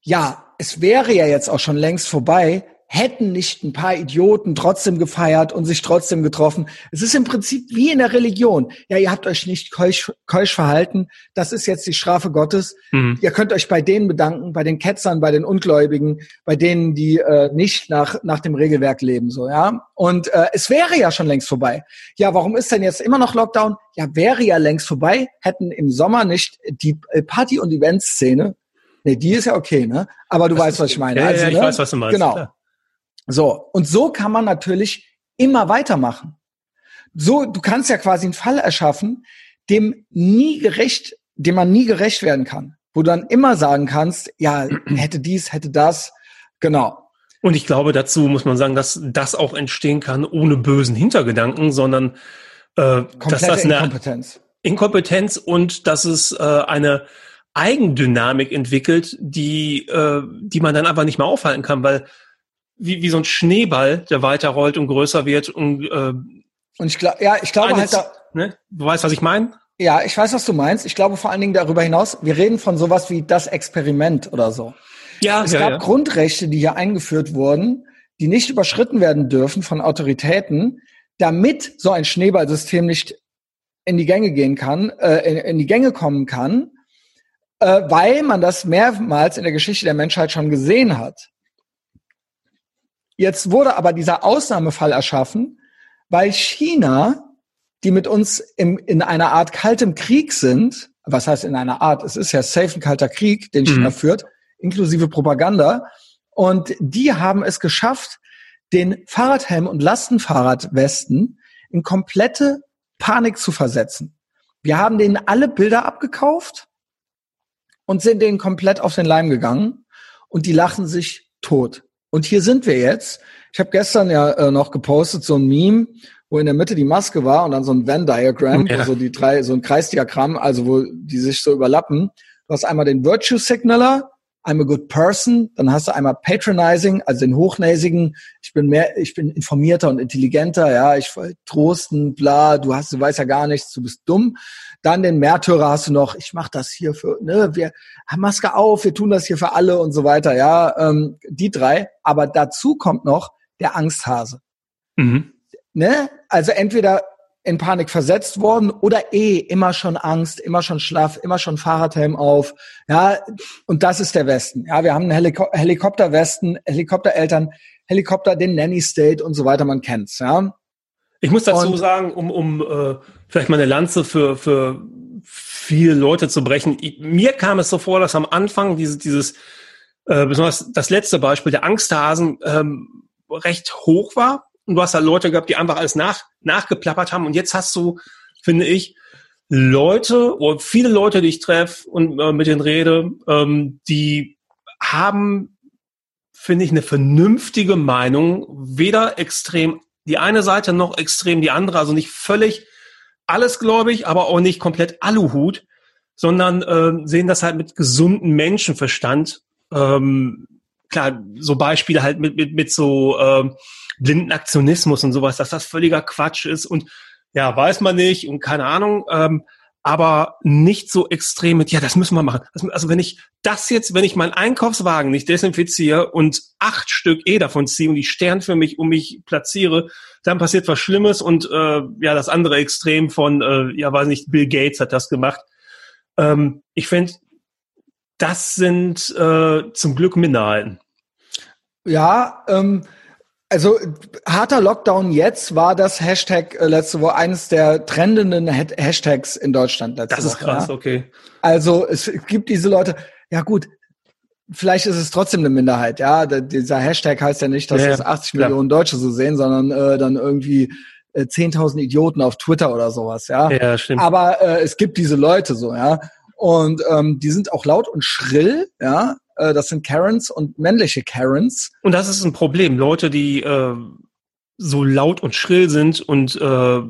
[0.00, 4.98] ja, es wäre ja jetzt auch schon längst vorbei, hätten nicht ein paar Idioten trotzdem
[4.98, 6.68] gefeiert und sich trotzdem getroffen.
[6.92, 8.70] Es ist im Prinzip wie in der Religion.
[8.88, 11.08] Ja, ihr habt euch nicht keusch, keusch verhalten.
[11.34, 12.76] Das ist jetzt die Strafe Gottes.
[12.92, 13.18] Mhm.
[13.20, 17.18] Ihr könnt euch bei denen bedanken, bei den Ketzern, bei den Ungläubigen, bei denen, die
[17.18, 19.86] äh, nicht nach, nach dem Regelwerk leben, so, ja.
[19.94, 21.82] Und äh, es wäre ja schon längst vorbei.
[22.16, 23.76] Ja, warum ist denn jetzt immer noch Lockdown?
[23.96, 28.56] Ja, wäre ja längst vorbei, hätten im Sommer nicht die äh, Party- und Eventszene
[29.06, 30.08] Nee, die ist ja okay, ne?
[30.30, 31.20] Aber du das weißt, was ich meine.
[31.20, 31.60] Ja, also, ja, ich ne?
[31.60, 32.14] weiß, was du meinst.
[32.14, 32.32] Genau.
[32.32, 32.54] Klar.
[33.26, 36.36] So, und so kann man natürlich immer weitermachen.
[37.14, 39.24] So, du kannst ja quasi einen Fall erschaffen,
[39.70, 42.76] dem nie gerecht, dem man nie gerecht werden kann.
[42.92, 46.12] Wo du dann immer sagen kannst, ja, hätte dies, hätte das.
[46.60, 46.98] Genau.
[47.42, 51.72] Und ich glaube, dazu muss man sagen, dass das auch entstehen kann ohne bösen Hintergedanken,
[51.72, 52.16] sondern
[52.76, 54.40] äh, dass das eine Inkompetenz.
[54.62, 57.04] Inkompetenz und dass es äh, eine
[57.52, 62.06] Eigendynamik entwickelt, die, äh, die man dann einfach nicht mehr aufhalten kann, weil
[62.76, 66.12] wie, wie so ein Schneeball, der weiterrollt und größer wird und äh,
[66.76, 68.56] und ich glaube, ja, ich glaube halt da, ne?
[68.70, 69.52] Du weißt, was ich meine?
[69.78, 70.86] Ja, ich weiß, was du meinst.
[70.86, 74.52] Ich glaube vor allen Dingen darüber hinaus, wir reden von sowas wie das Experiment oder
[74.52, 74.74] so.
[75.20, 75.76] Ja, es ja, gab ja.
[75.78, 77.86] Grundrechte, die hier eingeführt wurden,
[78.20, 80.80] die nicht überschritten werden dürfen von Autoritäten,
[81.18, 83.16] damit so ein Schneeballsystem nicht
[83.84, 86.70] in die Gänge gehen kann, äh, in, in die Gänge kommen kann,
[87.60, 91.30] äh, weil man das mehrmals in der Geschichte der Menschheit schon gesehen hat.
[93.16, 95.60] Jetzt wurde aber dieser Ausnahmefall erschaffen,
[96.08, 97.30] weil China,
[97.84, 102.02] die mit uns im, in einer Art kaltem Krieg sind, was heißt in einer Art,
[102.02, 103.94] es ist ja safe ein kalter Krieg, den China mhm.
[103.94, 104.24] führt,
[104.58, 105.86] inklusive Propaganda,
[106.30, 108.18] und die haben es geschafft,
[108.72, 111.38] den Fahrradhelm und Lastenfahrradwesten
[111.70, 112.62] in komplette
[112.98, 114.18] Panik zu versetzen.
[114.62, 116.68] Wir haben denen alle Bilder abgekauft
[117.86, 119.84] und sind denen komplett auf den Leim gegangen
[120.28, 121.83] und die lachen sich tot.
[122.14, 123.20] Und hier sind wir jetzt.
[123.52, 125.88] Ich habe gestern ja äh, noch gepostet so ein Meme,
[126.30, 128.78] wo in der Mitte die Maske war und dann so ein Venn-Diagram, ja.
[128.78, 132.10] wo so die drei, so ein Kreisdiagramm, also wo die sich so überlappen.
[132.46, 134.12] Du hast einmal den Virtue Signaler,
[134.46, 138.96] I'm a good person, dann hast du einmal patronizing, also den hochnäsigen, ich bin mehr,
[138.96, 143.24] ich bin informierter und intelligenter, ja, ich will trosten, bla, du hast, du weißt ja
[143.24, 144.36] gar nichts, du bist dumm.
[144.84, 147.72] Dann den Märtyrer hast du noch, ich mach das hier für, ne, wir
[148.06, 151.50] haben Maske auf, wir tun das hier für alle und so weiter, ja, ähm, die
[151.50, 151.88] drei.
[152.02, 154.40] Aber dazu kommt noch der Angsthase.
[154.96, 155.32] Mhm.
[155.72, 156.10] Ne?
[156.28, 157.02] Also entweder
[157.44, 162.14] in Panik versetzt worden oder eh immer schon Angst, immer schon schlaff, immer schon Fahrradhelm
[162.14, 162.52] auf.
[162.86, 163.18] Ja,
[163.66, 164.66] und das ist der Westen.
[164.66, 167.48] Ja, wir haben einen Heliko Helikopterwesten, Helikoptereltern,
[167.86, 170.54] Helikopter, den Nanny State und so weiter, man kennt's, ja.
[171.24, 172.96] Ich muss dazu und, sagen, um, um äh,
[173.28, 174.82] vielleicht mal eine Lanze für, für
[175.22, 176.76] viele Leute zu brechen.
[176.82, 179.32] Ich, mir kam es so vor, dass am Anfang dieses, dieses
[180.04, 184.50] äh, besonders das letzte Beispiel der Angsthasen ähm, recht hoch war.
[184.66, 187.24] Und du hast da Leute gehabt, die einfach alles nach, nachgeplappert haben.
[187.24, 187.98] Und jetzt hast du,
[188.42, 188.94] finde ich,
[189.48, 194.36] Leute oder viele Leute, die ich treffe und äh, mit denen rede, ähm, die
[194.78, 195.56] haben,
[196.34, 201.92] finde ich, eine vernünftige Meinung, weder extrem die eine Seite noch extrem die andere, also
[201.92, 202.66] nicht völlig
[203.26, 205.64] alles gläubig, aber auch nicht komplett Aluhut,
[206.14, 209.40] sondern äh, sehen das halt mit gesundem Menschenverstand.
[209.72, 210.46] Ähm,
[210.90, 213.50] klar, so Beispiele halt mit, mit, mit so äh,
[213.98, 216.90] blinden Aktionismus und sowas, dass das völliger Quatsch ist und
[217.32, 219.04] ja, weiß man nicht und keine Ahnung.
[219.10, 219.44] Ähm,
[219.84, 222.40] aber nicht so extrem mit, ja, das müssen wir machen.
[222.72, 227.38] Also wenn ich das jetzt, wenn ich meinen Einkaufswagen nicht desinfiziere und acht Stück eh
[227.38, 229.90] davon ziehe und die Stern für mich um mich platziere,
[230.22, 234.30] dann passiert was Schlimmes und äh, ja, das andere Extrem von, äh, ja, weiß nicht,
[234.30, 235.40] Bill Gates hat das gemacht.
[236.16, 237.12] Ähm, ich finde,
[238.16, 240.80] das sind äh, zum Glück Minderheiten.
[241.84, 242.84] Ja, ähm,
[243.50, 243.78] also
[244.26, 249.98] harter Lockdown jetzt war das Hashtag äh, letzte Woche eines der trendenden Hashtags in Deutschland
[249.98, 250.74] letzte Das ist Woche, krass, ja.
[250.74, 251.04] okay.
[251.42, 252.96] Also es gibt diese Leute,
[253.30, 253.68] ja gut,
[254.50, 256.26] vielleicht ist es trotzdem eine Minderheit, ja.
[256.26, 258.48] Dieser Hashtag heißt ja nicht, dass Ja, ja, 80 klar.
[258.48, 260.72] Millionen Deutsche so sehen, sondern äh, dann irgendwie
[261.12, 263.50] äh, 10.000 Idioten auf Twitter oder sowas, ja.
[263.50, 264.00] Ja, stimmt.
[264.00, 266.00] Aber äh, es gibt diese Leute so, ja.
[266.36, 269.16] Und ähm, die sind auch laut und schrill, ja.
[269.36, 271.70] Äh, das sind Karens und männliche Karens.
[271.82, 272.78] Und das ist ein Problem.
[272.78, 273.74] Leute, die äh,
[274.56, 276.80] so laut und schrill sind und äh,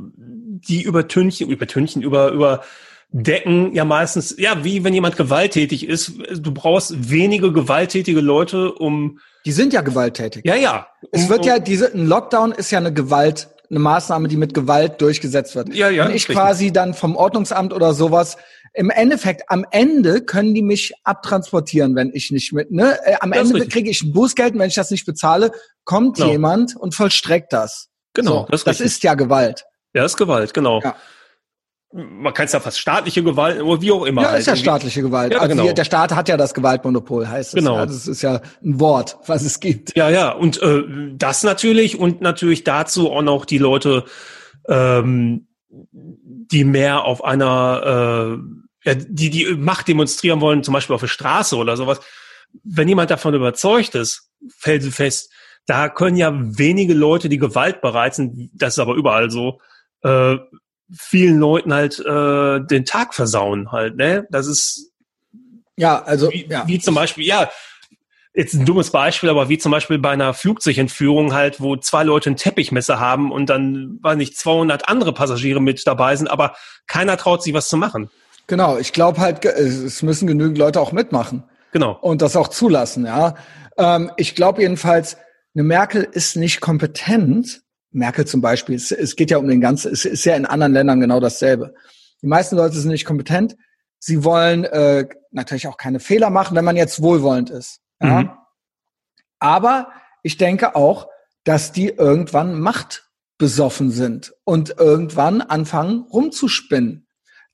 [0.69, 2.63] die übertünchen, übertünchen, über, über
[3.11, 6.13] decken ja meistens, ja, wie wenn jemand gewalttätig ist.
[6.37, 10.45] Du brauchst wenige gewalttätige Leute, um, Die sind ja gewalttätig.
[10.45, 10.89] ja, ja.
[11.13, 14.53] Es um, wird ja diese ein Lockdown ist ja eine Gewalt, eine Maßnahme, die mit
[14.53, 15.73] Gewalt durchgesetzt wird.
[15.75, 16.37] Ja, ja, Wenn ich richtig.
[16.37, 18.37] quasi dann vom Ordnungsamt oder sowas
[18.75, 23.31] im Endeffekt am Ende können die mich abtransportieren, wenn ich nicht mit ne äh, am
[23.31, 25.53] Das Ende kriege ich ein Bußgeld, wenn ich das nicht bezahle,
[25.85, 26.31] kommt Genau.
[26.31, 27.89] jemand und vollstreckt das.
[28.15, 29.65] Genau, so, das ist das ist ja Gewalt.
[29.95, 30.81] Ja, das ist Gewalt, genau.
[30.83, 30.97] Ja.
[31.93, 34.23] Man kann es ja fast staatliche Gewalt oder wie auch immer.
[34.23, 34.65] Ja, halt ist ja irgendwie.
[34.65, 35.33] staatliche Gewalt.
[35.33, 35.73] Ja, also genau.
[35.73, 37.55] der Staat hat ja das Gewaltmonopol, heißt es.
[37.55, 37.77] Genau.
[37.77, 39.97] Ja, das ist ja ein Wort, was es gibt.
[39.97, 44.05] Ja, ja, und äh, das natürlich und natürlich dazu auch noch die Leute,
[44.69, 45.47] ähm,
[45.93, 51.09] die mehr auf einer, äh, ja, die die Macht demonstrieren wollen, zum Beispiel auf der
[51.09, 52.01] Straße oder sowas.
[52.63, 55.33] Wenn jemand davon überzeugt ist, felsenfest,
[55.67, 59.61] da können ja wenige Leute, die gewaltbereit sind, das ist aber überall so,
[60.03, 60.37] äh,
[60.93, 64.27] vielen Leuten halt äh, den Tag versauen halt, ne?
[64.31, 64.93] Das ist
[65.77, 66.69] Ja, also wie, ja.
[66.69, 67.51] wie zum Beispiel, ja,
[68.35, 72.31] jetzt ein dummes Beispiel, aber wie zum Beispiel bei einer Flugzeugentführung halt, wo zwei Leute
[72.31, 76.55] ein Teppichmesser haben und dann, weiß nicht, 200 andere Passagiere mit dabei sind, aber
[76.87, 78.11] keiner traut sich was zu machen.
[78.47, 81.45] Genau, ich glaube halt, es es müssen genügend Leute auch mitmachen.
[81.73, 81.99] Genau.
[82.01, 83.35] und das auch zulassen, ja.
[83.77, 85.17] Ähm, ich glaube jedenfalls,
[85.55, 87.63] eine Merkel ist nicht kompetent.
[87.91, 90.73] Merkel zum Beispiel, es, es geht ja um den ganzen, es ist ja in anderen
[90.73, 91.75] Ländern genau dasselbe.
[92.23, 93.57] Die meisten Leute sind nicht kompetent.
[93.99, 97.81] Sie wollen äh, natürlich auch keine Fehler machen, wenn man jetzt wohlwollend ist.
[98.01, 98.23] Ja?
[98.23, 98.31] Mhm.
[99.41, 99.89] Aber
[100.23, 101.09] ich denke auch,
[101.45, 107.04] dass die irgendwann machtbesoffen sind und irgendwann anfangen rumzuspinnen.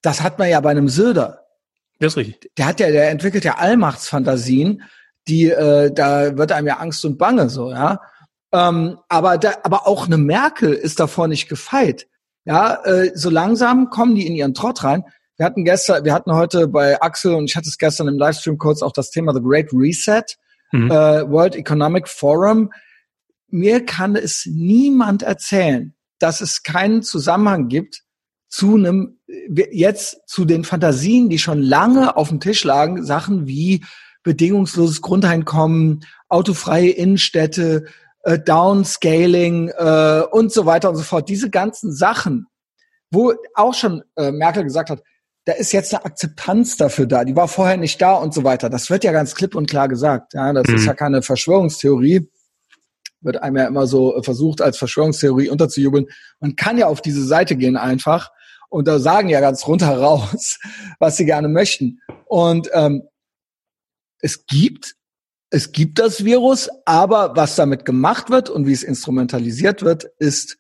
[0.03, 1.47] Das hat man ja bei einem Söder
[1.99, 2.51] Das ist richtig.
[2.57, 4.83] der hat ja, der entwickelt ja Allmachtsfantasien,
[5.29, 8.01] die, äh, da wird einem ja Angst und Bange so, ja.
[8.53, 12.09] Ähm, aber da, aber auch eine Merkel ist davor nicht gefeit.
[12.45, 15.05] Ja, äh, so langsam kommen die in ihren Trott rein.
[15.37, 18.59] Wir hatten gestern, wir hatten heute bei Axel und ich hatte es gestern im Livestream
[18.59, 20.25] kurz auch das Thema The Great Reset,
[20.73, 20.91] Mhm.
[20.91, 22.71] äh, World Economic Forum.
[23.49, 28.03] Mir kann es niemand erzählen, dass es keinen Zusammenhang gibt
[28.49, 29.20] zu einem
[29.71, 33.85] jetzt zu den Fantasien, die schon lange auf dem Tisch lagen, Sachen wie
[34.23, 37.85] bedingungsloses Grundeinkommen, autofreie Innenstädte,
[38.23, 41.29] äh, Downscaling äh, und so weiter und so fort.
[41.29, 42.47] Diese ganzen Sachen,
[43.11, 45.03] wo auch schon äh, Merkel gesagt hat,
[45.47, 48.69] da ist jetzt eine Akzeptanz dafür da, die war vorher nicht da und so weiter.
[48.69, 50.35] Das wird ja ganz klipp und klar gesagt.
[50.35, 50.77] Ja, das Mhm.
[50.77, 52.29] ist ja keine Verschwörungstheorie.
[53.23, 56.07] Wird einem ja immer so äh, versucht, als Verschwörungstheorie unterzujubeln.
[56.41, 58.31] Man kann ja auf diese Seite gehen einfach
[58.71, 60.59] und da sagen ja ganz runter raus,
[60.99, 62.01] was sie gerne möchten.
[62.27, 63.03] Und ähm,
[64.21, 64.97] es gibt
[65.51, 70.59] es gibt das Virus, aber was damit gemacht wird und wie es instrumentalisiert wird, ist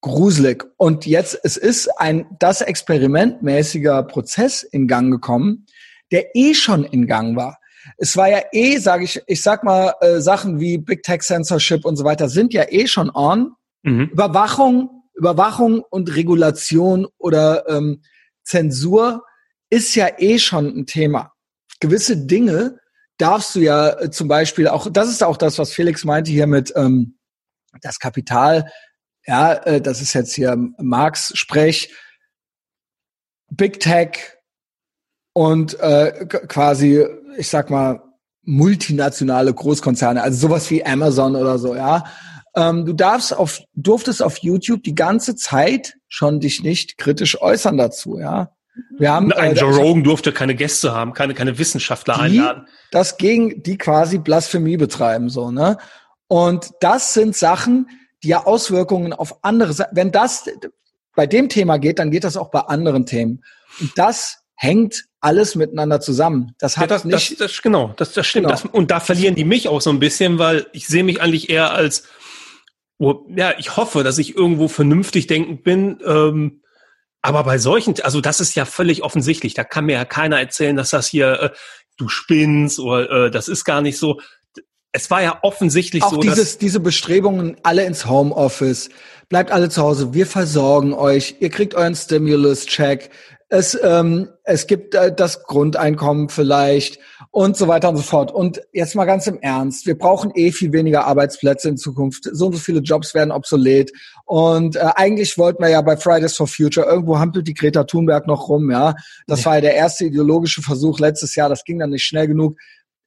[0.00, 0.64] gruselig.
[0.78, 5.66] Und jetzt, es ist ein das experimentmäßiger Prozess in Gang gekommen,
[6.10, 7.58] der eh schon in Gang war.
[7.98, 11.84] Es war ja eh, sage ich, ich sag mal, äh, Sachen wie Big Tech Censorship
[11.84, 13.52] und so weiter sind ja eh schon on.
[13.82, 14.08] Mhm.
[14.12, 18.02] Überwachung, Überwachung und Regulation oder ähm,
[18.42, 19.24] Zensur
[19.70, 21.32] ist ja eh schon ein Thema.
[21.80, 22.78] Gewisse Dinge
[23.18, 26.46] darfst du ja äh, zum Beispiel auch, das ist auch das, was Felix meinte hier
[26.46, 27.18] mit ähm,
[27.82, 28.70] das Kapital,
[29.26, 31.94] ja, äh, das ist jetzt hier Marx Sprech,
[33.50, 34.38] Big Tech
[35.32, 37.04] und äh, quasi,
[37.36, 38.02] ich sag mal,
[38.42, 42.04] multinationale Großkonzerne, also sowas wie Amazon oder so, ja.
[42.56, 47.76] Ähm, du darfst auf, durftest auf YouTube die ganze Zeit schon dich nicht kritisch äußern
[47.76, 48.50] dazu, ja.
[48.98, 52.66] Wir haben Ein äh, Joe Rogan durfte keine Gäste haben, keine, keine Wissenschaftler die einladen.
[52.90, 55.76] das gegen die quasi Blasphemie betreiben so ne
[56.28, 57.88] und das sind Sachen
[58.22, 60.44] die ja Auswirkungen auf andere wenn das
[61.14, 63.42] bei dem Thema geht, dann geht das auch bei anderen Themen.
[63.80, 66.54] Und das hängt alles miteinander zusammen.
[66.58, 68.46] Das hat ja, das, nicht das, das, genau, das, das stimmt.
[68.46, 68.58] Genau.
[68.58, 71.50] Das, und da verlieren die mich auch so ein bisschen, weil ich sehe mich eigentlich
[71.50, 72.04] eher als,
[73.34, 75.98] ja, ich hoffe, dass ich irgendwo vernünftig denkend bin.
[76.04, 76.62] Ähm,
[77.22, 79.54] aber bei solchen, also das ist ja völlig offensichtlich.
[79.54, 81.50] Da kann mir ja keiner erzählen, dass das hier, äh,
[81.96, 84.20] du spinnst oder äh, das ist gar nicht so.
[84.92, 88.90] Es war ja offensichtlich auch so, dieses, diese Bestrebungen, alle ins Homeoffice,
[89.28, 93.10] bleibt alle zu Hause, wir versorgen euch, ihr kriegt euren Stimulus-Check,
[93.52, 97.00] es, ähm, es gibt äh, das Grundeinkommen vielleicht
[97.32, 98.32] und so weiter und so fort.
[98.32, 102.28] Und jetzt mal ganz im Ernst, wir brauchen eh viel weniger Arbeitsplätze in Zukunft.
[102.32, 103.90] So und so viele Jobs werden obsolet.
[104.24, 108.28] Und äh, eigentlich wollten wir ja bei Fridays for Future, irgendwo hampelt die Greta Thunberg
[108.28, 108.94] noch rum, ja.
[109.26, 112.56] Das war ja der erste ideologische Versuch letztes Jahr, das ging dann nicht schnell genug.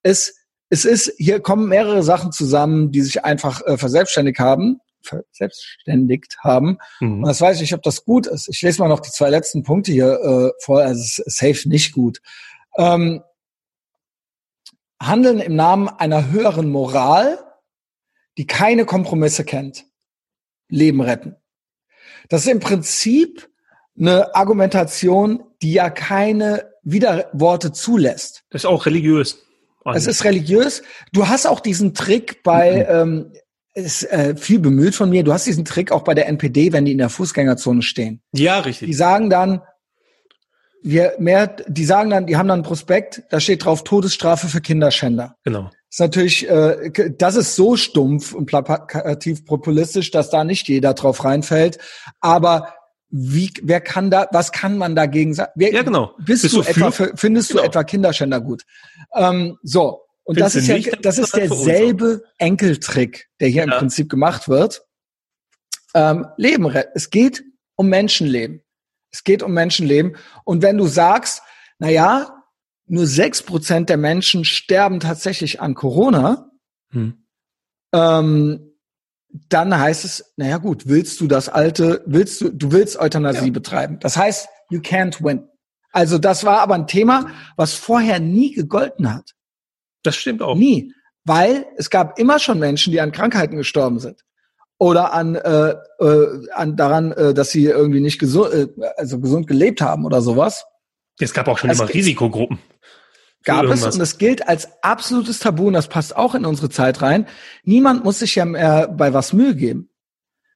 [0.03, 0.35] Es,
[0.69, 6.77] es ist, hier kommen mehrere Sachen zusammen, die sich einfach äh, verselbstständigt haben verselbstständigt haben.
[6.99, 7.19] Mhm.
[7.19, 8.49] Und das weiß ich nicht, ob das gut ist.
[8.49, 10.81] Ich lese mal noch die zwei letzten Punkte hier äh, vor.
[10.81, 12.21] Also safe nicht gut.
[12.77, 13.23] Ähm,
[15.01, 17.39] handeln im Namen einer höheren Moral,
[18.37, 19.85] die keine Kompromisse kennt.
[20.69, 21.35] Leben retten.
[22.29, 23.49] Das ist im Prinzip
[23.97, 28.43] eine Argumentation, die ja keine Widerworte zulässt.
[28.49, 29.39] das ist auch religiös.
[29.93, 30.81] Es ist religiös.
[31.11, 33.33] Du hast auch diesen Trick bei, ähm,
[33.73, 35.23] ist äh, viel bemüht von mir.
[35.23, 38.21] Du hast diesen Trick auch bei der NPD, wenn die in der Fußgängerzone stehen.
[38.33, 38.95] ja, Die richtig.
[38.97, 39.61] sagen dann,
[40.81, 44.59] wir mehr, die sagen dann, die haben dann ein Prospekt, da steht drauf Todesstrafe für
[44.61, 45.35] Kinderschänder.
[45.43, 45.69] Genau.
[45.89, 51.23] ist natürlich, äh, das ist so stumpf und plakativ populistisch, dass da nicht jeder drauf
[51.23, 51.77] reinfällt.
[52.19, 52.73] Aber
[53.09, 55.51] wie, wer kann da, was kann man dagegen sagen?
[55.55, 56.13] Wer, Ja, genau.
[56.17, 57.61] Bist, Bist du du etwa, findest Genau.
[57.61, 58.63] du etwa Kinderschänder gut?
[59.15, 60.01] Ähm, so.
[60.25, 63.77] Und Findest das ist ja, nicht, dann das ist derselbe Enkeltrick, der hier im Ja.
[63.79, 64.85] Prinzip gemacht wird.
[65.93, 66.91] Ähm, Leben retten.
[66.95, 67.43] Es geht
[67.75, 68.61] um Menschenleben.
[69.11, 70.15] Es geht um Menschenleben.
[70.45, 71.41] Und wenn du sagst,
[71.77, 72.43] na ja,
[72.85, 76.49] nur sechs Prozent der Menschen sterben tatsächlich an Corona,
[76.91, 77.25] Hm.
[77.93, 78.69] ähm,
[79.49, 83.51] dann heißt es, naja gut, willst du das alte, willst du, du willst Euthanasie Ja.
[83.51, 83.99] betreiben.
[83.99, 85.47] Das heißt, you can't win.
[85.91, 89.33] Also das war aber ein Thema, was vorher nie gegolten hat.
[90.03, 90.55] Das stimmt auch.
[90.55, 90.93] Nie.
[91.25, 94.23] Weil es gab immer schon Menschen, die an Krankheiten gestorben sind.
[94.77, 98.67] Oder an, äh, äh, an daran, äh, dass sie irgendwie nicht gesund, äh,
[98.97, 100.65] also gesund gelebt haben oder sowas.
[101.19, 102.59] Es gab auch schon Es immer Risikogruppen.
[103.45, 107.01] Gab es und es gilt als absolutes Tabu und das passt auch in unsere Zeit
[107.01, 107.27] rein.
[107.63, 109.89] Niemand muss sich ja mehr bei was Mühe geben.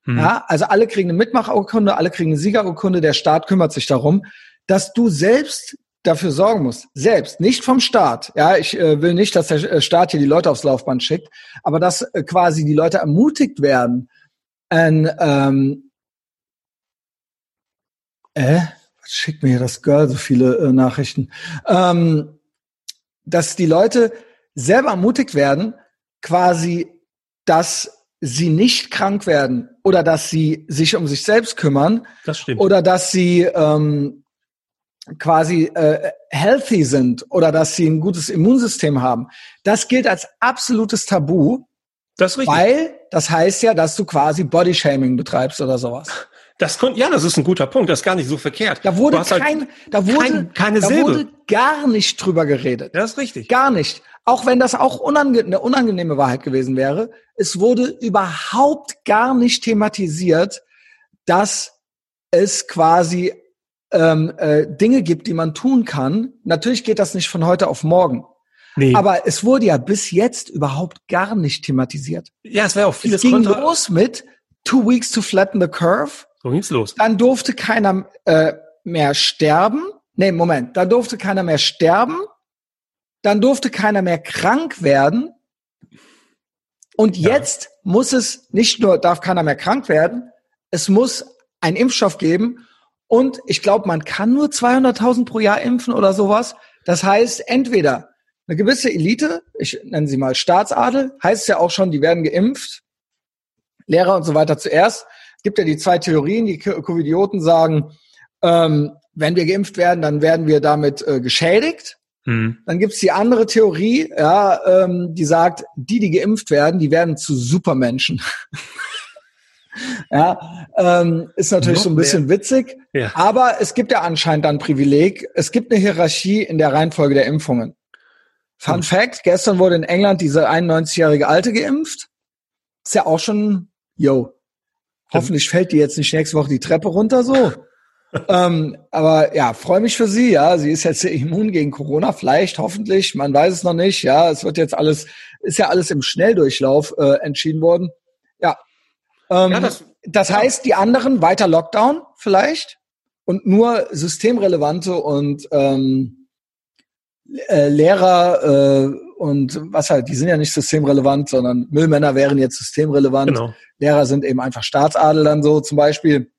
[0.04, 0.18] Hm.
[0.18, 4.24] Ja, also alle kriegen eine Mitmachurkunde, alle kriegen eine Siegerurkunde, der Staat kümmert sich darum,
[4.68, 6.88] dass du selbst dafür sorgen musst.
[6.94, 8.32] Selbst, nicht vom Staat.
[8.36, 11.28] Ja, ich äh, will nicht, dass der äh, Staat hier die Leute aufs Laufband schickt,
[11.64, 14.10] aber dass äh, quasi die Leute ermutigt werden,
[14.70, 15.92] ein, ähm,
[18.34, 18.62] äh,
[19.02, 21.32] was schickt mir das Girl so viele äh, Nachrichten,
[21.68, 22.40] ähm,
[23.26, 24.14] dass die Leute
[24.56, 25.74] selber ermutigt werden,
[26.22, 26.88] quasi,
[27.46, 32.60] dass sie nicht krank werden oder dass sie sich um sich selbst kümmern Das stimmt.
[32.60, 34.24] oder dass sie ähm,
[35.20, 39.28] quasi äh, healthy sind oder dass sie ein gutes Immunsystem haben.
[39.64, 41.66] Das gilt als absolutes Tabu,
[42.18, 42.56] das ist richtig.
[42.56, 46.08] weil das heißt ja, dass du quasi Bodyshaming betreibst oder sowas.
[46.60, 47.90] Das kon ja, das ist ein guter Punkt.
[47.90, 48.80] Das ist gar nicht so verkehrt.
[48.84, 51.04] Da wurde halt- kein, da wurde, kein- keine da Silbe.
[51.12, 52.96] wurde gar nicht drüber geredet.
[52.96, 53.48] Das ist richtig.
[53.48, 54.02] Gar nicht.
[54.26, 57.12] Auch wenn das auch unange eine unangenehme Wahrheit gewesen wäre.
[57.36, 60.64] Es wurde überhaupt gar nicht thematisiert,
[61.26, 61.74] dass
[62.32, 63.34] es quasi
[63.92, 66.34] ähm, äh, Dinge gibt, die man tun kann.
[66.44, 68.26] Natürlich geht das nicht von heute auf morgen.
[68.76, 68.94] Nee.
[68.96, 72.30] Aber es wurde ja bis jetzt überhaupt gar nicht thematisiert.
[72.44, 74.24] ja, es wäre auch vieles Es ging kontra- los mit
[74.64, 76.26] Two Weeks to Flatten the Curve.
[76.44, 76.94] So ging's los.
[76.96, 78.54] Dann durfte keiner äh,
[78.84, 79.82] mehr sterben.
[80.16, 80.76] Nee, Moment.
[80.78, 82.18] Dann durfte keiner mehr sterben.
[83.24, 85.32] Dann durfte keiner mehr krank werden.
[86.96, 87.32] Und Ja.
[87.32, 90.30] jetzt muss es nicht nur, darf keiner mehr krank werden,
[90.72, 91.26] es muss
[91.62, 92.67] einen Impfstoff geben.
[93.08, 96.56] Und ich glaube, man kann nur 200.000 pro Jahr impfen oder sowas.
[96.86, 98.10] Das heißt, entweder
[98.48, 102.84] eine gewisse Elite, ich nenne sie mal Staatsadel, heißt ja auch schon, die werden geimpft.
[103.86, 105.06] Lehrer und so weiter zuerst.
[105.38, 107.92] Es gibt ja die zwei Theorien, die Covidioten sagen,
[108.42, 111.98] ähm, wenn wir geimpft werden, dann werden wir damit äh, geschädigt.
[112.26, 112.58] Hm.
[112.66, 117.16] Dann gibt's die andere Theorie, ja, ähm, die sagt, die, die geimpft werden, die werden
[117.16, 118.22] zu Supermenschen.
[120.12, 123.12] ja, ähm, ist natürlich Noch so ein bisschen witzig, Ja.
[123.16, 125.28] aber es gibt ja anscheinend dann ein Privileg.
[125.36, 127.76] Es gibt eine Hierarchie in der Reihenfolge der Impfungen.
[128.58, 128.84] Fun Hm.
[128.84, 132.08] Fact, gestern wurde in England diese 91-jährige Alte geimpft.
[132.86, 134.34] Ist ja auch schon, yo.
[135.14, 137.54] Hoffentlich fällt die jetzt nicht nächste Woche die Treppe runter so.
[138.30, 140.32] ähm, aber ja, freue mich für sie.
[140.32, 144.04] Ja, sie ist jetzt immun gegen Corona, vielleicht, hoffentlich, man weiß es noch nicht.
[144.04, 145.06] Ja, es wird jetzt alles,
[145.42, 147.90] ist ja alles im Schnelldurchlauf äh, entschieden worden.
[148.42, 148.58] Ja,
[149.30, 152.80] ähm, ja das, das heißt, die anderen weiter Lockdown vielleicht
[153.26, 156.28] und nur systemrelevante und ähm,
[157.50, 162.58] äh, Lehrer äh, und was halt, die sind ja nicht systemrelevant, sondern Müllmänner wären jetzt
[162.58, 163.32] systemrelevant.
[163.32, 163.54] Genau.
[163.80, 166.32] Lehrer sind eben einfach Staatsadel dann so zum Beispiel.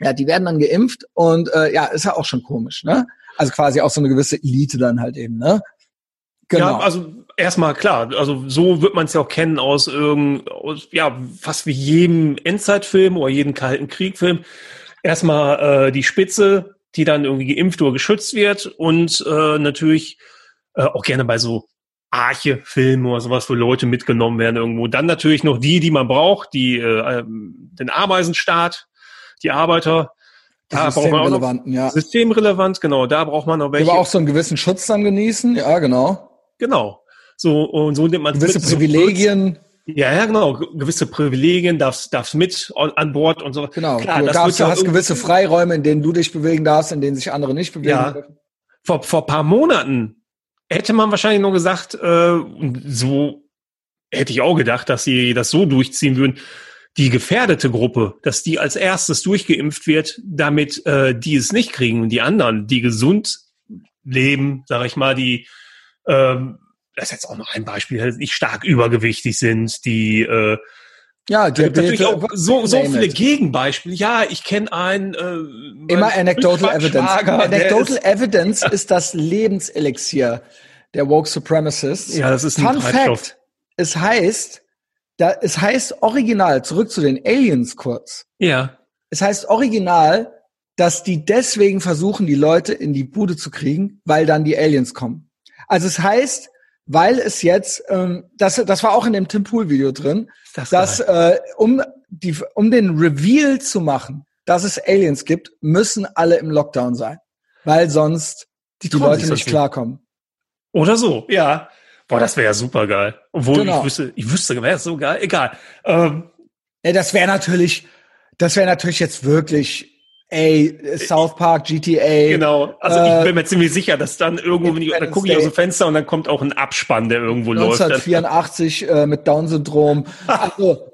[0.00, 3.06] Ja, die werden dann geimpft und äh, ja, ist ja auch schon komisch, ne?
[3.36, 5.60] Also quasi auch so eine gewisse Elite dann halt eben, ne?
[6.48, 6.66] Genau.
[6.66, 10.88] Ja, also erstmal klar, also so wird man es ja auch kennen aus irgend, aus,
[10.90, 14.40] ja, fast wie jedem Endzeitfilm oder jedem Kalten Kriegfilm.
[15.02, 20.18] Erstmal äh, die Spitze, die dann irgendwie geimpft oder geschützt wird und äh, natürlich
[20.74, 21.68] äh, auch gerne bei so
[22.10, 24.88] Arche-Filmen oder sowas, wo Leute mitgenommen werden irgendwo.
[24.88, 28.88] Dann natürlich noch die, die man braucht, die äh, den Ameisenstaat,
[29.42, 30.12] die Arbeiter.
[30.70, 31.88] Da noch, ja.
[31.90, 33.06] Systemrelevant, genau.
[33.06, 33.90] Da braucht man noch welche.
[33.90, 36.30] Aber auch so einen gewissen Schutz dann genießen, ja, genau.
[36.58, 37.02] Genau.
[37.40, 39.58] So, und so nimmt man Gewisse mit, Privilegien.
[39.86, 40.54] So ja, ja, genau.
[40.54, 43.68] Gewisse Privilegien darfst, darfst mit an Bord und so.
[43.68, 43.96] Genau.
[43.98, 47.32] Klar, du darfst, hast gewisse Freiräume, in denen du dich bewegen darfst, in denen sich
[47.32, 48.10] andere nicht bewegen ja.
[48.10, 48.36] dürfen.
[48.82, 50.24] Vor, vor paar Monaten
[50.68, 52.38] hätte man wahrscheinlich nur gesagt, äh,
[52.86, 53.44] so
[54.10, 56.38] hätte ich auch gedacht, dass sie das so durchziehen würden.
[56.96, 62.02] Die gefährdete Gruppe, dass die als erstes durchgeimpft wird, damit äh, die es nicht kriegen
[62.02, 63.38] und die anderen, die gesund
[64.04, 65.46] leben, sage ich mal, die
[66.06, 66.58] ähm,
[66.98, 70.58] das ist jetzt auch noch ein Beispiel, die stark übergewichtig sind, die äh,
[71.28, 73.94] ja, die, natürlich auch so, so viele Gegenbeispiele.
[73.94, 75.14] Ja, ich kenne einen.
[75.14, 77.10] Äh, Immer Anecdotal Evidence.
[77.10, 80.42] Anecdotal Evidence ist das Lebenselixier
[80.94, 82.16] der Woke Supremacists.
[82.16, 83.36] Ja, das ist ein Fun Fact.
[83.76, 84.62] Es heißt,
[85.18, 88.26] da, es heißt original, zurück zu den Aliens kurz.
[88.38, 88.78] Ja.
[89.10, 90.32] Es heißt original,
[90.76, 94.94] dass die deswegen versuchen, die Leute in die Bude zu kriegen, weil dann die Aliens
[94.94, 95.30] kommen.
[95.66, 96.48] Also es heißt,
[96.88, 100.70] weil es jetzt, ähm, das, das war auch in dem Tim Pool Video drin, das
[100.70, 106.38] dass äh, um die, um den Reveal zu machen, dass es Aliens gibt, müssen alle
[106.38, 107.18] im Lockdown sein,
[107.64, 108.48] weil sonst
[108.82, 110.00] die, die Leute nicht klarkommen.
[110.72, 111.68] Oder so, ja.
[112.08, 113.14] Boah, das wäre ja super geil.
[113.32, 113.78] Obwohl genau.
[113.78, 115.18] ich wüsste, ich wüsste, wäre so geil.
[115.20, 115.58] Egal.
[115.84, 116.30] Ähm,
[116.82, 117.86] ja, das wäre natürlich,
[118.38, 119.97] das wäre natürlich jetzt wirklich
[120.28, 122.28] ey, South Park, GTA.
[122.28, 122.74] Genau.
[122.80, 125.36] Also äh, ich bin mir ziemlich sicher, dass dann irgendwo, wenn ich, da gucke ich
[125.36, 128.90] aus dem Fenster und dann kommt auch ein Abspann, der irgendwo 1984, läuft.
[128.90, 130.04] 1984 äh, mit Down-Syndrom.
[130.26, 130.92] Also,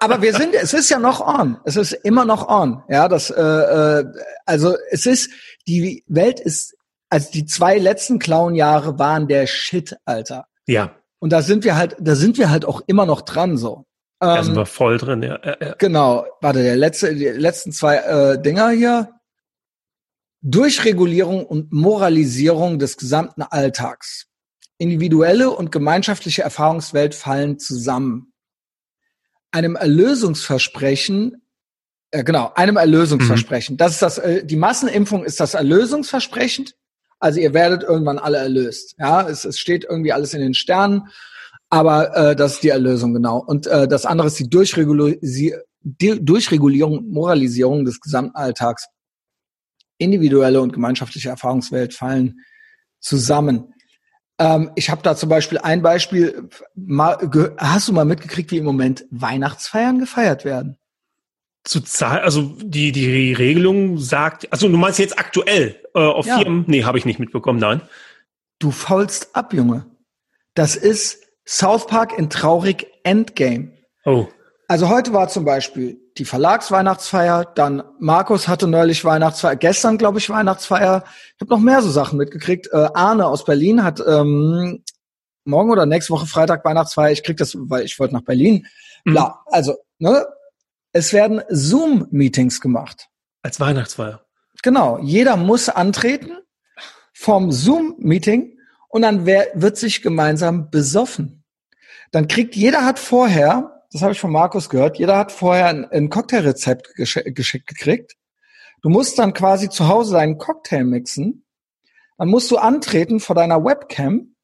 [0.00, 1.56] aber wir sind, es ist ja noch on.
[1.64, 2.82] Es ist immer noch on.
[2.88, 4.04] Ja, das, äh, äh,
[4.44, 5.30] also es ist,
[5.66, 6.76] die Welt ist,
[7.08, 10.46] also die zwei letzten Clown-Jahre waren der Shit, Alter.
[10.66, 10.94] Ja.
[11.20, 13.86] Und da sind wir halt, da sind wir halt auch immer noch dran so.
[14.26, 15.38] Da sind ähm, wir voll drin, ja.
[15.44, 15.74] ja.
[15.78, 19.10] Genau, warte, der letzte, die letzten zwei äh, Dinger hier.
[20.40, 24.26] Durchregulierung und Moralisierung des gesamten Alltags.
[24.76, 28.32] Individuelle und gemeinschaftliche Erfahrungswelt fallen zusammen.
[29.52, 31.42] Einem Erlösungsversprechen,
[32.10, 33.74] äh, genau, einem Erlösungsversprechen.
[33.74, 33.78] Mhm.
[33.78, 36.70] Das ist das, äh, die Massenimpfung ist das Erlösungsversprechen.
[37.18, 38.96] Also ihr werdet irgendwann alle erlöst.
[38.98, 41.08] Ja, es, es steht irgendwie alles in den Sternen.
[41.74, 43.38] Aber äh, das ist die Erlösung, genau.
[43.38, 45.18] Und äh, das andere ist die Durchregulier
[45.80, 48.86] die Durchregulierung, Moralisierung des gesamten Alltags.
[49.98, 52.38] Individuelle und gemeinschaftliche Erfahrungswelt fallen
[53.00, 53.74] zusammen.
[54.38, 56.48] Ähm, ich habe da zum Beispiel ein Beispiel.
[56.76, 57.18] Mal,
[57.58, 60.76] hast du mal mitgekriegt, wie im Moment Weihnachtsfeiern gefeiert werden?
[61.64, 66.38] Zu Zahl, also die die Regelung sagt, also du meinst jetzt aktuell äh, auf ja.
[66.38, 66.64] Firmen?
[66.68, 67.80] Nee, habe ich nicht mitbekommen, nein.
[68.60, 69.86] Du faulst ab, Junge.
[70.54, 73.72] Das ist South Park in traurig Endgame.
[74.04, 74.26] Oh.
[74.68, 80.30] Also heute war zum Beispiel die Verlagsweihnachtsfeier, dann Markus hatte neulich Weihnachtsfeier, gestern glaube ich
[80.30, 81.04] Weihnachtsfeier.
[81.34, 82.68] Ich habe noch mehr so Sachen mitgekriegt.
[82.72, 84.82] Äh, Arne aus Berlin hat ähm,
[85.44, 87.12] morgen oder nächste Woche Freitag Weihnachtsfeier.
[87.12, 88.66] Ich krieg das, weil ich wollte nach Berlin.
[89.04, 89.12] Mhm.
[89.12, 89.42] Bla.
[89.46, 90.26] Also, ne?
[90.92, 93.08] Es werden Zoom-Meetings gemacht.
[93.42, 94.24] Als Weihnachtsfeier.
[94.62, 94.98] Genau.
[95.02, 96.38] Jeder muss antreten
[97.12, 98.53] vom Zoom-Meeting
[98.94, 101.42] und dann wird sich gemeinsam besoffen.
[102.12, 105.84] Dann kriegt jeder hat vorher, das habe ich von Markus gehört, jeder hat vorher ein,
[105.90, 108.12] ein Cocktailrezept gesch geschickt gekriegt.
[108.82, 111.44] Du musst dann quasi zu Hause deinen Cocktail mixen.
[112.18, 114.36] Dann musst du antreten vor deiner Webcam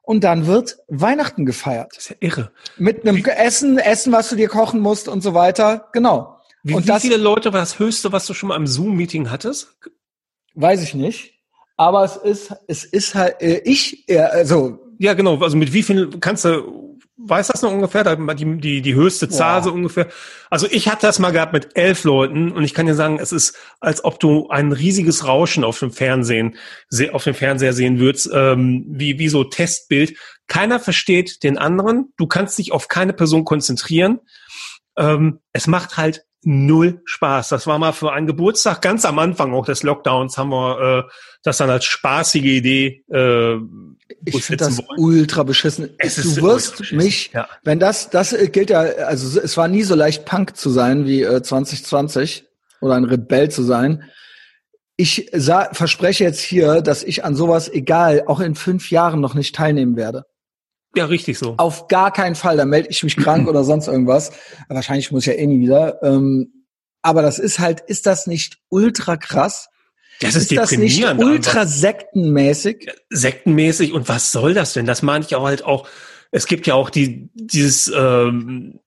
[0.00, 1.92] und dann wird Weihnachten gefeiert.
[1.94, 2.52] Das ist ja irre.
[2.78, 5.90] Mit einem wie, Essen, Essen, was du dir kochen musst und so weiter.
[5.92, 6.40] Genau.
[6.62, 9.30] Wie, und wie das, viele Leute war das Höchste, was du schon mal im Zoom-Meeting
[9.30, 9.76] hattest?
[10.54, 11.39] Weiß ich nicht
[11.80, 14.78] aber es ist, es ist halt, äh, ich, äh, also.
[14.98, 18.94] Ja, genau, also mit wie viel kannst du weiß das noch ungefähr, die, die, die
[18.94, 19.64] höchste Zahl Boah.
[19.64, 20.08] so ungefähr.
[20.48, 23.30] Also ich hatte das mal gehabt mit elf Leuten und ich kann dir sagen, es
[23.30, 26.56] ist, als ob du ein riesiges Rauschen auf dem Fernsehen,
[26.88, 30.16] se- auf dem Fernseher sehen würdest, ähm, wie, wie so Testbild.
[30.48, 34.20] Keiner versteht den anderen, du kannst dich auf keine Person konzentrieren.
[34.96, 37.48] Ähm, es macht halt null Spaß.
[37.50, 41.10] Das war mal für einen Geburtstag ganz am Anfang auch des Lockdowns haben wir äh,
[41.42, 43.56] das dann als spaßige Idee äh,
[44.24, 45.90] Ich finde das ultra beschissen.
[45.98, 47.48] Es du ist wirst mich, ja.
[47.62, 51.22] wenn das, das gilt ja, also es war nie so leicht Punk zu sein wie
[51.22, 52.44] äh, 2020
[52.80, 54.04] oder ein Rebell zu sein.
[54.96, 59.34] Ich sa verspreche jetzt hier, dass ich an sowas, egal, auch in fünf Jahren noch
[59.34, 60.24] nicht teilnehmen werde.
[60.96, 61.54] Ja, richtig so.
[61.58, 62.56] Auf gar keinen Fall.
[62.56, 64.32] Da melde ich mich krank oder sonst irgendwas.
[64.68, 66.02] Wahrscheinlich muss ich ja eh nie wieder.
[66.02, 66.64] Ähm,
[67.02, 69.68] aber das ist halt, ist das nicht ultra krass?
[70.20, 72.90] Das ist, das nicht ultra sektenmäßig?
[73.08, 74.84] sektenmäßig und was soll das denn?
[74.84, 75.88] Das meine ich auch halt auch.
[76.30, 78.80] Es gibt ja auch die dieses ähm,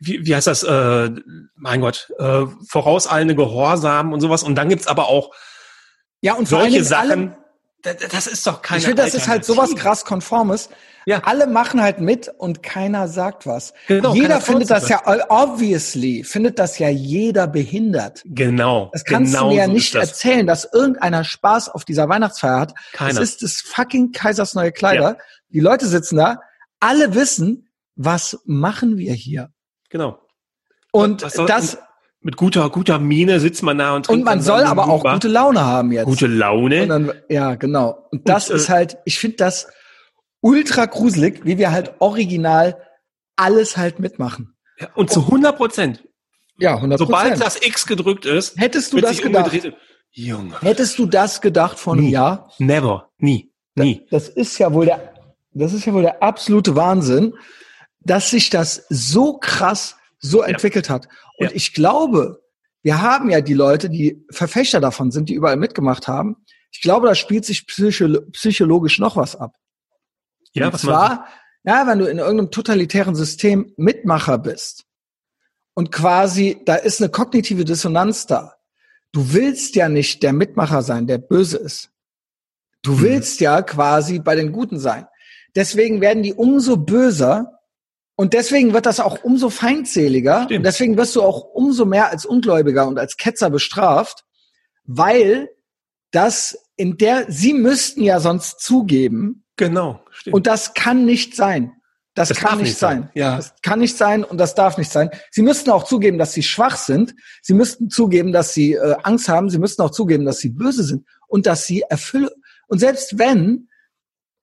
[0.00, 0.62] wie, wie heißt das?
[0.62, 1.10] Äh,
[1.54, 4.42] mein Gott, äh, vorauseilende Gehorsam und sowas.
[4.42, 5.32] Und dann gibt's aber auch
[6.22, 7.36] Ja, und solche Sachen.
[7.82, 8.78] Da- da- Das ist doch keine.
[8.80, 10.68] Ich finde, das ist halt sowas krass Konformes.
[11.10, 11.22] Ja.
[11.24, 13.74] Alle machen halt mit und keiner sagt was.
[13.88, 18.22] Genau, jeder findet das ja, obviously, findet das ja jeder behindert.
[18.26, 18.90] Genau.
[18.92, 20.10] Das kannst genau du mir ja so nicht das.
[20.10, 22.74] erzählen, dass irgendeiner Spaß auf dieser Weihnachtsfeier hat.
[22.92, 23.20] Keiner.
[23.20, 25.18] Es ist das fucking Kaisers neue Kleider.
[25.48, 26.38] Die Leute sitzen da,
[26.78, 29.50] alle wissen, was machen wir hier?
[29.88, 30.20] Genau.
[30.92, 31.78] Und Was das,
[32.20, 35.14] Mit guter, guter Miene sitzt man da und trinkt und man soll aber auch Lumumba.
[35.14, 36.04] gute Laune haben jetzt.
[36.04, 36.86] gute Laune.
[36.86, 38.06] Dann, ja, genau.
[38.12, 39.66] Und das Und, äh, ist halt, ich finde das
[40.40, 42.80] ultra gruselig, wie wir halt original
[43.36, 44.56] alles halt mitmachen.
[44.78, 46.04] Ja, und zu 100 Prozent.
[46.58, 49.72] Ja, 100% Sobald das X gedrückt ist, Hättest du das gedacht?
[50.12, 50.60] Junge.
[50.60, 52.10] Hättest du das gedacht vor einem Nie.
[52.10, 52.50] Jahr?
[52.58, 53.10] Never.
[53.18, 53.50] Nie.
[53.76, 54.06] Nie.
[54.10, 55.14] Das ist ja wohl der,
[55.52, 57.34] das ist ja wohl der absolute Wahnsinn,
[58.00, 61.06] dass sich das so krass so entwickelt hat.
[61.38, 61.52] Und Ja.
[61.54, 62.42] ich glaube,
[62.82, 66.36] wir haben ja die Leute, die Verfechter davon sind, die überall mitgemacht haben.
[66.72, 69.54] Ich glaube, da spielt sich psycholo psychologisch noch was ab.
[70.52, 71.26] Ja, und was zwar,
[71.64, 74.84] ja, wenn du in irgendeinem totalitären System Mitmacher bist
[75.74, 78.54] und quasi, da ist eine kognitive Dissonanz da.
[79.12, 81.90] Du willst ja nicht der Mitmacher sein, der böse ist.
[82.82, 83.00] Du Mhm.
[83.02, 85.06] willst ja quasi bei den Guten sein.
[85.56, 87.58] Deswegen werden die umso böser
[88.16, 90.44] und deswegen wird das auch umso feindseliger.
[90.44, 90.58] Stimmt.
[90.58, 94.24] Und deswegen wirst du auch umso mehr als Ungläubiger und als Ketzer bestraft,
[94.84, 95.48] weil
[96.12, 100.04] das in der, sie müssten ja sonst zugeben, Genau.
[100.10, 100.34] Stimmt.
[100.34, 101.72] und das kann nicht sein.
[102.14, 103.02] Das, Das kann nicht nicht sein.
[103.02, 103.10] sein.
[103.14, 103.36] Ja.
[103.36, 105.10] Das kann nicht sein und das darf nicht sein.
[105.30, 107.14] Sie müssten auch zugeben, dass sie schwach sind.
[107.40, 109.48] Sie müssten zugeben, dass sie äh, Angst haben.
[109.48, 112.30] Sie müssten auch zugeben, dass sie böse sind und dass sie erfüllen.
[112.66, 113.68] Und selbst wenn,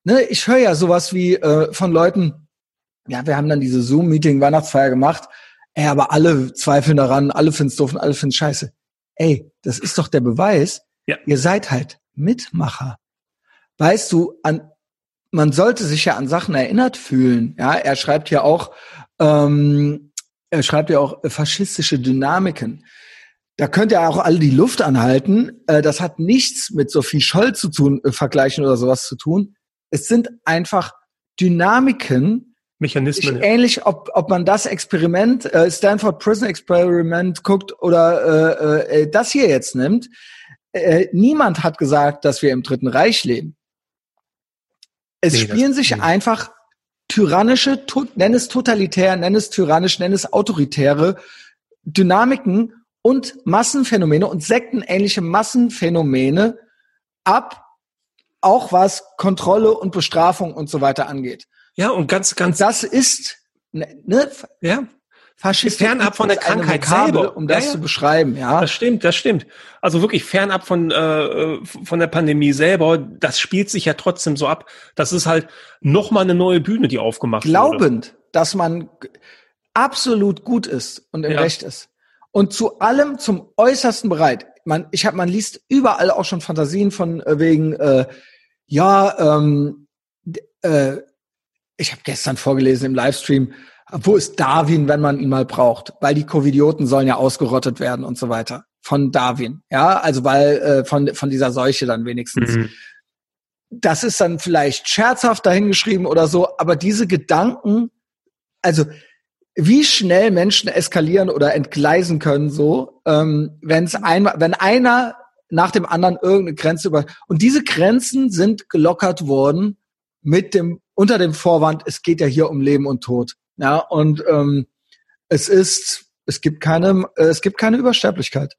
[0.06, 2.48] ne, ich höre ja sowas wie äh, von Leuten,
[3.10, 5.28] ja, wir haben dann diese Zoom-Meeting Weihnachtsfeier gemacht,
[5.74, 8.72] ey, aber alle zweifeln daran, alle finden's doof und alle finden's scheiße.
[9.16, 11.18] Ey, das ist doch der Beweis, Ja.
[11.26, 12.98] ihr seid halt Mitmacher.
[13.78, 14.72] Weißt du, an
[15.32, 17.56] man sollte sich ja an Sachen erinnert fühlen.
[17.58, 18.72] Ja, er schreibt ja auch,
[19.20, 20.12] ähm,
[20.50, 22.86] er schreibt ja auch äh, faschistische Dynamiken.
[23.58, 25.64] Da könnt ihr auch alle die Luft anhalten.
[25.68, 29.56] Äh, das hat nichts mit Sophie Scholl zu tun, äh, vergleichen oder sowas zu tun.
[29.90, 30.94] Es sind einfach
[31.40, 33.42] Dynamiken, Mechanismen.
[33.42, 39.32] ähnlich, ob, ob man das Experiment, äh, Stanford Prison Experiment guckt oder äh, äh, das
[39.32, 40.08] hier jetzt nimmt.
[40.72, 43.57] Äh, niemand hat gesagt, dass wir im Dritten Reich leben.
[45.22, 46.02] Es Nee, spielen sich nee.
[46.02, 46.52] einfach
[47.08, 47.84] tyrannische,
[48.16, 51.18] nenn es totalitär, nenn es tyrannisch, nenn es autoritäre
[51.84, 56.58] Dynamiken und Massenphänomene und sektenähnliche Massenphänomene
[57.24, 57.64] ab,
[58.42, 61.48] auch was Kontrolle und Bestrafung und so weiter angeht.
[61.76, 63.38] Ja, und ganz, ganz, Das ist
[63.72, 64.30] ne, ne,
[64.62, 64.88] ja,
[65.40, 67.38] Faschismus Fernab von der Krankheit Vokabel, selber.
[67.38, 67.72] um das Ja, ja.
[67.74, 68.60] zu beschreiben, ja.
[68.60, 69.46] das stimmt, das stimmt.
[69.82, 74.48] Also wirklich fernab von, äh, von der Pandemie selber, das spielt sich ja trotzdem so
[74.48, 74.66] ab.
[74.96, 75.48] Das ist halt
[75.80, 77.52] nochmal eine neue Bühne, die aufgemacht wurde.
[77.52, 78.90] Glaubend, dass man
[79.76, 81.42] absolut gut ist und im Ja.
[81.42, 81.90] Recht ist.
[82.32, 84.48] Und zu allem zum äußersten bereit.
[84.66, 88.06] Man, ich hab, man liest überall auch schon Fantasien von äh, wegen, äh,
[88.66, 89.88] ja, ähm,
[90.62, 90.98] äh,
[91.78, 93.54] ich habe gestern vorgelesen im Livestream,
[93.92, 95.94] wo ist Darwin, wenn man ihn mal braucht?
[96.02, 98.66] Weil die Covidioten sollen ja ausgerottet werden und so weiter.
[98.82, 99.62] Von Darwin.
[99.70, 102.56] Ja, also weil äh, von, von dieser Seuche dann wenigstens.
[102.56, 102.70] Mhm.
[103.70, 107.92] Das ist dann vielleicht scherzhaft dahingeschrieben oder so, aber diese Gedanken,
[108.62, 108.86] also
[109.56, 115.16] wie schnell Menschen eskalieren oder entgleisen können, so, ähm, wenn es einmal, wenn einer
[115.50, 119.78] nach dem anderen irgendeine Grenze über und diese Grenzen sind gelockert worden
[120.22, 123.36] mit dem unter dem Vorwand, es geht ja hier um Leben und Tod.
[123.58, 124.68] Ja, und ähm,
[125.30, 128.56] es ist, es gibt keine, äh, es gibt keine Übersterblichkeit.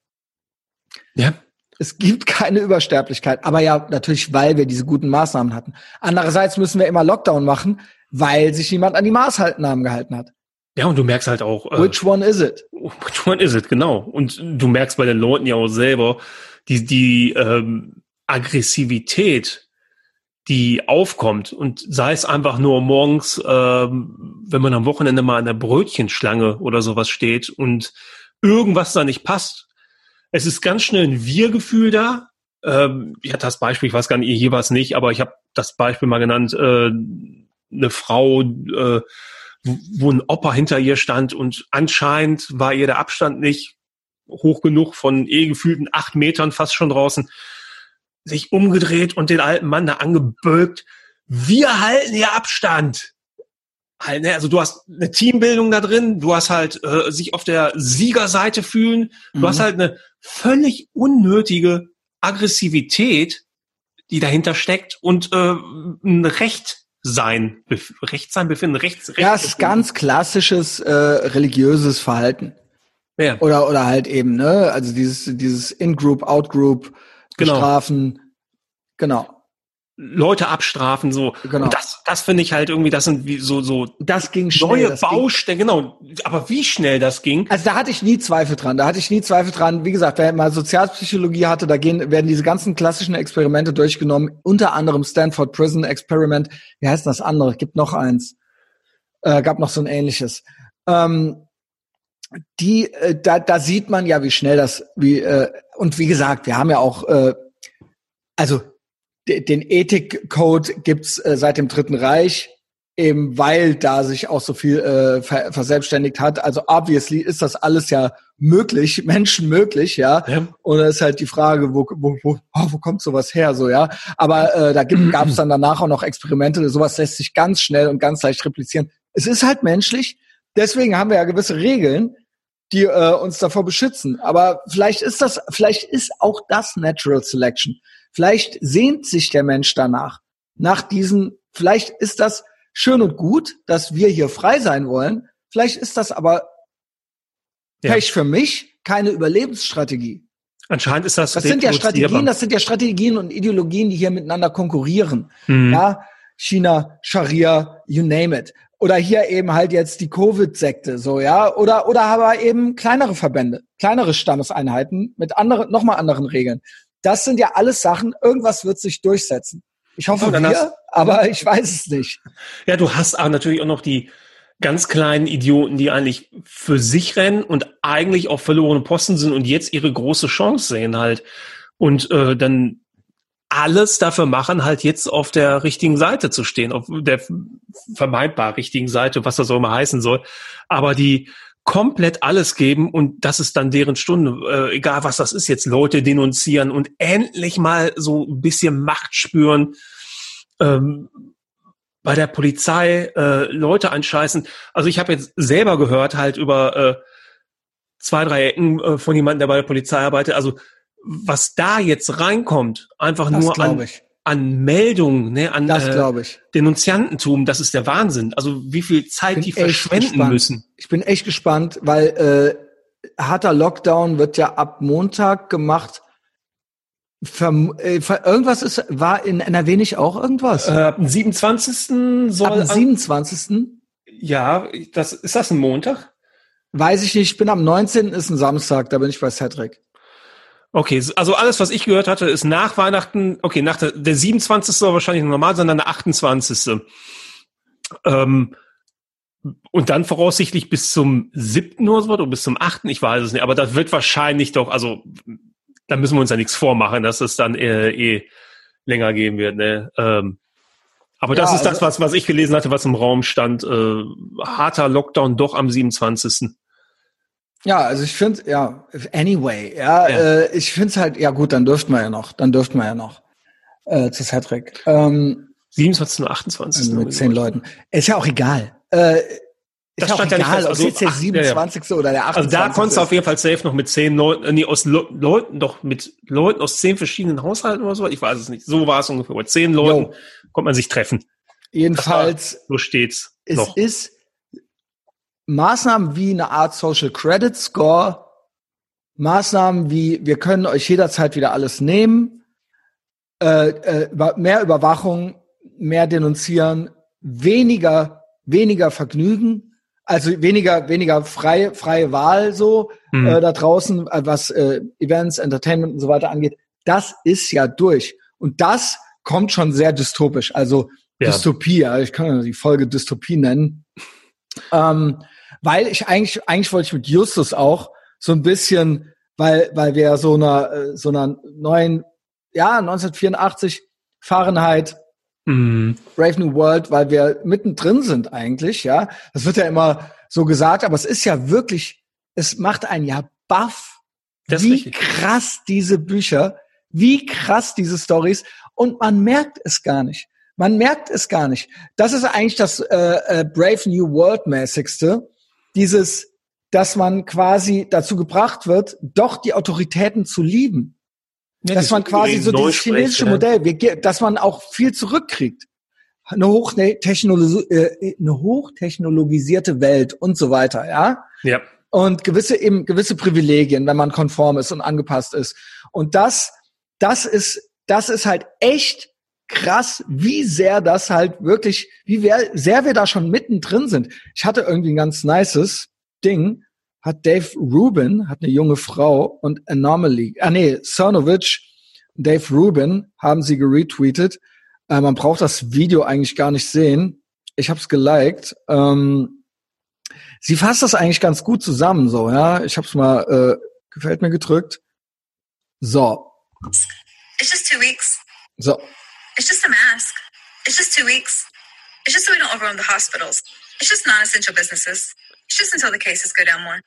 [1.14, 1.34] Ja.
[1.78, 5.74] Es gibt keine Übersterblichkeit, aber ja, natürlich, weil wir diese guten Maßnahmen hatten.
[6.00, 7.80] Andererseits müssen wir immer Lockdown machen,
[8.10, 10.30] weil sich niemand an die Maßnahmen gehalten hat.
[10.76, 11.70] Ja, und du merkst halt auch.
[11.70, 12.64] Äh, Which one is it?
[12.72, 13.98] Which one is it, genau.
[13.98, 16.18] Und du merkst bei den Leuten ja auch selber,
[16.68, 19.67] die, die ähm, Aggressivität,
[20.48, 25.44] die aufkommt und sei es einfach nur morgens, ähm, wenn man am Wochenende mal an
[25.44, 27.92] der Brötchenschlange oder sowas steht und
[28.40, 29.68] irgendwas da nicht passt.
[30.30, 32.30] Es ist ganz schnell ein Wir-Gefühl da.
[32.64, 35.20] Ähm, ich hatte das Beispiel, ich weiß gar nicht, hier war es nicht, aber ich
[35.20, 36.90] habe das Beispiel mal genannt, äh,
[37.70, 39.02] eine Frau, äh,
[39.64, 43.76] wo ein Opa hinter ihr stand und anscheinend war ihr der Abstand nicht
[44.28, 47.28] hoch genug von eh gefühlten acht Metern fast schon draußen
[48.24, 50.84] sich umgedreht und den alten Mann da angebölkt.
[51.26, 53.14] Wir halten hier Abstand.
[54.00, 54.34] Halt, ne?
[54.34, 58.62] Also du hast eine Teambildung da drin, du hast halt äh, sich auf der Siegerseite
[58.62, 59.46] fühlen, du mhm.
[59.46, 61.88] hast halt eine völlig unnötige
[62.20, 63.42] Aggressivität,
[64.10, 65.54] die dahinter steckt und äh,
[66.04, 67.64] ein Recht sein,
[68.02, 69.20] Recht sein befinden, rechts, rechts.
[69.20, 72.54] Ja, es ist ganz klassisches äh, religiöses Verhalten.
[73.18, 73.38] Ja.
[73.40, 76.92] Oder oder halt eben, ne, also dieses dieses In-Group, Out-Group,
[77.38, 77.54] genau.
[77.54, 78.20] bestrafen.
[78.98, 79.38] Genau.
[80.00, 81.34] Leute abstrafen, so.
[81.42, 81.64] Genau.
[81.64, 83.86] Und das, das finde ich halt irgendwie, das sind wie so, so.
[83.98, 84.68] Das ging schnell.
[84.68, 86.00] Neue Baustellen, genau.
[86.22, 87.50] Aber wie schnell das ging.
[87.50, 88.76] Also da hatte ich nie Zweifel dran.
[88.76, 89.84] Da hatte ich nie Zweifel dran.
[89.84, 94.38] Wie gesagt, wer mal Sozialpsychologie hatte, da gehen, werden diese ganzen klassischen Experimente durchgenommen.
[94.44, 96.48] Unter anderem Stanford Prison Experiment.
[96.78, 97.56] Wie heißt das andere?
[97.56, 98.36] Gibt noch eins.
[99.22, 100.44] Äh, gab noch so ein ähnliches.
[100.86, 101.47] Ähm,
[102.60, 106.46] die, äh, da, da sieht man ja, wie schnell das, wie, äh, und wie gesagt,
[106.46, 107.34] wir haben ja auch, äh,
[108.36, 108.60] also
[109.26, 112.50] den Ethikcode gibt's äh, seit dem Dritten Reich,
[112.96, 116.42] eben weil da sich auch so viel äh, ver verselbstständigt hat.
[116.42, 120.24] Also obviously ist das alles ja möglich, Menschen möglich, ja.
[120.26, 120.48] ja.
[120.62, 123.68] Und da ist halt die Frage, wo, wo, wo, oh, wo kommt sowas her, so,
[123.68, 123.88] ja.
[124.16, 127.88] Aber äh, da gab es dann danach auch noch Experimente, sowas lässt sich ganz schnell
[127.88, 128.90] und ganz leicht replizieren.
[129.12, 130.18] Es ist halt menschlich,
[130.56, 132.16] deswegen haben wir ja gewisse Regeln,
[132.72, 134.20] die äh, uns davor beschützen.
[134.20, 137.80] Aber vielleicht ist das, vielleicht ist auch das Natural Selection.
[138.12, 140.20] Vielleicht sehnt sich der Mensch danach,
[140.56, 145.28] nach diesen, vielleicht ist das schön und gut, dass wir hier frei sein wollen.
[145.50, 146.48] Vielleicht ist das aber
[147.82, 147.92] ja.
[147.92, 150.24] Pech für mich keine Überlebensstrategie.
[150.68, 151.32] Anscheinend ist das.
[151.32, 155.30] Das sind ja Strategien, das sind ja Strategien und Ideologien, die hier miteinander konkurrieren.
[155.46, 155.72] Mhm.
[155.72, 156.02] Ja,
[156.36, 158.52] China, Scharia, you name it.
[158.80, 161.54] Oder hier eben halt jetzt die Covid-Sekte, so, ja.
[161.54, 166.60] Oder, oder aber eben kleinere Verbände, kleinere Stammeseinheiten mit anderen, nochmal anderen Regeln.
[167.02, 169.62] Das sind ja alles Sachen, irgendwas wird sich durchsetzen.
[169.96, 172.20] Ich hoffe, wir, hast, aber ich weiß es nicht.
[172.66, 174.10] Ja, du hast aber natürlich auch noch die
[174.60, 179.46] ganz kleinen Idioten, die eigentlich für sich rennen und eigentlich auf verlorene Posten sind und
[179.46, 181.24] jetzt ihre große Chance sehen halt.
[181.78, 182.80] Und äh, dann
[183.48, 187.20] alles dafür machen, halt jetzt auf der richtigen Seite zu stehen, auf der
[187.94, 190.22] vermeintbar richtigen Seite, was das auch immer heißen soll.
[190.68, 191.30] Aber die
[191.64, 195.66] komplett alles geben und das ist dann deren Stunde, äh, egal was das ist jetzt,
[195.66, 199.74] Leute denunzieren und endlich mal so ein bisschen Macht spüren,
[200.60, 201.10] ähm,
[202.02, 204.46] bei der Polizei äh, Leute anscheißen.
[204.72, 206.94] Also ich habe jetzt selber gehört halt über äh,
[207.98, 210.34] zwei, drei Ecken äh, von jemandem, der bei der Polizei arbeitet.
[210.34, 210.58] Also
[211.04, 216.20] was da jetzt reinkommt, einfach das nur an, ich an Meldungen, ne, an das äh,
[216.20, 216.38] ich.
[216.54, 218.34] Denunziantentum, das ist der Wahnsinn.
[218.34, 220.32] Also wie viel Zeit die verschwenden gespannt.
[220.32, 220.64] müssen.
[220.76, 222.58] Ich bin echt gespannt, weil
[223.06, 226.02] äh, harter Lockdown wird ja ab Montag gemacht.
[227.22, 230.68] Verm äh, irgendwas ist, war in NRW nicht auch irgendwas?
[230.68, 232.30] Äh, ab dem 27.
[232.30, 232.48] soll.
[232.48, 233.66] Ab dem 27.
[234.20, 236.12] Ja, das, ist das ein Montag?
[236.72, 238.08] Weiß ich nicht, ich bin am 19.
[238.08, 239.80] ist ein Samstag, da bin ich bei Cedric.
[240.72, 244.76] Okay, also alles, was ich gehört hatte, ist nach Weihnachten, okay, nach der, der 27.
[244.76, 246.80] soll wahrscheinlich normal sein, dann der 28.
[248.04, 248.54] Ähm,
[249.70, 251.88] und dann voraussichtlich bis zum 7.
[251.88, 252.84] oder so, oder bis zum 8.
[252.84, 255.04] Ich weiß es nicht, aber das wird wahrscheinlich doch, also
[255.86, 258.28] da müssen wir uns ja nichts vormachen, dass es dann äh, eh
[258.84, 259.56] länger gehen wird.
[259.56, 259.90] Ne?
[259.96, 260.38] Ähm,
[261.18, 263.64] aber das ja, ist das, also was, was ich gelesen hatte, was im Raum stand.
[263.64, 264.02] Äh,
[264.44, 266.50] harter Lockdown doch am 27.
[267.64, 270.18] Ja, also ich finde, ja, anyway, ja, ja.
[270.18, 272.84] Äh, ich finde es halt, ja gut, dann dürften wir ja noch, dann dürften wir
[272.84, 273.22] ja noch
[273.86, 274.82] äh, zu Cedric.
[274.86, 276.82] Ähm, 27 oder 28.
[276.82, 277.62] Also mit zehn Leuten.
[277.90, 278.76] Ist ja auch egal.
[278.90, 279.20] Äh,
[279.96, 280.66] das stand ja nicht fest.
[280.68, 281.82] Also, jetzt der 27.
[281.82, 281.98] Ja, ja.
[281.98, 282.36] oder der 28.
[282.36, 284.84] Also da konntest du auf jeden Fall safe noch mit zehn Leuten, äh, nee, aus
[284.84, 288.06] Le Leuten, doch mit Leuten aus zehn verschiedenen Haushalten oder so.
[288.06, 288.64] Ich weiß es nicht.
[288.64, 289.34] So war es ungefähr.
[289.34, 290.14] Bei zehn Leuten Yo.
[290.52, 291.24] konnte man sich treffen.
[291.72, 293.36] Jedenfalls, so steht's.
[293.44, 293.76] es noch.
[293.76, 294.12] ist
[295.48, 298.26] Maßnahmen wie eine Art Social Credit Score,
[299.16, 302.44] Maßnahmen wie wir können euch jederzeit wieder alles nehmen,
[303.42, 305.36] äh, äh, mehr Überwachung,
[305.78, 313.26] mehr denunzieren, weniger weniger Vergnügen, also weniger weniger freie freie Wahl so Mhm.
[313.26, 316.58] äh, da draußen, äh, was äh, Events, Entertainment und so weiter angeht.
[316.84, 321.28] Das ist ja durch und das kommt schon sehr dystopisch, also Ja.
[321.30, 321.84] Dystopie.
[322.02, 323.84] Ich kann ja die Folge Dystopie nennen.
[324.72, 325.22] Ähm,
[325.62, 330.16] weil ich eigentlich, eigentlich wollte ich mit Justus auch so ein bisschen, weil, weil wir
[330.16, 332.04] so einer, äh, so einer neuen,
[332.52, 333.82] ja, 1984
[334.20, 334.96] Fahrenheit,
[335.48, 335.96] Mhm.
[336.14, 339.08] Brave New World, weil wir mittendrin sind eigentlich, ja.
[339.32, 342.04] Das wird ja immer so gesagt, aber es ist ja wirklich,
[342.34, 343.98] es macht einen ja baff,
[344.46, 344.94] wie richtig.
[344.94, 346.58] krass diese Bücher,
[346.90, 348.44] wie krass diese Stories
[348.74, 350.28] und man merkt es gar nicht.
[350.56, 351.70] Man merkt es gar nicht.
[351.96, 355.30] Das ist eigentlich das äh, äh, Brave New World mäßigste,
[355.78, 356.34] dieses,
[356.70, 360.98] dass man quasi dazu gebracht wird, doch die Autoritäten zu lieben
[361.62, 363.30] Ja, dass das man quasi so dieses spricht, chinesische ja.
[363.30, 365.64] Modell, wir, dass man auch viel zurückkriegt.
[366.24, 371.24] Eine, Hochtechnolo äh, eine hochtechnologisierte Welt und so weiter, ja.
[371.42, 371.62] Ja.
[371.90, 375.56] Und gewisse eben gewisse Privilegien, wenn man konform ist und angepasst ist.
[375.92, 376.52] Und das,
[376.98, 379.08] das ist, das ist halt echt
[379.48, 384.12] krass, wie sehr das halt wirklich, wie wer- sehr wir da schon mittendrin sind.
[384.34, 385.88] Ich hatte irgendwie ein ganz nices
[386.24, 386.62] Ding,
[387.02, 391.64] hat Dave Rubin, hat eine junge Frau und Anomaly, ah nee, Cernovich,
[392.14, 394.38] Dave Rubin haben sie geretweetet.
[394.88, 397.22] Äh, man braucht das Video eigentlich gar nicht sehen.
[397.56, 398.54] Ich habe es geliked.
[398.68, 399.44] Ähm,
[400.40, 402.64] sie fasst das eigentlich ganz gut zusammen, so ja.
[402.64, 404.80] Ich habe es mal äh, gefällt mir gedrückt.
[405.80, 406.26] So,
[407.40, 408.18] It's just two weeks.
[408.58, 408.78] so.
[409.38, 410.14] It's just a mask.
[410.66, 411.46] It's just two weeks.
[412.06, 413.42] It's just so we don't overrun the hospitals.
[413.80, 415.14] It's just non-essential businesses.
[415.48, 416.80] It's just until the cases go down more.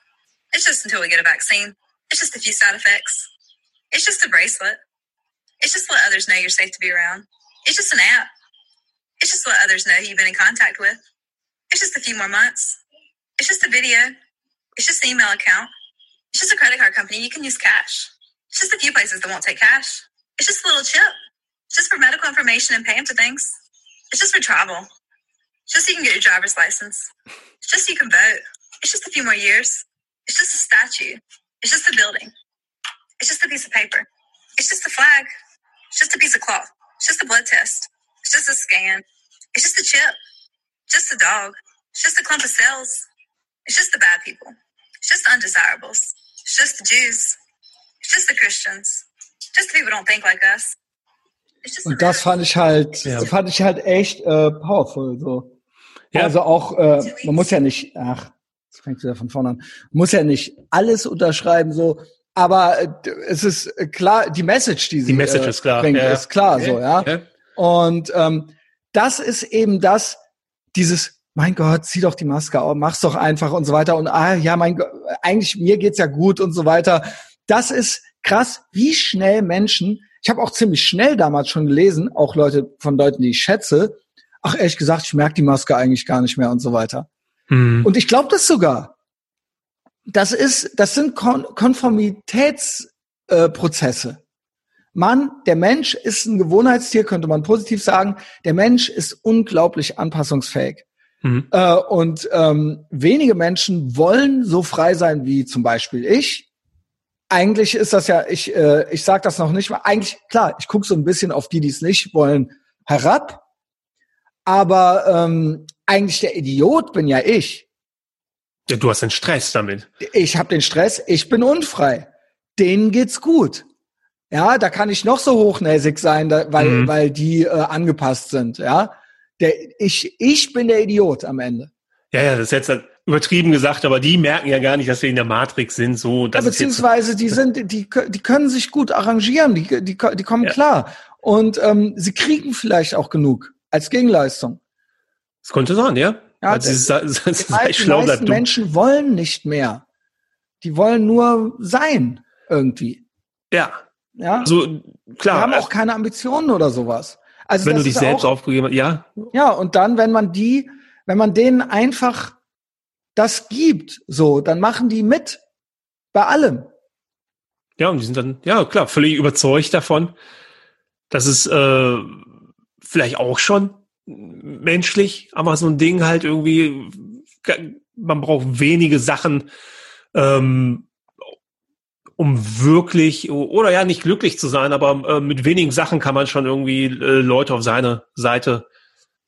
[0.54, 1.76] It's just until we get a vaccine.
[2.12, 3.30] It's just a few side effects.
[3.92, 4.78] It's just a bracelet.
[5.62, 7.26] It's just let others know you're safe to be around.
[7.68, 8.28] It's just an app.
[9.22, 10.98] It's just let others know who you've been in contact with.
[11.72, 12.78] It's just a few more months.
[13.40, 13.98] It's just a video.
[14.78, 15.70] It's just an email account.
[16.34, 17.24] It's just a credit card company.
[17.24, 18.10] You can use cash.
[18.50, 20.04] It's just a few places that won't take cash.
[20.40, 21.14] It's just a little chip.
[21.76, 23.52] Just for medical information and paying for things.
[24.12, 24.88] It's just for travel.
[25.70, 27.10] Just so you can get your driver's license.
[27.28, 28.42] It's just so you can vote.
[28.84, 29.86] It's just a few more years.
[30.28, 31.18] It's just a statue.
[31.64, 32.32] It's just a building.
[33.20, 34.08] It's just a piece of paper.
[34.58, 35.26] It's just a flag.
[35.90, 36.70] It's just a piece of cloth.
[36.98, 37.90] It's just a blood test.
[38.22, 39.02] It's just a scan.
[39.56, 40.16] It's just a chip.
[40.92, 41.54] Just a dog.
[41.92, 43.08] It's just a clump of cells.
[43.66, 44.54] It's just the bad people.
[45.00, 46.16] It's just the undesirables.
[46.44, 47.38] It's just the Jews.
[48.02, 49.06] It's just the Christians.
[49.56, 50.76] Just the people don't think like us.
[51.86, 53.20] Und das fand ich halt, Ja.
[53.22, 55.20] fand ich halt echt äh, powerful.
[55.20, 55.60] So.
[56.12, 56.22] Ja.
[56.24, 58.32] Also auch, äh, man muss ja nicht, ach,
[58.70, 62.02] jetzt fängt wieder von vorne an, man muss ja nicht alles unterschreiben, so,
[62.34, 62.88] aber äh,
[63.28, 66.12] es ist äh, klar, die Message, die sie Die Message äh, ist klar, bringt, ja,
[66.12, 67.04] ist klar, so, ja.
[67.04, 67.22] Ja.
[67.56, 68.50] Und ähm,
[68.94, 70.18] das ist eben das,
[70.76, 73.96] dieses, mein Gott, zieh doch die Maske auf, mach's doch einfach und so weiter.
[73.96, 77.04] Und ah ja, mein Gott, eigentlich mir geht's ja gut und so weiter.
[77.48, 82.36] Das ist krass, wie schnell Menschen, ich habe auch ziemlich schnell damals schon gelesen, auch
[82.36, 83.98] Leute von Leuten, die ich schätze,
[84.42, 87.10] ach ehrlich gesagt, ich merke die Maske eigentlich gar nicht mehr und so weiter.
[87.50, 87.86] Mhm.
[87.86, 88.98] Und ich glaube das sogar.
[90.06, 94.10] Das ist, das sind Kon Konformitätsprozesse.
[94.10, 94.16] Äh.
[94.94, 98.18] Mann, der Mensch ist ein Gewohnheitstier, könnte man positiv sagen.
[98.44, 100.84] Der Mensch ist unglaublich anpassungsfähig.
[101.22, 101.48] Mhm.
[101.52, 106.51] Äh, und ähm, wenige Menschen wollen so frei sein wie zum Beispiel ich.
[107.32, 109.80] Eigentlich ist das ja, ich, äh, ich sage das noch nicht mal.
[109.86, 112.52] Eigentlich, klar, ich gucke so ein bisschen auf die, die es nicht wollen,
[112.86, 113.42] herab.
[114.44, 117.70] Aber ähm, eigentlich der Idiot bin ja ich.
[118.70, 119.90] Ja, du hast den Stress damit.
[120.12, 122.08] Ich habe den Stress, ich bin unfrei.
[122.60, 123.66] Denen geht's gut.
[124.30, 126.88] Ja, da kann ich noch so hochnäsig sein, da, weil, Mhm.
[126.88, 128.58] weil die äh, angepasst sind.
[128.58, 128.94] Ja,
[129.40, 131.72] der, ich, ich bin der Idiot am Ende.
[132.12, 135.02] Ja, ja, das ist jetzt halt übertrieben gesagt, aber die merken ja gar nicht, dass
[135.02, 135.98] wir in der Matrix sind.
[135.98, 139.64] So, Ja, das ist jetzt, beziehungsweise die sind, die, die können sich gut arrangieren, die,
[139.84, 140.52] die, die kommen Ja.
[140.52, 140.94] klar.
[141.20, 144.60] Und ähm, sie kriegen vielleicht auch genug als Gegenleistung.
[145.44, 146.16] das könnte sein, ja.
[146.44, 149.86] Ja, also, das, das ist Die, die schlau, meisten Menschen wollen nicht mehr.
[150.64, 153.06] Die wollen nur sein irgendwie.
[153.54, 153.72] ja,
[154.14, 154.84] Ja, also die
[155.18, 157.18] klar, haben auch keine Ambitionen oder sowas.
[157.48, 160.32] Also wenn das du dich selbst auch, aufgegeben hast, ja, ja und dann, wenn man
[160.34, 160.70] die,
[161.06, 162.36] wenn man denen einfach
[163.22, 165.40] das gibt, so, dann machen die mit
[166.12, 166.64] bei allem.
[167.78, 170.16] ja, und die sind dann, ja klar, völlig überzeugt davon,
[171.10, 171.98] dass es äh,
[172.82, 173.76] vielleicht auch schon
[174.06, 176.90] menschlich, aber so ein Ding halt irgendwie,
[177.96, 179.52] man braucht wenige Sachen,
[180.16, 180.88] ähm,
[182.16, 186.26] um wirklich, oder ja, nicht glücklich zu sein, aber äh, mit wenigen Sachen kann man
[186.26, 188.68] schon irgendwie äh, Leute auf seine Seite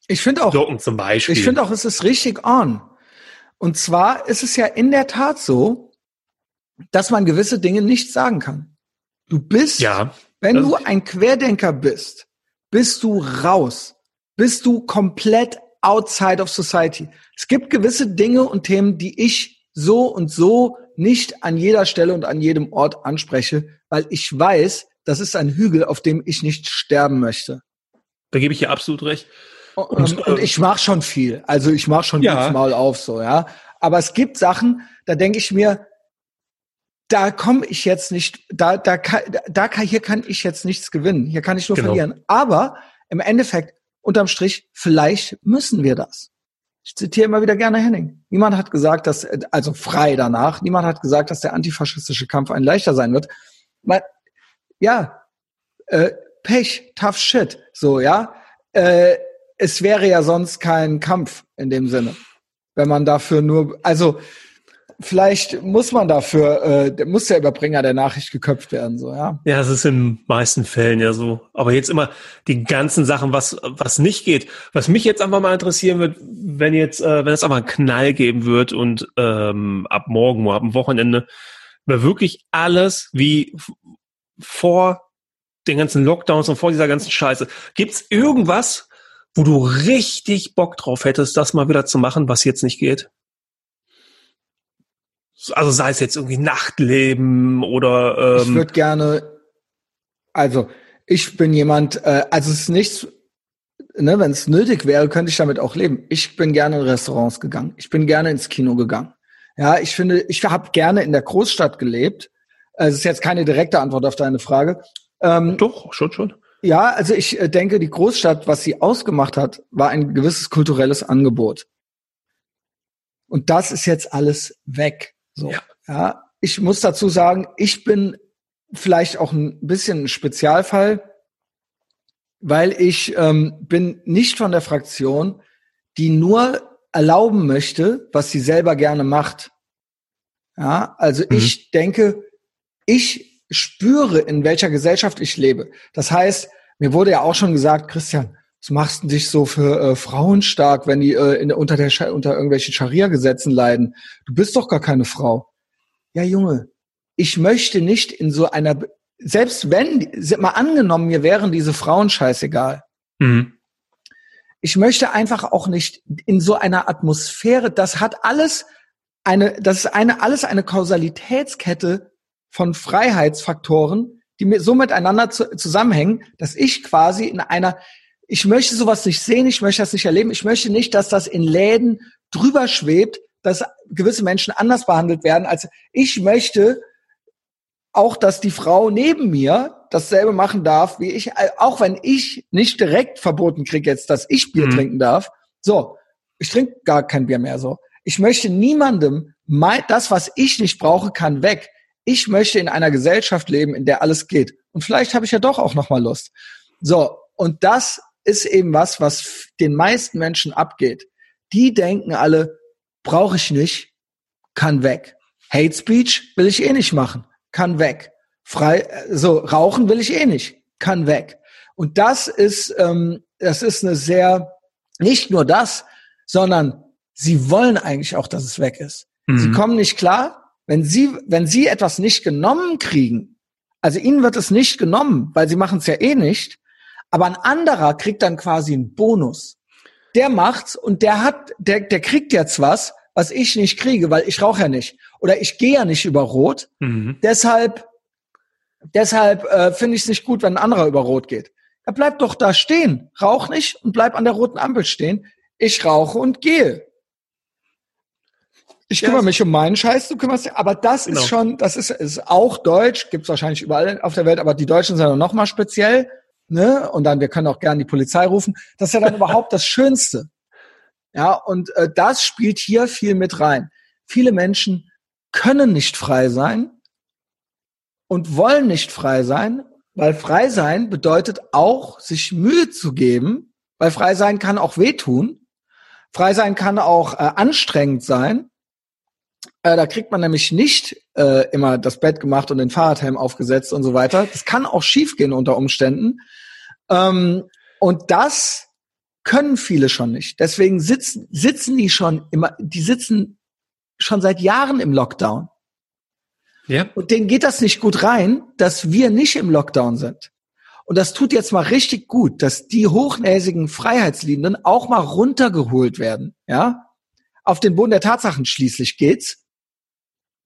[0.07, 1.37] ich finde auch, zum Beispiel.
[1.37, 2.81] ich finde auch, es ist richtig on.
[3.63, 5.93] Und zwar ist es ja in der Tat so,
[6.91, 8.75] dass man gewisse Dinge nicht sagen kann.
[9.29, 12.27] Du bist, ja, wenn das- du ein Querdenker bist,
[12.71, 13.95] bist du raus.
[14.35, 17.07] Bist du komplett outside of society.
[17.37, 22.13] Es gibt gewisse Dinge und Themen, die ich so und so nicht an jeder Stelle
[22.13, 26.43] und an jedem Ort anspreche, weil ich weiß, das ist ein Hügel, auf dem ich
[26.43, 27.61] nicht sterben möchte.
[28.31, 29.25] da gebe ich dir absolut recht.
[29.75, 31.43] Und, Und, und äh, ich mache schon viel.
[31.47, 32.51] Also ich mache schon Ja.
[32.51, 33.47] Maul auf so, ja.
[33.79, 35.87] Aber es gibt Sachen, da denke ich mir,
[37.09, 40.89] da komme ich jetzt nicht, da, da, kann, da kann, hier kann ich jetzt nichts
[40.89, 41.25] gewinnen.
[41.25, 41.87] Hier kann ich nur Genau.
[41.89, 42.23] verlieren.
[42.27, 42.77] Aber
[43.09, 46.29] im Endeffekt, unterm Strich, vielleicht müssen wir das.
[46.83, 48.25] Ich zitiere immer wieder gerne Henning.
[48.29, 52.63] Niemand hat gesagt, dass, also frei danach, niemand hat gesagt, dass der antifaschistische Kampf ein
[52.63, 53.27] leichter sein wird.
[53.83, 54.03] Weil,
[54.79, 55.21] ja,
[55.87, 56.11] äh,
[56.43, 58.33] Pech, tough shit, so, ja.
[58.73, 59.15] Äh,
[59.63, 62.15] es wäre ja sonst kein Kampf in dem Sinne.
[62.75, 64.19] Wenn man dafür nur, also
[64.99, 66.63] vielleicht muss man dafür,
[66.99, 69.39] äh, muss der Überbringer der Nachricht geköpft werden, so, ja.
[69.45, 71.41] Ja, es ist in meisten Fällen ja so.
[71.53, 72.09] Aber jetzt immer
[72.47, 74.47] die ganzen Sachen, was, was nicht geht.
[74.73, 78.13] Was mich jetzt einfach mal interessieren wird, wenn jetzt, äh, wenn es einfach einen Knall
[78.13, 81.25] geben wird und ähm, ab morgen oder ab dem Wochenende,
[81.85, 83.55] wäre wirklich alles wie
[84.39, 85.09] vor
[85.67, 87.47] den ganzen Lockdowns und vor dieser ganzen Scheiße.
[87.75, 88.89] Gibt's irgendwas,
[89.35, 93.09] wo du richtig Bock drauf hättest, das mal wieder zu machen, was jetzt nicht geht?
[95.51, 99.39] Also sei es jetzt irgendwie Nachtleben oder ich ähm, würde gerne,
[100.31, 100.69] also
[101.05, 103.07] ich bin jemand, äh, also es ist nichts,
[103.95, 106.05] ne, wenn es nötig wäre, könnte ich damit auch leben.
[106.09, 107.73] Ich bin gerne in Restaurants gegangen.
[107.77, 109.13] Ich bin gerne ins Kino gegangen.
[109.57, 112.31] Ja, ich finde, ich habe gerne in der Großstadt gelebt.
[112.75, 114.81] Äh, Es ist jetzt keine direkte Antwort auf deine Frage.
[115.21, 116.33] Ähm, doch, schon, schon.
[116.63, 121.03] Ja, also ich äh, denke, die Großstadt, was sie ausgemacht hat, war ein gewisses kulturelles
[121.03, 121.67] Angebot.
[123.27, 125.13] Und das ist jetzt alles weg.
[125.35, 125.61] So, Ja.
[125.87, 126.23] ja.
[126.39, 128.17] Ich muss dazu sagen, ich bin
[128.73, 131.03] vielleicht auch ein bisschen ein Spezialfall,
[132.39, 135.41] weil ich ähm, bin nicht von der Fraktion,
[135.97, 139.51] die nur erlauben möchte, was sie selber gerne macht.
[140.57, 141.37] Ja, also Mhm.
[141.37, 142.23] ich denke,
[142.85, 145.71] ich spüre, in welcher Gesellschaft ich lebe.
[145.93, 146.49] Das heißt,
[146.79, 150.41] mir wurde ja auch schon gesagt, Christian, was machst du dich so für äh, Frauen
[150.41, 153.95] stark, wenn die äh, in, unter, der, unter irgendwelchen Scharia-Gesetzen leiden?
[154.25, 155.49] Du bist doch gar keine Frau.
[156.13, 156.69] Ja, Junge,
[157.15, 158.79] ich möchte nicht in so einer,
[159.17, 160.09] selbst wenn,
[160.39, 162.83] mal angenommen, mir wären diese Frauen scheißegal.
[163.19, 163.53] Mhm.
[164.61, 168.65] Ich möchte einfach auch nicht in so einer Atmosphäre, das hat alles
[169.25, 172.12] eine, das ist eine, alles eine Kausalitätskette
[172.53, 177.79] von Freiheitsfaktoren, die so miteinander zu, zusammenhängen, dass ich quasi in einer,
[178.27, 181.25] ich möchte sowas nicht sehen, ich möchte das nicht erleben, ich möchte nicht, dass das
[181.25, 181.99] in Läden
[182.29, 186.79] drüber schwebt, dass gewisse Menschen anders behandelt werden, als ich möchte
[187.91, 192.79] auch, dass die Frau neben mir dasselbe machen darf, wie ich, auch wenn ich nicht
[192.79, 194.71] direkt verboten kriege jetzt, dass ich Bier Mhm.
[194.71, 195.29] trinken darf.
[195.61, 195.97] So,
[196.37, 197.77] ich trinke gar kein Bier mehr so.
[198.03, 201.69] Ich möchte niemandem, mein, das, was ich nicht brauche, kann weg.
[202.05, 204.53] Ich möchte in einer Gesellschaft leben, in der alles geht.
[204.71, 206.31] Und vielleicht habe ich ja doch auch noch mal Lust.
[206.81, 211.05] So, und das ist eben was, was den meisten Menschen abgeht.
[211.53, 212.57] Die denken alle,
[213.03, 213.89] brauche ich nicht,
[214.55, 215.15] kann weg.
[215.49, 218.11] Hate Speech will ich eh nicht machen, kann weg.
[218.43, 221.37] Frei, äh, so rauchen will ich eh nicht, kann weg.
[221.75, 224.51] Und das ist, ähm, das ist eine sehr,
[224.99, 225.85] nicht nur das,
[226.25, 229.07] sondern sie wollen eigentlich auch, dass es weg ist.
[229.27, 229.53] Sie Mhm.
[229.53, 233.39] kommen nicht klar, wenn sie, wenn sie etwas nicht genommen kriegen.
[233.81, 236.59] Also ihnen wird es nicht genommen, weil sie machen es ja eh nicht.
[237.11, 239.57] Aber ein anderer kriegt dann quasi einen Bonus.
[240.15, 244.23] Der macht's und der hat, der, der kriegt jetzt was, was ich nicht kriege, weil
[244.27, 244.97] ich rauche ja nicht.
[245.19, 246.69] Oder ich gehe ja nicht über Rot.
[246.79, 247.17] Mhm.
[247.21, 247.85] Deshalb,
[248.93, 251.51] deshalb äh, finde ich es nicht gut, wenn ein anderer über Rot geht.
[251.85, 255.27] Er bleibt doch da stehen, rauch nicht und bleib an der roten Ampel stehen.
[255.57, 256.87] Ich rauche und gehe.
[258.89, 260.53] Ich Ja, kümmere mich um meinen Scheiß, du kümmerst dich.
[260.53, 261.19] Aber das Genau.
[261.19, 264.65] ist schon, das ist, ist auch deutsch, gibt's wahrscheinlich überall auf der Welt, aber die
[264.65, 266.09] Deutschen sind noch mal speziell.
[266.47, 266.89] Ne?
[266.91, 268.53] Und dann, wir können auch gerne die Polizei rufen.
[268.77, 270.29] Das ist ja dann überhaupt das Schönste.
[271.13, 273.69] Ja, und äh, das spielt hier viel mit rein.
[274.05, 274.89] Viele Menschen
[275.31, 276.71] können nicht frei sein
[278.07, 279.63] und wollen nicht frei sein,
[279.95, 285.45] weil frei sein bedeutet auch, sich Mühe zu geben, Weil frei sein kann auch wehtun.
[286.13, 288.49] Frei sein kann auch äh, anstrengend sein.
[289.63, 293.71] Äh, da kriegt man nämlich nicht äh, immer das Bett gemacht und den Fahrradhelm aufgesetzt
[293.71, 294.27] und so weiter.
[294.31, 296.19] Das kann auch schiefgehen unter Umständen.
[296.89, 297.43] Ähm,
[297.79, 298.67] und das
[299.23, 300.41] können viele schon nicht.
[300.41, 303.39] Deswegen sitzen, sitzen die schon immer, die sitzen
[303.97, 305.47] schon seit Jahren im Lockdown.
[306.67, 306.89] Ja.
[306.95, 310.31] Und denen geht das nicht gut rein, dass wir nicht im Lockdown sind.
[310.85, 316.35] Und das tut jetzt mal richtig gut, dass die hochnäsigen Freiheitsliebenden auch mal runtergeholt werden,
[316.47, 316.89] ja?
[317.45, 319.42] Auf den Boden der Tatsachen schließlich geht's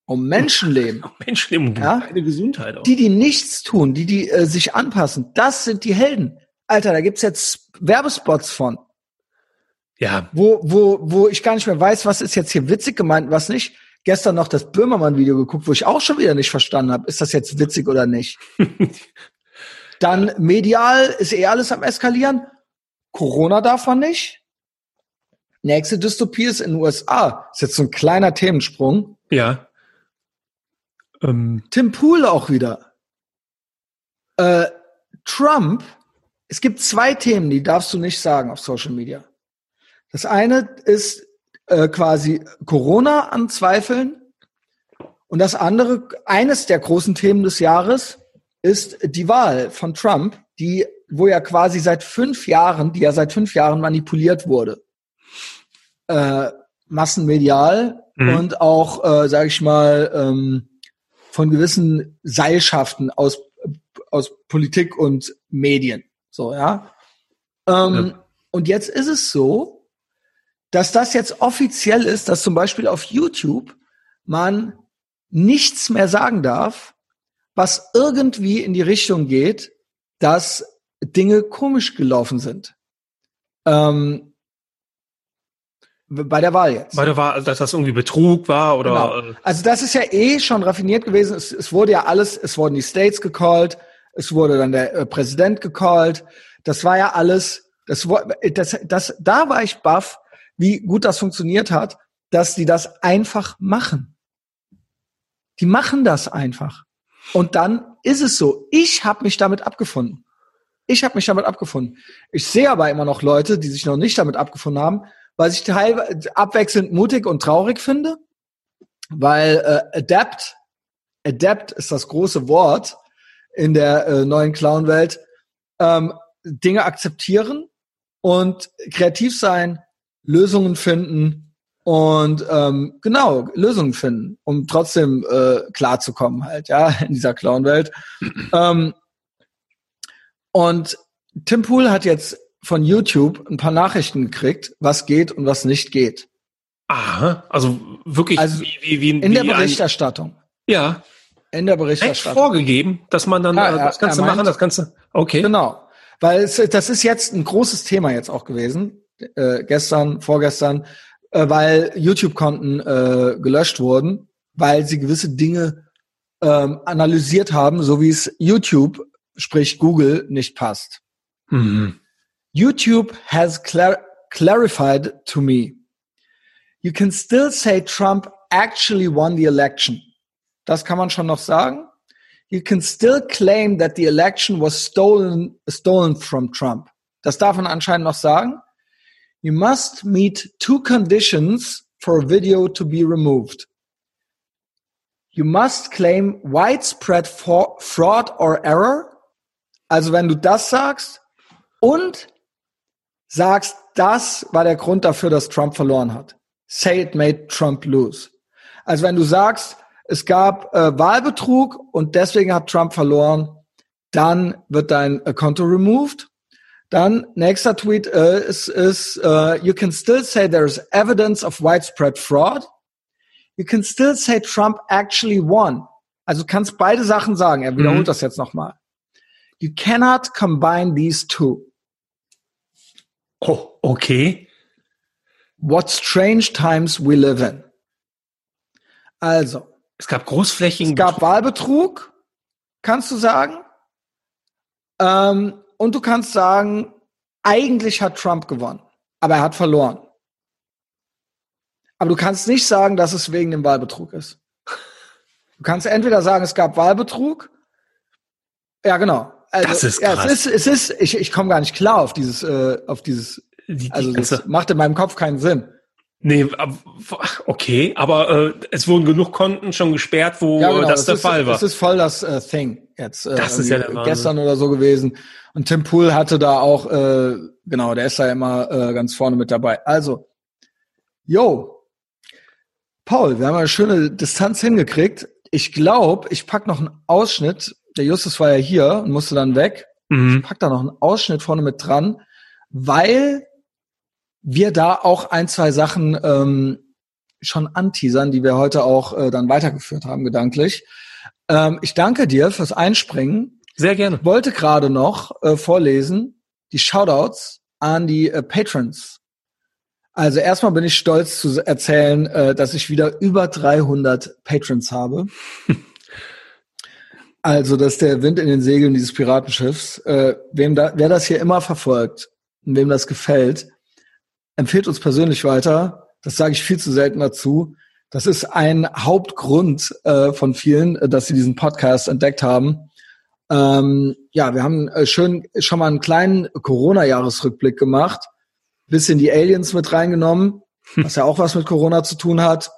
[0.07, 1.03] um Menschenleben.
[1.25, 1.99] Menschenleben und Ja?
[1.99, 2.83] eine Gesundheit auch.
[2.83, 6.39] Die, die nichts tun, die, die äh, sich anpassen, das sind die Helden.
[6.65, 8.79] Alter, da gibt's jetzt Werbespots von,
[9.99, 13.29] ja, wo, wo, wo ich gar nicht mehr weiß, was ist jetzt hier witzig gemeint,
[13.31, 13.75] was nicht.
[14.03, 17.33] Gestern noch das Böhmermann-Video geguckt, wo ich auch schon wieder nicht verstanden habe, ist das
[17.33, 18.39] jetzt witzig oder nicht.
[19.99, 22.45] Dann medial ist eh alles am eskalieren.
[23.11, 24.41] Corona darf man nicht.
[25.63, 27.49] Nächste Dystopie ist in den USA.
[27.53, 29.17] Ist jetzt so ein kleiner Themensprung.
[29.29, 29.66] ja.
[31.21, 32.93] Ähm, Tim Pool auch wieder.
[34.37, 34.65] Äh,
[35.25, 35.83] Trump,
[36.47, 39.23] es gibt zwei Themen, die darfst du nicht sagen auf Social Media.
[40.11, 41.25] Das eine ist
[41.67, 44.21] äh, quasi Corona anzweifeln
[45.27, 48.19] und das andere, eines der großen Themen des Jahres,
[48.61, 53.33] ist die Wahl von Trump, die, wo ja quasi seit fünf Jahren, die ja seit
[53.33, 54.83] fünf Jahren manipuliert wurde.
[56.07, 56.51] Äh,
[56.87, 58.35] massenmedial Mhm.
[58.35, 60.66] und auch, äh, sage ich mal, ähm,
[61.37, 63.37] von gewissen Seilschaften aus,
[64.09, 66.03] aus Politik und Medien.
[66.31, 66.95] So, ja.
[67.67, 68.25] Ähm, Ja.
[68.49, 69.87] Und jetzt ist es so,
[70.71, 73.75] dass das jetzt offiziell ist, dass zum Beispiel auf YouTube
[74.25, 74.79] man
[75.29, 76.95] nichts mehr sagen darf,
[77.53, 79.71] was irgendwie in die Richtung geht,
[80.17, 80.65] dass
[81.03, 82.75] Dinge komisch gelaufen sind.
[83.67, 84.33] Ähm,
[86.09, 86.95] bei der Wahl jetzt.
[86.95, 89.31] weil da war, dass das irgendwie Betrug war oder Genau.
[89.31, 91.35] äh, Also das ist ja eh schon raffiniert gewesen.
[91.35, 93.77] Es, es wurde ja alles, es wurden die States gecallt,
[94.13, 96.23] es wurde dann der äh, Präsident gecallt.
[96.63, 98.19] Das war ja alles, das, wo-
[98.53, 100.17] das, das, da war ich baff,
[100.55, 101.97] wie gut das funktioniert hat,
[102.29, 104.15] dass die das einfach machen.
[105.59, 106.83] Die machen das einfach.
[107.33, 108.67] Und dann ist es so.
[108.71, 110.23] Ich habe mich damit abgefunden.
[110.85, 111.97] Ich habe mich damit abgefunden.
[112.31, 115.01] Ich sehe aber immer noch Leute, die sich noch nicht damit abgefunden haben,
[115.37, 118.17] was ich teilweise abwechselnd mutig und traurig finde,
[119.09, 120.55] weil äh, adapt,
[121.25, 122.97] adapt ist das große Wort
[123.53, 125.19] in der äh, neuen Clown-Welt,
[125.79, 127.69] ähm, Dinge akzeptieren
[128.21, 129.79] und kreativ sein,
[130.23, 137.33] Lösungen finden und ähm, genau Lösungen finden, um trotzdem äh, klarzukommen halt, ja, in dieser
[137.33, 137.91] Clown-Welt.
[138.53, 138.93] ähm,
[140.51, 140.97] und
[141.45, 145.91] Tim Pool hat jetzt von YouTube ein paar Nachrichten gekriegt, was geht und was nicht
[145.91, 146.27] geht.
[146.87, 150.35] aha, also wirklich Also wie, wie, wie, In der wie ein, Berichterstattung.
[150.67, 151.03] ja,
[151.51, 152.41] In der Berichterstattung.
[152.41, 154.83] vorgegeben, dass man dann Ja, äh, er- das er du machen, meint- das du.
[155.13, 155.41] Okay.
[155.41, 155.81] Genau.
[156.19, 159.03] Weil es, das ist jetzt ein großes Thema jetzt auch gewesen,
[159.35, 160.85] äh, gestern, vorgestern,
[161.31, 165.85] äh, weil YouTube-Konten äh, gelöscht wurden, weil sie gewisse Dinge
[166.41, 169.05] ähm, analysiert haben, so wie es YouTube,
[169.35, 171.01] sprich Google, nicht passt.
[171.49, 171.99] Mhm.
[172.57, 173.97] YouTube has clar
[174.31, 175.75] clarified to me.
[176.81, 180.01] You can still say Trump actually won the election.
[180.65, 181.87] Das kann man schon noch sagen.
[182.49, 186.89] You can still claim that the election was stolen, stolen from Trump.
[187.23, 188.61] Das darf man anscheinend noch sagen.
[189.41, 193.65] You must meet two conditions for a video to be removed.
[195.31, 199.11] You must claim widespread fraud or error.
[199.89, 201.21] Also wenn du das sagst
[201.81, 202.27] und
[203.27, 206.35] sagst, das war der Grund dafür, dass Trump verloren hat.
[206.67, 208.29] Say it made Trump lose.
[208.85, 213.49] Also wenn du sagst, es gab äh, Wahlbetrug und deswegen hat Trump verloren,
[214.11, 216.27] dann wird dein äh, Konto removed.
[216.89, 221.61] Dann nächster Tweet äh, ist, ist äh, you can still say there is evidence of
[221.61, 222.65] widespread fraud.
[223.57, 225.85] You can still say Trump actually won.
[226.25, 227.63] Also du kannst beide Sachen sagen.
[227.63, 228.05] Er wiederholt Mhm.
[228.05, 228.73] das jetzt nochmal.
[229.59, 231.61] You cannot combine these two.
[233.39, 234.47] Oh, okay.
[235.57, 237.63] What strange times we live in.
[239.19, 242.13] Also, Es gab großflächigen es gab Wahlbetrug,
[242.81, 243.57] kannst du sagen.
[244.99, 246.93] Ähm, und du kannst sagen,
[247.43, 248.81] eigentlich hat Trump gewonnen,
[249.19, 249.99] aber er hat verloren.
[251.97, 254.39] Aber du kannst nicht sagen, dass es wegen dem Wahlbetrug ist.
[255.57, 257.49] Du kannst entweder sagen, es gab Wahlbetrug.
[258.85, 259.33] Ja, genau.
[259.51, 260.31] Also, Das ist ja, krass.
[260.31, 263.43] es ist, es ist, ich, ich komme gar nicht klar auf dieses, äh, auf dieses,
[263.67, 265.67] Die, die also das macht in meinem Kopf keinen Sinn.
[266.19, 266.45] nee,
[267.45, 271.15] okay, aber äh, es wurden genug Konten schon gesperrt, wo Ja, genau, das es der
[271.15, 271.55] ist, Fall war.
[271.55, 273.25] Es ist voll das äh, Thing jetzt.
[273.25, 274.03] Äh, Das ist ja der Wahnsinn.
[274.05, 275.17] Gestern oder so gewesen.
[275.53, 279.35] Und Tim Pool hatte da auch, äh, genau, der ist da immer äh, ganz vorne
[279.35, 279.85] mit dabei.
[279.85, 280.27] Also,
[281.25, 281.83] yo,
[283.05, 285.27] Paul, wir haben eine schöne Distanz hingekriegt.
[285.51, 287.75] Ich glaube, ich pack noch einen Ausschnitt.
[287.97, 289.87] Der Justus war ja hier und musste dann weg.
[290.09, 290.41] mhm.
[290.41, 292.21] pack da noch einen Ausschnitt vorne mit dran,
[292.69, 293.45] weil
[294.41, 296.79] wir da auch ein, zwei Sachen ähm,
[297.41, 300.85] schon anteasern, die wir heute auch äh, dann weitergeführt haben, gedanklich.
[301.49, 303.61] Ähm, ich danke dir fürs Einspringen.
[303.75, 304.17] Sehr gerne.
[304.17, 306.41] Ich wollte gerade noch äh, vorlesen
[306.71, 309.19] die Shoutouts an die äh, Patrons.
[310.13, 315.27] Also erstmal bin ich stolz zu erzählen, äh, dass ich wieder über 300 Patrons habe.
[317.47, 321.39] Also, dass der Wind in den Segeln dieses Piratenschiffs, äh, wem da, wer das hier
[321.39, 322.27] immer verfolgt
[322.65, 323.69] und wem das gefällt,
[324.57, 326.09] empfiehlt uns persönlich weiter.
[326.21, 327.73] Das sage ich viel zu selten dazu.
[328.09, 332.91] Das ist ein Hauptgrund äh, von vielen, äh, dass sie diesen Podcast entdeckt haben.
[333.49, 338.25] Ähm, ja, wir haben äh, schön schon mal einen kleinen Corona-Jahresrückblick gemacht,
[338.87, 340.63] bisschen die Aliens mit reingenommen,
[340.97, 342.71] was ja auch was mit Corona zu tun hat.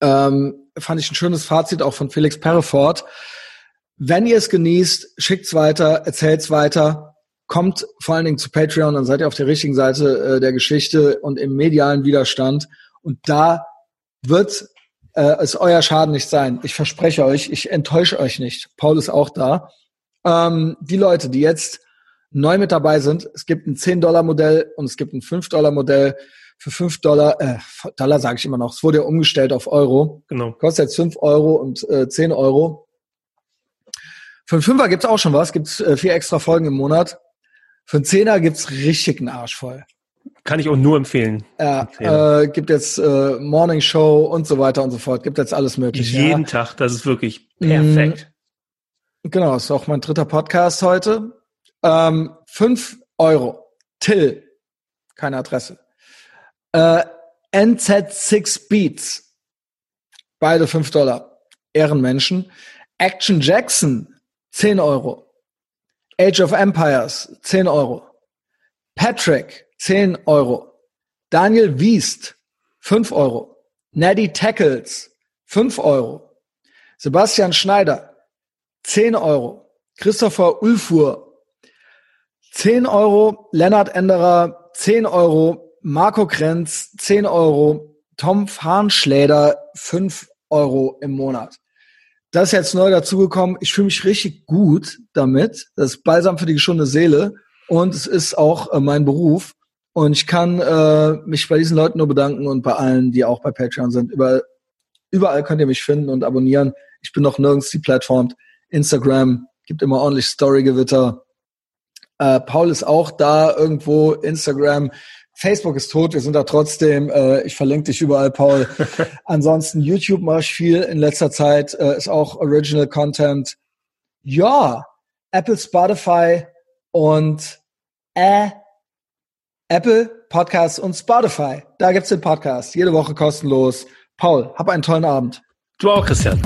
[0.00, 3.04] Ähm, fand ich ein schönes Fazit auch von Felix Perrefort.
[3.98, 7.16] Wenn ihr es genießt, schickt's weiter, erzählt's weiter,
[7.48, 10.52] kommt vor allen Dingen zu Patreon, dann seid ihr auf der richtigen Seite äh, der
[10.52, 12.68] Geschichte und im medialen Widerstand.
[13.02, 13.64] Und da
[14.24, 14.68] wird
[15.14, 16.60] äh, es euer Schaden nicht sein.
[16.62, 18.68] Ich verspreche euch, ich enttäusche euch nicht.
[18.76, 19.70] Paul ist auch da.
[20.24, 21.80] Ähm, die Leute, die jetzt
[22.30, 26.16] neu mit dabei sind, es gibt ein 10-Dollar-Modell und es gibt ein 5-Dollar-Modell.
[26.60, 27.58] Für 5 Dollar, äh,
[27.96, 30.24] Dollar sage ich immer noch, es wurde ja umgestellt auf Euro.
[30.28, 30.52] Genau.
[30.52, 32.87] Kostet jetzt 5 Euro und äh, 10 Euro.
[34.48, 37.20] Für einen Fünfer gibt's auch schon was, gibt's äh, vier extra Folgen im Monat.
[37.84, 39.84] Für einen Zehner gibt's richtig einen Arsch voll.
[40.44, 41.44] Kann ich auch nur empfehlen.
[41.60, 42.44] Ja, Empfehlen.
[42.44, 45.22] äh, gibt jetzt äh, Morning Show und so weiter und so fort.
[45.22, 46.16] Gibt jetzt alles mögliche.
[46.18, 46.48] Jeden ja.
[46.48, 47.68] Tag, das ist wirklich Mhm.
[47.94, 48.32] perfekt.
[49.24, 51.42] Genau, ist auch mein dritter Podcast heute.
[51.82, 53.66] Ähm, fünf Euro.
[54.00, 54.44] Till.
[55.14, 55.78] Keine Adresse.
[56.72, 57.04] Äh,
[57.52, 59.36] NZ6 Beats.
[60.38, 61.38] Beide fünf Dollar.
[61.74, 62.50] Ehrenmenschen.
[62.96, 64.14] Action Jackson.
[64.58, 65.24] 10 Euro.
[66.18, 67.28] Age of Empires.
[67.42, 68.02] 10 Euro.
[68.96, 69.66] Patrick.
[69.78, 70.72] 10 Euro.
[71.30, 72.34] Daniel Wiest.
[72.80, 73.56] 5 Euro.
[73.92, 75.10] Neddy Tackles.
[75.46, 76.30] 5 Euro.
[76.98, 78.16] Sebastian Schneider.
[78.82, 79.68] 10 Euro.
[79.98, 81.34] Christopher Ulfur,
[82.52, 83.48] 10 Euro.
[83.52, 85.72] Lennart Enderer, 10 Euro.
[85.82, 87.96] Marco Krenz, 10 Euro.
[88.16, 91.56] Tom Farnschläder, 5 Euro im Monat.
[92.30, 93.56] Das ist jetzt neu dazugekommen.
[93.60, 95.68] Ich fühle mich richtig gut damit.
[95.76, 97.34] Das ist balsam für die geschundene Seele.
[97.68, 99.54] Und es ist auch äh, mein Beruf.
[99.94, 103.40] Und ich kann äh, mich bei diesen Leuten nur bedanken und bei allen, die auch
[103.40, 104.12] bei Patreon sind.
[104.12, 104.42] Über,
[105.10, 106.72] überall könnt ihr mich finden und abonnieren.
[107.00, 108.34] Ich bin noch nirgends deplatformt.
[108.68, 111.24] Instagram gibt immer ordentlich Storygewitter.
[112.18, 114.12] Äh, Paul ist auch da irgendwo.
[114.12, 114.90] Instagram.
[115.38, 117.10] Facebook ist tot, wir sind da trotzdem.
[117.10, 118.68] Äh, ich verlinke dich überall, Paul.
[119.24, 121.74] Ansonsten YouTube mache ich viel in letzter Zeit.
[121.74, 123.54] Äh, ist auch Original Content.
[124.24, 124.84] Ja,
[125.30, 126.44] Apple, Spotify
[126.90, 127.60] und
[128.14, 128.50] äh,
[129.68, 131.62] Apple Podcasts und Spotify.
[131.78, 132.74] Da gibt's den Podcast.
[132.74, 133.86] Jede Woche kostenlos.
[134.16, 135.40] Paul, hab einen tollen Abend.
[135.78, 136.42] Du auch, Christian.